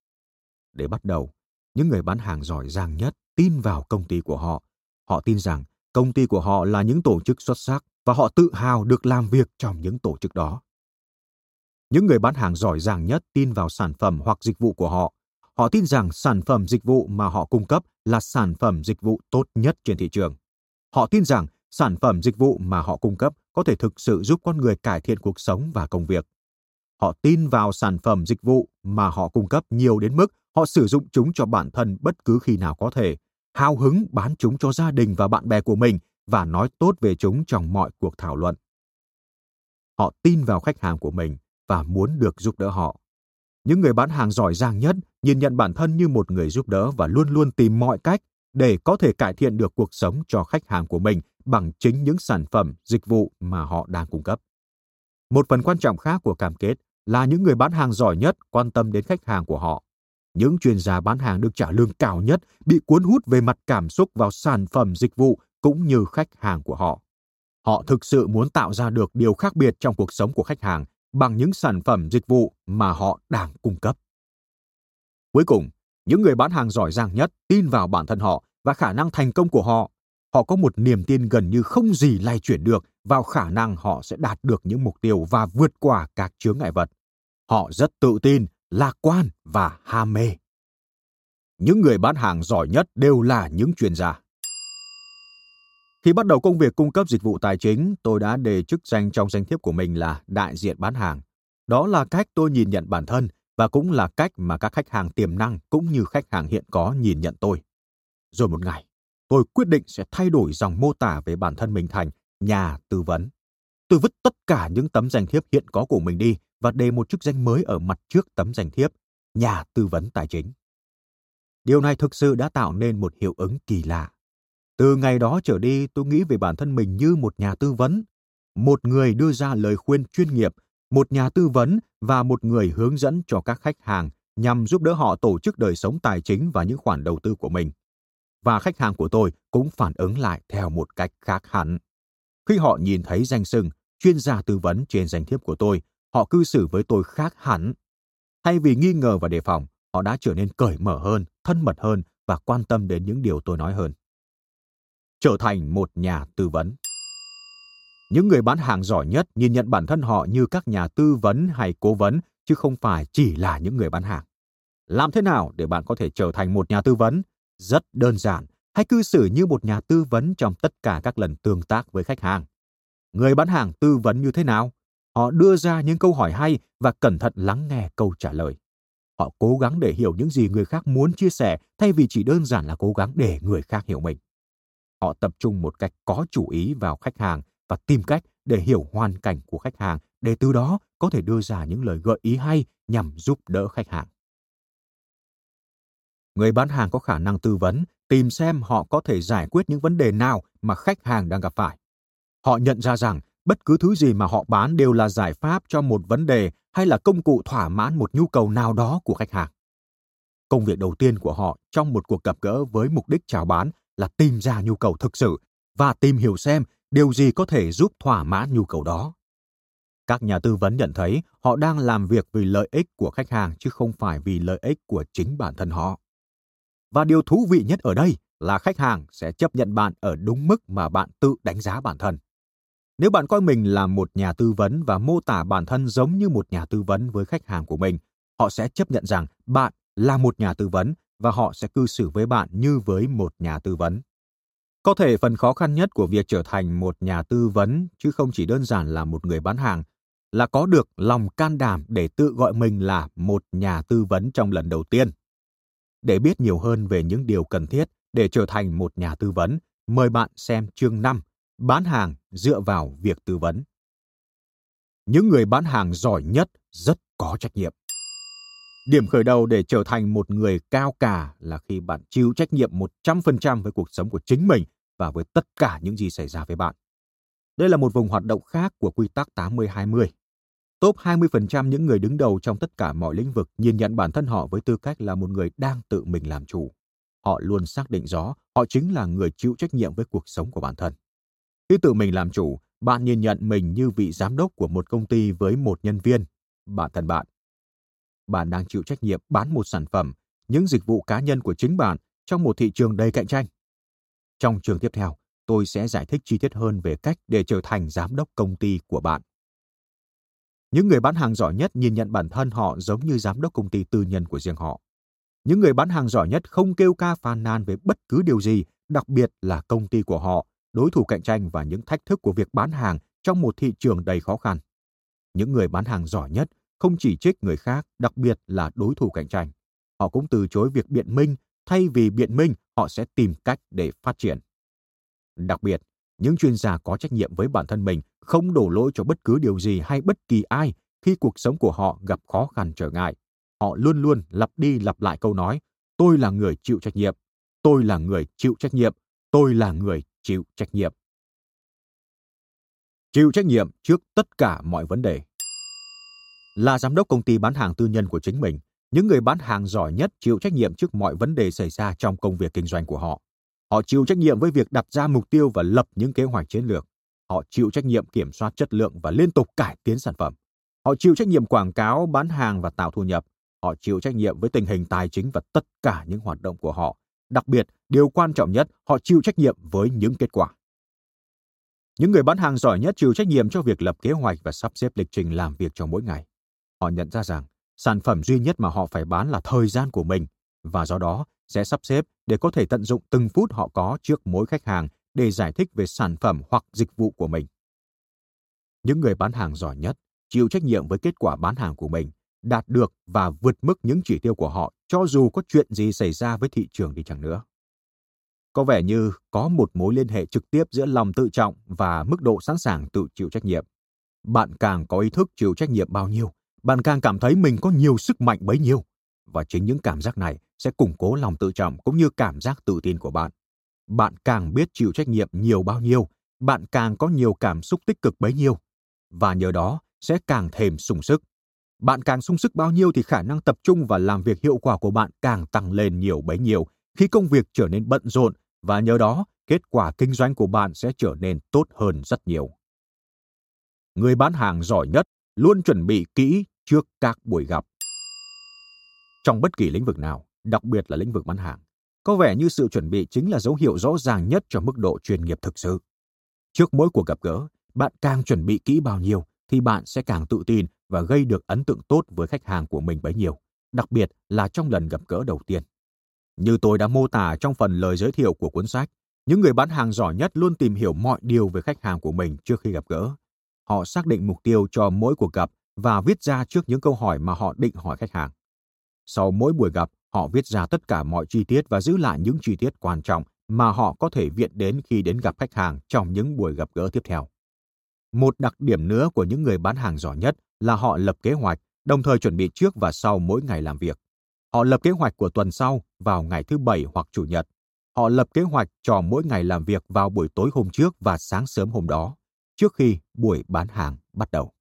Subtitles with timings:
[0.72, 1.30] Để bắt đầu,
[1.74, 4.62] những người bán hàng giỏi giang nhất tin vào công ty của họ.
[5.08, 8.28] Họ tin rằng công ty của họ là những tổ chức xuất sắc và họ
[8.28, 10.60] tự hào được làm việc trong những tổ chức đó.
[11.94, 14.88] Những người bán hàng giỏi giang nhất tin vào sản phẩm hoặc dịch vụ của
[14.88, 15.12] họ.
[15.56, 19.00] Họ tin rằng sản phẩm dịch vụ mà họ cung cấp là sản phẩm dịch
[19.00, 20.34] vụ tốt nhất trên thị trường.
[20.94, 24.22] Họ tin rằng sản phẩm dịch vụ mà họ cung cấp có thể thực sự
[24.22, 26.26] giúp con người cải thiện cuộc sống và công việc.
[27.00, 30.66] Họ tin vào sản phẩm dịch vụ mà họ cung cấp nhiều đến mức họ
[30.66, 33.16] sử dụng chúng cho bản thân bất cứ khi nào có thể,
[33.54, 36.94] hào hứng bán chúng cho gia đình và bạn bè của mình và nói tốt
[37.00, 38.54] về chúng trong mọi cuộc thảo luận.
[39.98, 41.36] Họ tin vào khách hàng của mình
[41.68, 42.96] và muốn được giúp đỡ họ.
[43.64, 46.68] Những người bán hàng giỏi giang nhất nhìn nhận bản thân như một người giúp
[46.68, 48.20] đỡ và luôn luôn tìm mọi cách
[48.52, 52.04] để có thể cải thiện được cuộc sống cho khách hàng của mình bằng chính
[52.04, 54.40] những sản phẩm, dịch vụ mà họ đang cung cấp.
[55.30, 56.74] Một phần quan trọng khác của cam kết
[57.06, 59.82] là những người bán hàng giỏi nhất quan tâm đến khách hàng của họ.
[60.34, 63.58] Những chuyên gia bán hàng được trả lương cao nhất bị cuốn hút về mặt
[63.66, 67.00] cảm xúc vào sản phẩm dịch vụ cũng như khách hàng của họ.
[67.66, 70.60] Họ thực sự muốn tạo ra được điều khác biệt trong cuộc sống của khách
[70.60, 70.84] hàng
[71.14, 73.98] bằng những sản phẩm dịch vụ mà họ đang cung cấp.
[75.32, 75.68] Cuối cùng,
[76.06, 79.10] những người bán hàng giỏi giang nhất tin vào bản thân họ và khả năng
[79.10, 79.90] thành công của họ.
[80.34, 83.76] Họ có một niềm tin gần như không gì lay chuyển được vào khả năng
[83.76, 86.90] họ sẽ đạt được những mục tiêu và vượt qua các chướng ngại vật.
[87.50, 90.36] Họ rất tự tin, lạc quan và ham mê.
[91.58, 94.20] Những người bán hàng giỏi nhất đều là những chuyên gia.
[96.04, 98.86] Khi bắt đầu công việc cung cấp dịch vụ tài chính, tôi đã đề chức
[98.86, 101.20] danh trong danh thiếp của mình là đại diện bán hàng.
[101.66, 104.90] Đó là cách tôi nhìn nhận bản thân và cũng là cách mà các khách
[104.90, 107.62] hàng tiềm năng cũng như khách hàng hiện có nhìn nhận tôi.
[108.32, 108.84] Rồi một ngày,
[109.28, 112.78] tôi quyết định sẽ thay đổi dòng mô tả về bản thân mình thành nhà
[112.88, 113.28] tư vấn.
[113.88, 116.90] Tôi vứt tất cả những tấm danh thiếp hiện có của mình đi và đề
[116.90, 118.90] một chức danh mới ở mặt trước tấm danh thiếp,
[119.34, 120.52] nhà tư vấn tài chính.
[121.64, 124.13] Điều này thực sự đã tạo nên một hiệu ứng kỳ lạ.
[124.76, 127.72] Từ ngày đó trở đi, tôi nghĩ về bản thân mình như một nhà tư
[127.72, 128.04] vấn,
[128.54, 130.52] một người đưa ra lời khuyên chuyên nghiệp,
[130.90, 134.82] một nhà tư vấn và một người hướng dẫn cho các khách hàng nhằm giúp
[134.82, 137.70] đỡ họ tổ chức đời sống tài chính và những khoản đầu tư của mình.
[138.44, 141.78] Và khách hàng của tôi cũng phản ứng lại theo một cách khác hẳn.
[142.48, 145.82] Khi họ nhìn thấy danh sưng chuyên gia tư vấn trên danh thiếp của tôi,
[146.14, 147.72] họ cư xử với tôi khác hẳn.
[148.44, 151.64] Thay vì nghi ngờ và đề phòng, họ đã trở nên cởi mở hơn, thân
[151.64, 153.92] mật hơn và quan tâm đến những điều tôi nói hơn
[155.24, 156.74] trở thành một nhà tư vấn.
[158.10, 161.14] Những người bán hàng giỏi nhất nhìn nhận bản thân họ như các nhà tư
[161.14, 164.24] vấn hay cố vấn, chứ không phải chỉ là những người bán hàng.
[164.86, 167.22] Làm thế nào để bạn có thể trở thành một nhà tư vấn?
[167.58, 171.18] Rất đơn giản, hãy cư xử như một nhà tư vấn trong tất cả các
[171.18, 172.44] lần tương tác với khách hàng.
[173.12, 174.72] Người bán hàng tư vấn như thế nào?
[175.16, 178.56] Họ đưa ra những câu hỏi hay và cẩn thận lắng nghe câu trả lời.
[179.18, 182.22] Họ cố gắng để hiểu những gì người khác muốn chia sẻ thay vì chỉ
[182.22, 184.18] đơn giản là cố gắng để người khác hiểu mình.
[185.02, 188.60] Họ tập trung một cách có chủ ý vào khách hàng và tìm cách để
[188.60, 191.98] hiểu hoàn cảnh của khách hàng để từ đó có thể đưa ra những lời
[192.04, 194.06] gợi ý hay nhằm giúp đỡ khách hàng.
[196.34, 199.70] Người bán hàng có khả năng tư vấn, tìm xem họ có thể giải quyết
[199.70, 201.78] những vấn đề nào mà khách hàng đang gặp phải.
[202.44, 205.62] Họ nhận ra rằng bất cứ thứ gì mà họ bán đều là giải pháp
[205.68, 209.00] cho một vấn đề hay là công cụ thỏa mãn một nhu cầu nào đó
[209.04, 209.50] của khách hàng.
[210.48, 213.44] Công việc đầu tiên của họ trong một cuộc gặp gỡ với mục đích chào
[213.44, 215.38] bán là tìm ra nhu cầu thực sự
[215.78, 219.14] và tìm hiểu xem điều gì có thể giúp thỏa mãn nhu cầu đó.
[220.06, 223.30] Các nhà tư vấn nhận thấy họ đang làm việc vì lợi ích của khách
[223.30, 226.00] hàng chứ không phải vì lợi ích của chính bản thân họ.
[226.90, 230.16] Và điều thú vị nhất ở đây là khách hàng sẽ chấp nhận bạn ở
[230.16, 232.18] đúng mức mà bạn tự đánh giá bản thân.
[232.98, 236.18] Nếu bạn coi mình là một nhà tư vấn và mô tả bản thân giống
[236.18, 237.98] như một nhà tư vấn với khách hàng của mình,
[238.38, 241.86] họ sẽ chấp nhận rằng bạn là một nhà tư vấn và họ sẽ cư
[241.86, 244.02] xử với bạn như với một nhà tư vấn.
[244.82, 248.10] Có thể phần khó khăn nhất của việc trở thành một nhà tư vấn chứ
[248.10, 249.82] không chỉ đơn giản là một người bán hàng
[250.32, 254.32] là có được lòng can đảm để tự gọi mình là một nhà tư vấn
[254.32, 255.10] trong lần đầu tiên.
[256.02, 259.30] Để biết nhiều hơn về những điều cần thiết để trở thành một nhà tư
[259.30, 261.20] vấn, mời bạn xem chương 5,
[261.58, 263.64] bán hàng dựa vào việc tư vấn.
[265.06, 267.72] Những người bán hàng giỏi nhất rất có trách nhiệm.
[268.86, 272.52] Điểm khởi đầu để trở thành một người cao cả là khi bạn chịu trách
[272.52, 272.70] nhiệm
[273.04, 274.64] 100% với cuộc sống của chính mình
[274.98, 276.74] và với tất cả những gì xảy ra với bạn.
[277.56, 280.06] Đây là một vùng hoạt động khác của quy tắc 80-20.
[280.80, 284.12] Top 20% những người đứng đầu trong tất cả mọi lĩnh vực nhìn nhận bản
[284.12, 286.72] thân họ với tư cách là một người đang tự mình làm chủ.
[287.24, 290.50] Họ luôn xác định rõ họ chính là người chịu trách nhiệm với cuộc sống
[290.50, 290.94] của bản thân.
[291.68, 294.90] Khi tự mình làm chủ, bạn nhìn nhận mình như vị giám đốc của một
[294.90, 296.24] công ty với một nhân viên,
[296.66, 297.26] bản thân bạn.
[298.26, 300.12] Bạn đang chịu trách nhiệm bán một sản phẩm,
[300.48, 301.96] những dịch vụ cá nhân của chính bạn
[302.26, 303.46] trong một thị trường đầy cạnh tranh.
[304.38, 305.16] Trong trường tiếp theo,
[305.46, 308.56] tôi sẽ giải thích chi tiết hơn về cách để trở thành giám đốc công
[308.56, 309.22] ty của bạn.
[310.70, 313.52] Những người bán hàng giỏi nhất nhìn nhận bản thân họ giống như giám đốc
[313.52, 314.80] công ty tư nhân của riêng họ.
[315.44, 318.40] Những người bán hàng giỏi nhất không kêu ca phàn nàn về bất cứ điều
[318.40, 322.00] gì, đặc biệt là công ty của họ, đối thủ cạnh tranh và những thách
[322.06, 324.58] thức của việc bán hàng trong một thị trường đầy khó khăn.
[325.34, 326.48] Những người bán hàng giỏi nhất
[326.78, 329.50] không chỉ trích người khác, đặc biệt là đối thủ cạnh tranh.
[330.00, 333.60] Họ cũng từ chối việc biện minh, thay vì biện minh, họ sẽ tìm cách
[333.70, 334.38] để phát triển.
[335.36, 335.82] Đặc biệt,
[336.18, 339.24] những chuyên gia có trách nhiệm với bản thân mình không đổ lỗi cho bất
[339.24, 342.72] cứ điều gì hay bất kỳ ai khi cuộc sống của họ gặp khó khăn
[342.76, 343.14] trở ngại.
[343.60, 345.60] Họ luôn luôn lặp đi lặp lại câu nói,
[345.96, 347.16] tôi là người chịu trách nhiệm,
[347.62, 348.94] tôi là người chịu trách nhiệm,
[349.30, 350.92] tôi là người chịu trách nhiệm.
[353.12, 355.22] Chịu trách nhiệm trước tất cả mọi vấn đề.
[356.54, 358.58] Là giám đốc công ty bán hàng tư nhân của chính mình,
[358.90, 361.94] những người bán hàng giỏi nhất chịu trách nhiệm trước mọi vấn đề xảy ra
[361.98, 363.20] trong công việc kinh doanh của họ.
[363.70, 366.48] Họ chịu trách nhiệm với việc đặt ra mục tiêu và lập những kế hoạch
[366.48, 366.86] chiến lược.
[367.30, 370.34] Họ chịu trách nhiệm kiểm soát chất lượng và liên tục cải tiến sản phẩm.
[370.84, 373.24] Họ chịu trách nhiệm quảng cáo, bán hàng và tạo thu nhập.
[373.62, 376.56] Họ chịu trách nhiệm với tình hình tài chính và tất cả những hoạt động
[376.56, 376.96] của họ.
[377.30, 380.48] Đặc biệt, điều quan trọng nhất, họ chịu trách nhiệm với những kết quả.
[381.98, 384.52] Những người bán hàng giỏi nhất chịu trách nhiệm cho việc lập kế hoạch và
[384.52, 386.24] sắp xếp lịch trình làm việc cho mỗi ngày.
[386.80, 387.44] Họ nhận ra rằng
[387.76, 390.26] sản phẩm duy nhất mà họ phải bán là thời gian của mình
[390.62, 393.98] và do đó sẽ sắp xếp để có thể tận dụng từng phút họ có
[394.02, 397.46] trước mỗi khách hàng để giải thích về sản phẩm hoặc dịch vụ của mình.
[398.82, 399.96] Những người bán hàng giỏi nhất
[400.28, 402.10] chịu trách nhiệm với kết quả bán hàng của mình,
[402.42, 405.92] đạt được và vượt mức những chỉ tiêu của họ cho dù có chuyện gì
[405.92, 407.42] xảy ra với thị trường đi chẳng nữa.
[408.52, 412.04] Có vẻ như có một mối liên hệ trực tiếp giữa lòng tự trọng và
[412.04, 413.64] mức độ sẵn sàng tự chịu trách nhiệm.
[414.24, 416.32] Bạn càng có ý thức chịu trách nhiệm bao nhiêu,
[416.64, 418.84] bạn càng cảm thấy mình có nhiều sức mạnh bấy nhiêu.
[419.26, 422.40] Và chính những cảm giác này sẽ củng cố lòng tự trọng cũng như cảm
[422.40, 423.30] giác tự tin của bạn.
[423.86, 426.08] Bạn càng biết chịu trách nhiệm nhiều bao nhiêu,
[426.40, 428.58] bạn càng có nhiều cảm xúc tích cực bấy nhiêu.
[429.10, 431.22] Và nhờ đó sẽ càng thêm sung sức.
[431.82, 434.56] Bạn càng sung sức bao nhiêu thì khả năng tập trung và làm việc hiệu
[434.56, 436.66] quả của bạn càng tăng lên nhiều bấy nhiêu
[436.98, 440.46] khi công việc trở nên bận rộn và nhờ đó kết quả kinh doanh của
[440.46, 442.50] bạn sẽ trở nên tốt hơn rất nhiều.
[443.94, 445.06] Người bán hàng giỏi nhất
[445.36, 447.64] luôn chuẩn bị kỹ trước các buổi gặp.
[449.24, 451.58] Trong bất kỳ lĩnh vực nào, đặc biệt là lĩnh vực bán hàng,
[452.04, 454.78] có vẻ như sự chuẩn bị chính là dấu hiệu rõ ràng nhất cho mức
[454.78, 455.78] độ chuyên nghiệp thực sự.
[456.52, 460.02] Trước mỗi cuộc gặp gỡ, bạn càng chuẩn bị kỹ bao nhiêu thì bạn sẽ
[460.02, 463.14] càng tự tin và gây được ấn tượng tốt với khách hàng của mình bấy
[463.14, 463.38] nhiêu,
[463.72, 465.62] đặc biệt là trong lần gặp gỡ đầu tiên.
[466.36, 468.90] Như tôi đã mô tả trong phần lời giới thiệu của cuốn sách,
[469.26, 472.12] những người bán hàng giỏi nhất luôn tìm hiểu mọi điều về khách hàng của
[472.12, 473.10] mình trước khi gặp gỡ.
[473.68, 476.94] Họ xác định mục tiêu cho mỗi cuộc gặp và viết ra trước những câu
[476.94, 478.30] hỏi mà họ định hỏi khách hàng.
[479.06, 482.18] Sau mỗi buổi gặp, họ viết ra tất cả mọi chi tiết và giữ lại
[482.20, 485.54] những chi tiết quan trọng mà họ có thể viện đến khi đến gặp khách
[485.54, 487.28] hàng trong những buổi gặp gỡ tiếp theo.
[488.12, 491.32] Một đặc điểm nữa của những người bán hàng giỏi nhất là họ lập kế
[491.32, 493.98] hoạch, đồng thời chuẩn bị trước và sau mỗi ngày làm việc.
[494.52, 497.46] Họ lập kế hoạch của tuần sau vào ngày thứ Bảy hoặc Chủ nhật.
[497.96, 501.18] Họ lập kế hoạch cho mỗi ngày làm việc vào buổi tối hôm trước và
[501.18, 502.16] sáng sớm hôm đó,
[502.56, 504.52] trước khi buổi bán hàng bắt đầu.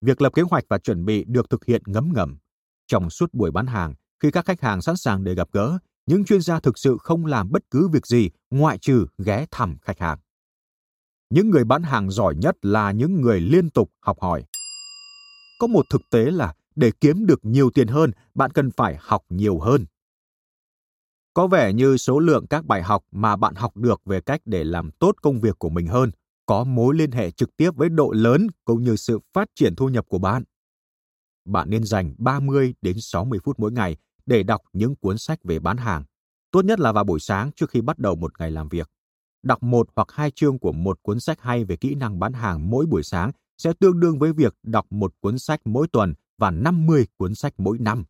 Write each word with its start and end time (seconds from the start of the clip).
Việc 0.00 0.22
lập 0.22 0.32
kế 0.34 0.42
hoạch 0.42 0.64
và 0.68 0.78
chuẩn 0.78 1.04
bị 1.04 1.24
được 1.28 1.50
thực 1.50 1.64
hiện 1.64 1.82
ngấm 1.86 2.12
ngầm. 2.14 2.38
Trong 2.86 3.10
suốt 3.10 3.34
buổi 3.34 3.50
bán 3.50 3.66
hàng, 3.66 3.94
khi 4.22 4.30
các 4.30 4.44
khách 4.44 4.60
hàng 4.60 4.82
sẵn 4.82 4.96
sàng 4.96 5.24
để 5.24 5.34
gặp 5.34 5.48
gỡ, 5.52 5.78
những 6.06 6.24
chuyên 6.24 6.40
gia 6.40 6.60
thực 6.60 6.78
sự 6.78 6.96
không 7.00 7.26
làm 7.26 7.50
bất 7.50 7.62
cứ 7.70 7.88
việc 7.88 8.06
gì 8.06 8.30
ngoại 8.50 8.78
trừ 8.78 9.06
ghé 9.18 9.46
thăm 9.50 9.76
khách 9.82 9.98
hàng. 9.98 10.18
Những 11.30 11.50
người 11.50 11.64
bán 11.64 11.82
hàng 11.82 12.10
giỏi 12.10 12.34
nhất 12.34 12.56
là 12.62 12.92
những 12.92 13.20
người 13.20 13.40
liên 13.40 13.70
tục 13.70 13.90
học 14.00 14.20
hỏi. 14.20 14.44
Có 15.60 15.66
một 15.66 15.86
thực 15.90 16.00
tế 16.10 16.24
là 16.24 16.54
để 16.76 16.90
kiếm 17.00 17.26
được 17.26 17.40
nhiều 17.42 17.70
tiền 17.70 17.88
hơn, 17.88 18.10
bạn 18.34 18.50
cần 18.50 18.70
phải 18.70 18.96
học 19.00 19.22
nhiều 19.28 19.58
hơn. 19.58 19.86
Có 21.34 21.46
vẻ 21.46 21.72
như 21.72 21.96
số 21.96 22.18
lượng 22.18 22.46
các 22.46 22.64
bài 22.64 22.82
học 22.82 23.04
mà 23.10 23.36
bạn 23.36 23.54
học 23.54 23.76
được 23.76 24.04
về 24.04 24.20
cách 24.20 24.40
để 24.44 24.64
làm 24.64 24.90
tốt 24.90 25.14
công 25.22 25.40
việc 25.40 25.58
của 25.58 25.68
mình 25.68 25.86
hơn 25.86 26.10
có 26.48 26.64
mối 26.64 26.94
liên 26.94 27.12
hệ 27.12 27.30
trực 27.30 27.56
tiếp 27.56 27.70
với 27.76 27.88
độ 27.88 28.12
lớn 28.12 28.46
cũng 28.64 28.82
như 28.82 28.96
sự 28.96 29.18
phát 29.32 29.48
triển 29.54 29.76
thu 29.76 29.88
nhập 29.88 30.04
của 30.08 30.18
bạn. 30.18 30.42
Bạn 31.44 31.70
nên 31.70 31.84
dành 31.84 32.14
30 32.18 32.74
đến 32.82 32.96
60 33.00 33.38
phút 33.44 33.58
mỗi 33.58 33.72
ngày 33.72 33.96
để 34.26 34.42
đọc 34.42 34.60
những 34.72 34.96
cuốn 34.96 35.18
sách 35.18 35.38
về 35.44 35.58
bán 35.58 35.76
hàng. 35.76 36.04
Tốt 36.50 36.64
nhất 36.64 36.80
là 36.80 36.92
vào 36.92 37.04
buổi 37.04 37.20
sáng 37.20 37.50
trước 37.56 37.70
khi 37.70 37.80
bắt 37.80 37.98
đầu 37.98 38.16
một 38.16 38.40
ngày 38.40 38.50
làm 38.50 38.68
việc. 38.68 38.90
Đọc 39.42 39.62
một 39.62 39.88
hoặc 39.96 40.08
hai 40.12 40.30
chương 40.30 40.58
của 40.58 40.72
một 40.72 41.02
cuốn 41.02 41.20
sách 41.20 41.40
hay 41.40 41.64
về 41.64 41.76
kỹ 41.76 41.94
năng 41.94 42.18
bán 42.18 42.32
hàng 42.32 42.70
mỗi 42.70 42.86
buổi 42.86 43.02
sáng 43.02 43.30
sẽ 43.58 43.72
tương 43.80 44.00
đương 44.00 44.18
với 44.18 44.32
việc 44.32 44.54
đọc 44.62 44.86
một 44.90 45.14
cuốn 45.20 45.38
sách 45.38 45.60
mỗi 45.64 45.88
tuần 45.92 46.14
và 46.38 46.50
50 46.50 47.06
cuốn 47.16 47.34
sách 47.34 47.52
mỗi 47.58 47.78
năm. 47.78 48.04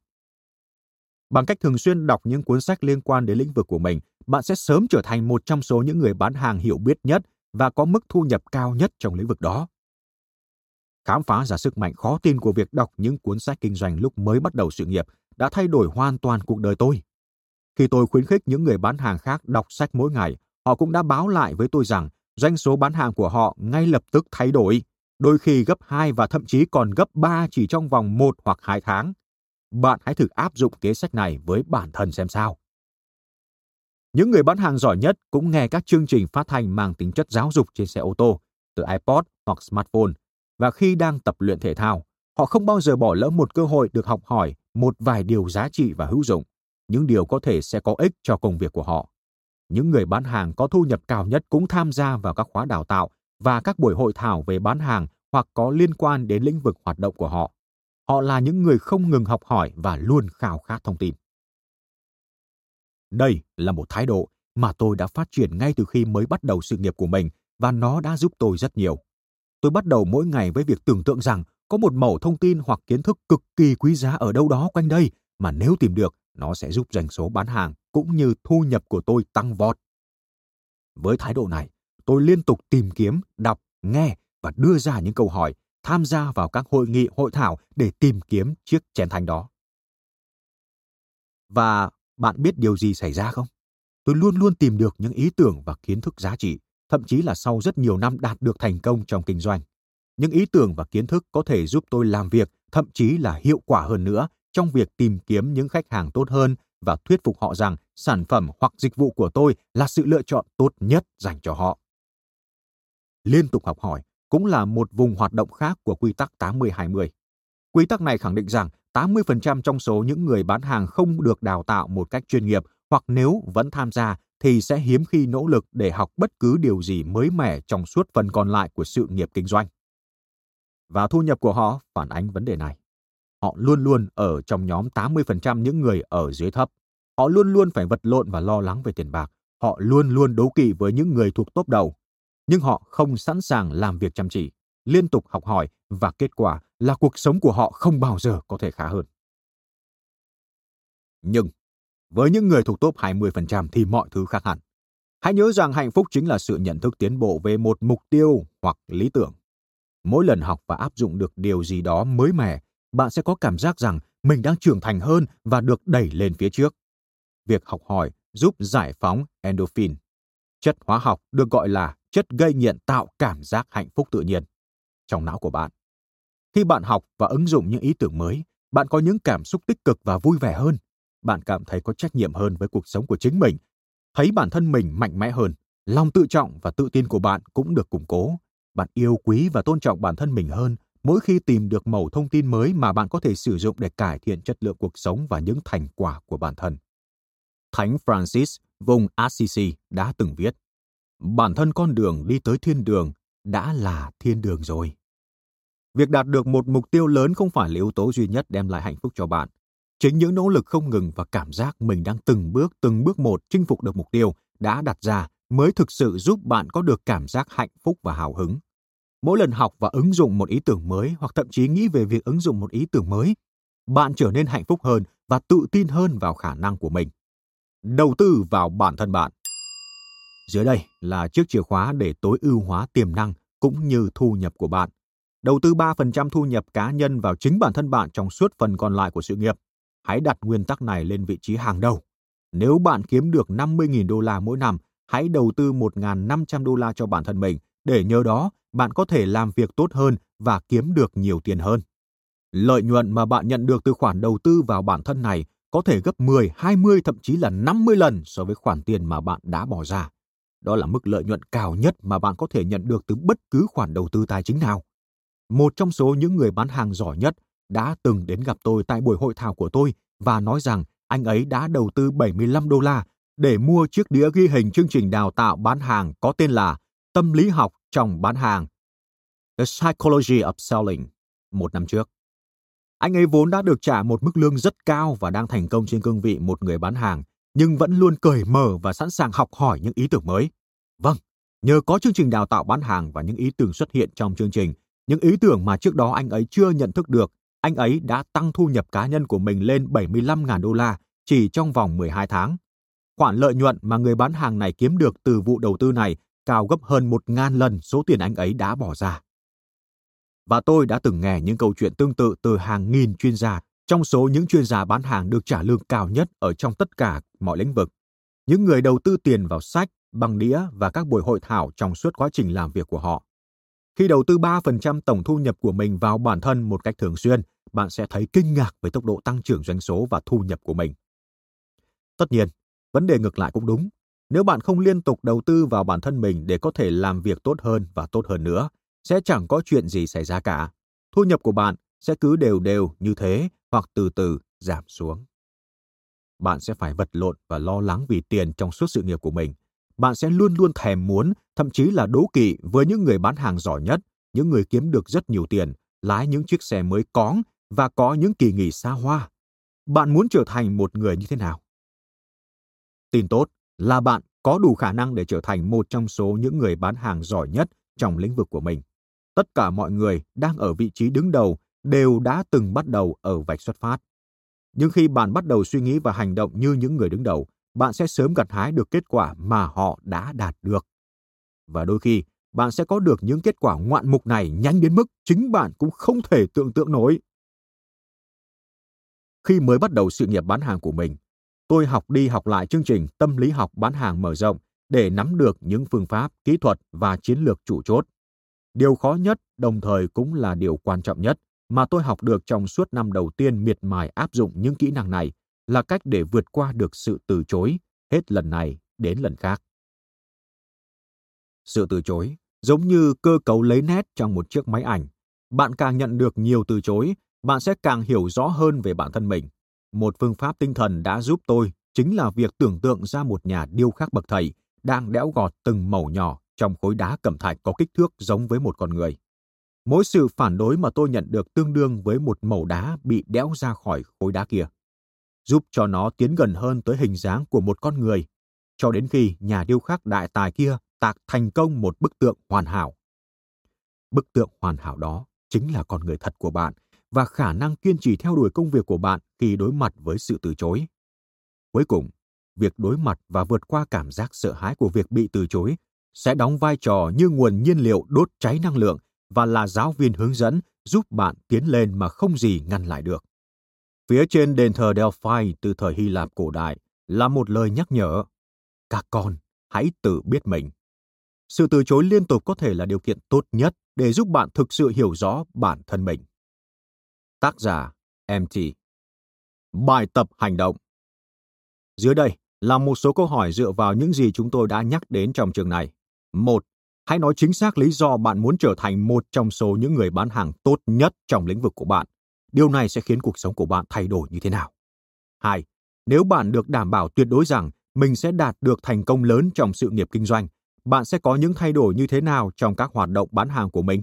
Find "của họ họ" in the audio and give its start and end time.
57.14-58.20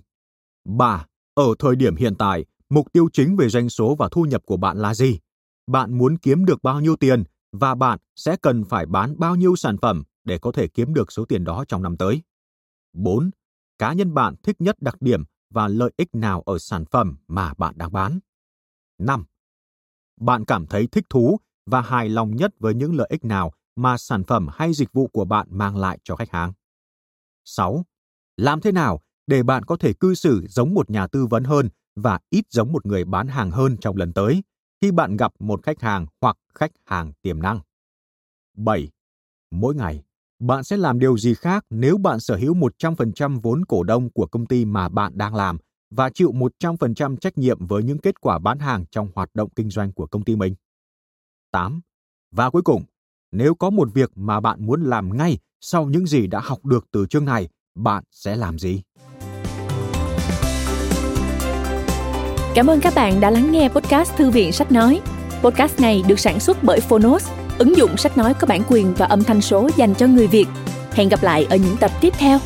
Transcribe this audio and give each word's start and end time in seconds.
3. 0.66 1.06
Ở 1.34 1.46
thời 1.60 1.76
điểm 1.76 1.96
hiện 1.96 2.16
tại, 2.16 2.46
mục 2.70 2.88
tiêu 2.94 3.08
chính 3.14 3.36
về 3.36 3.50
doanh 3.50 3.70
số 3.70 3.96
và 3.96 4.10
thu 4.12 4.24
nhập 4.24 4.42
của 4.46 4.58
bạn 4.58 4.78
là 4.78 4.94
gì? 4.94 5.20
Bạn 5.68 5.98
muốn 5.98 6.18
kiếm 6.18 6.46
được 6.46 6.64
bao 6.64 6.82
nhiêu 6.82 6.96
tiền 6.96 7.24
và 7.52 7.76
bạn 7.76 8.00
sẽ 8.16 8.36
cần 8.42 8.64
phải 8.64 8.86
bán 8.86 9.20
bao 9.20 9.36
nhiêu 9.36 9.56
sản 9.56 9.78
phẩm 9.82 10.04
để 10.24 10.38
có 10.38 10.52
thể 10.52 10.68
kiếm 10.68 10.94
được 10.94 11.12
số 11.12 11.26
tiền 11.26 11.44
đó 11.44 11.66
trong 11.68 11.84
năm 11.84 11.98
tới? 11.98 12.22
4. 12.94 13.30
Cá 13.78 13.94
nhân 13.94 14.14
bạn 14.14 14.36
thích 14.44 14.56
nhất 14.62 14.76
đặc 14.82 14.96
điểm 15.02 15.24
và 15.54 15.68
lợi 15.68 15.92
ích 15.98 16.16
nào 16.16 16.42
ở 16.42 16.58
sản 16.60 16.86
phẩm 16.92 17.18
mà 17.28 17.54
bạn 17.58 17.74
đang 17.78 17.92
bán? 17.92 18.20
5. 18.98 19.26
Bạn 20.20 20.46
cảm 20.46 20.68
thấy 20.68 20.88
thích 20.88 21.06
thú 21.10 21.38
và 21.66 21.82
hài 21.82 22.10
lòng 22.10 22.36
nhất 22.36 22.52
với 22.60 22.76
những 22.76 22.96
lợi 22.96 23.08
ích 23.12 23.26
nào 23.26 23.52
mà 23.76 23.98
sản 23.98 24.24
phẩm 24.24 24.48
hay 24.54 24.74
dịch 24.74 24.94
vụ 24.94 25.08
của 25.08 25.26
bạn 25.26 25.48
mang 25.52 25.78
lại 25.78 26.00
cho 26.04 26.16
khách 26.16 26.32
hàng? 26.32 26.54
6. 27.46 27.86
Làm 28.38 28.62
thế 28.62 28.72
nào 28.72 29.02
để 29.28 29.44
bạn 29.44 29.64
có 29.66 29.78
thể 29.78 29.94
cư 29.94 30.16
xử 30.16 30.46
giống 30.50 30.74
một 30.74 30.90
nhà 30.90 31.08
tư 31.08 31.26
vấn 31.26 31.44
hơn 31.44 31.70
và 31.96 32.20
ít 32.30 32.46
giống 32.52 32.72
một 32.72 32.86
người 32.86 33.06
bán 33.06 33.28
hàng 33.28 33.52
hơn 33.52 33.78
trong 33.82 33.98
lần 33.98 34.14
tới 34.14 34.44
khi 34.82 34.92
bạn 34.92 35.18
gặp 35.18 35.34
một 35.40 35.64
khách 35.64 35.82
hàng 35.82 36.06
hoặc 36.22 36.38
khách 36.56 36.72
hàng 36.86 37.14
tiềm 37.22 37.42
năng? 37.42 37.60
7. 38.58 38.90
Mỗi 39.52 39.76
ngày, 39.76 40.04
bạn 40.40 40.64
sẽ 40.64 40.78
làm 40.78 41.00
điều 41.00 41.18
gì 41.18 41.34
khác 41.34 41.66
nếu 41.70 41.98
bạn 41.98 42.20
sở 42.20 42.36
hữu 42.36 42.54
100% 42.56 43.40
vốn 43.40 43.66
cổ 43.66 43.84
đông 43.84 44.10
của 44.14 44.28
công 44.28 44.46
ty 44.46 44.66
mà 44.66 44.90
bạn 44.90 45.18
đang 45.18 45.36
làm 45.36 45.58
và 45.96 46.10
chịu 46.10 46.34
100% 46.60 47.18
trách 47.18 47.38
nhiệm 47.38 47.68
với 47.68 47.84
những 47.84 47.98
kết 47.98 48.22
quả 48.22 48.40
bán 48.40 48.60
hàng 48.60 48.86
trong 48.92 49.10
hoạt 49.16 49.30
động 49.34 49.50
kinh 49.56 49.70
doanh 49.70 49.92
của 49.92 50.06
công 50.06 50.24
ty 50.24 50.36
mình? 50.36 50.56
8. 51.52 51.82
Và 52.32 52.50
cuối 52.50 52.62
cùng, 52.62 52.84
nếu 53.32 53.56
có 53.56 53.70
một 53.70 53.94
việc 53.94 54.12
mà 54.16 54.40
bạn 54.40 54.66
muốn 54.66 54.84
làm 54.84 55.18
ngay 55.18 55.38
sau 55.62 55.86
những 55.86 56.08
gì 56.08 56.28
đã 56.28 56.40
học 56.44 56.66
được 56.66 56.86
từ 56.92 57.06
chương 57.06 57.26
này, 57.26 57.48
bạn 57.76 58.04
sẽ 58.12 58.36
làm 58.36 58.60
gì? 58.60 58.82
Cảm 62.56 62.68
ơn 62.68 62.80
các 62.82 62.94
bạn 62.96 63.20
đã 63.20 63.30
lắng 63.30 63.52
nghe 63.52 63.70
podcast 63.70 64.16
Thư 64.16 64.30
viện 64.30 64.52
Sách 64.52 64.72
Nói. 64.72 65.02
Podcast 65.44 65.80
này 65.80 66.04
được 66.08 66.20
sản 66.20 66.40
xuất 66.40 66.64
bởi 66.64 66.80
Phonos, 66.80 67.30
ứng 67.58 67.78
dụng 67.78 67.98
sách 67.98 68.18
nói 68.18 68.34
có 68.34 68.48
bản 68.48 68.62
quyền 68.68 68.94
và 68.94 69.06
âm 69.06 69.24
thanh 69.24 69.42
số 69.42 69.70
dành 69.78 69.96
cho 69.96 70.08
người 70.08 70.28
Việt. 70.28 70.48
Hẹn 70.92 71.10
gặp 71.10 71.24
lại 71.24 71.46
ở 71.50 71.56
những 71.56 71.78
tập 71.80 71.92
tiếp 72.02 72.14
theo. 72.18 72.40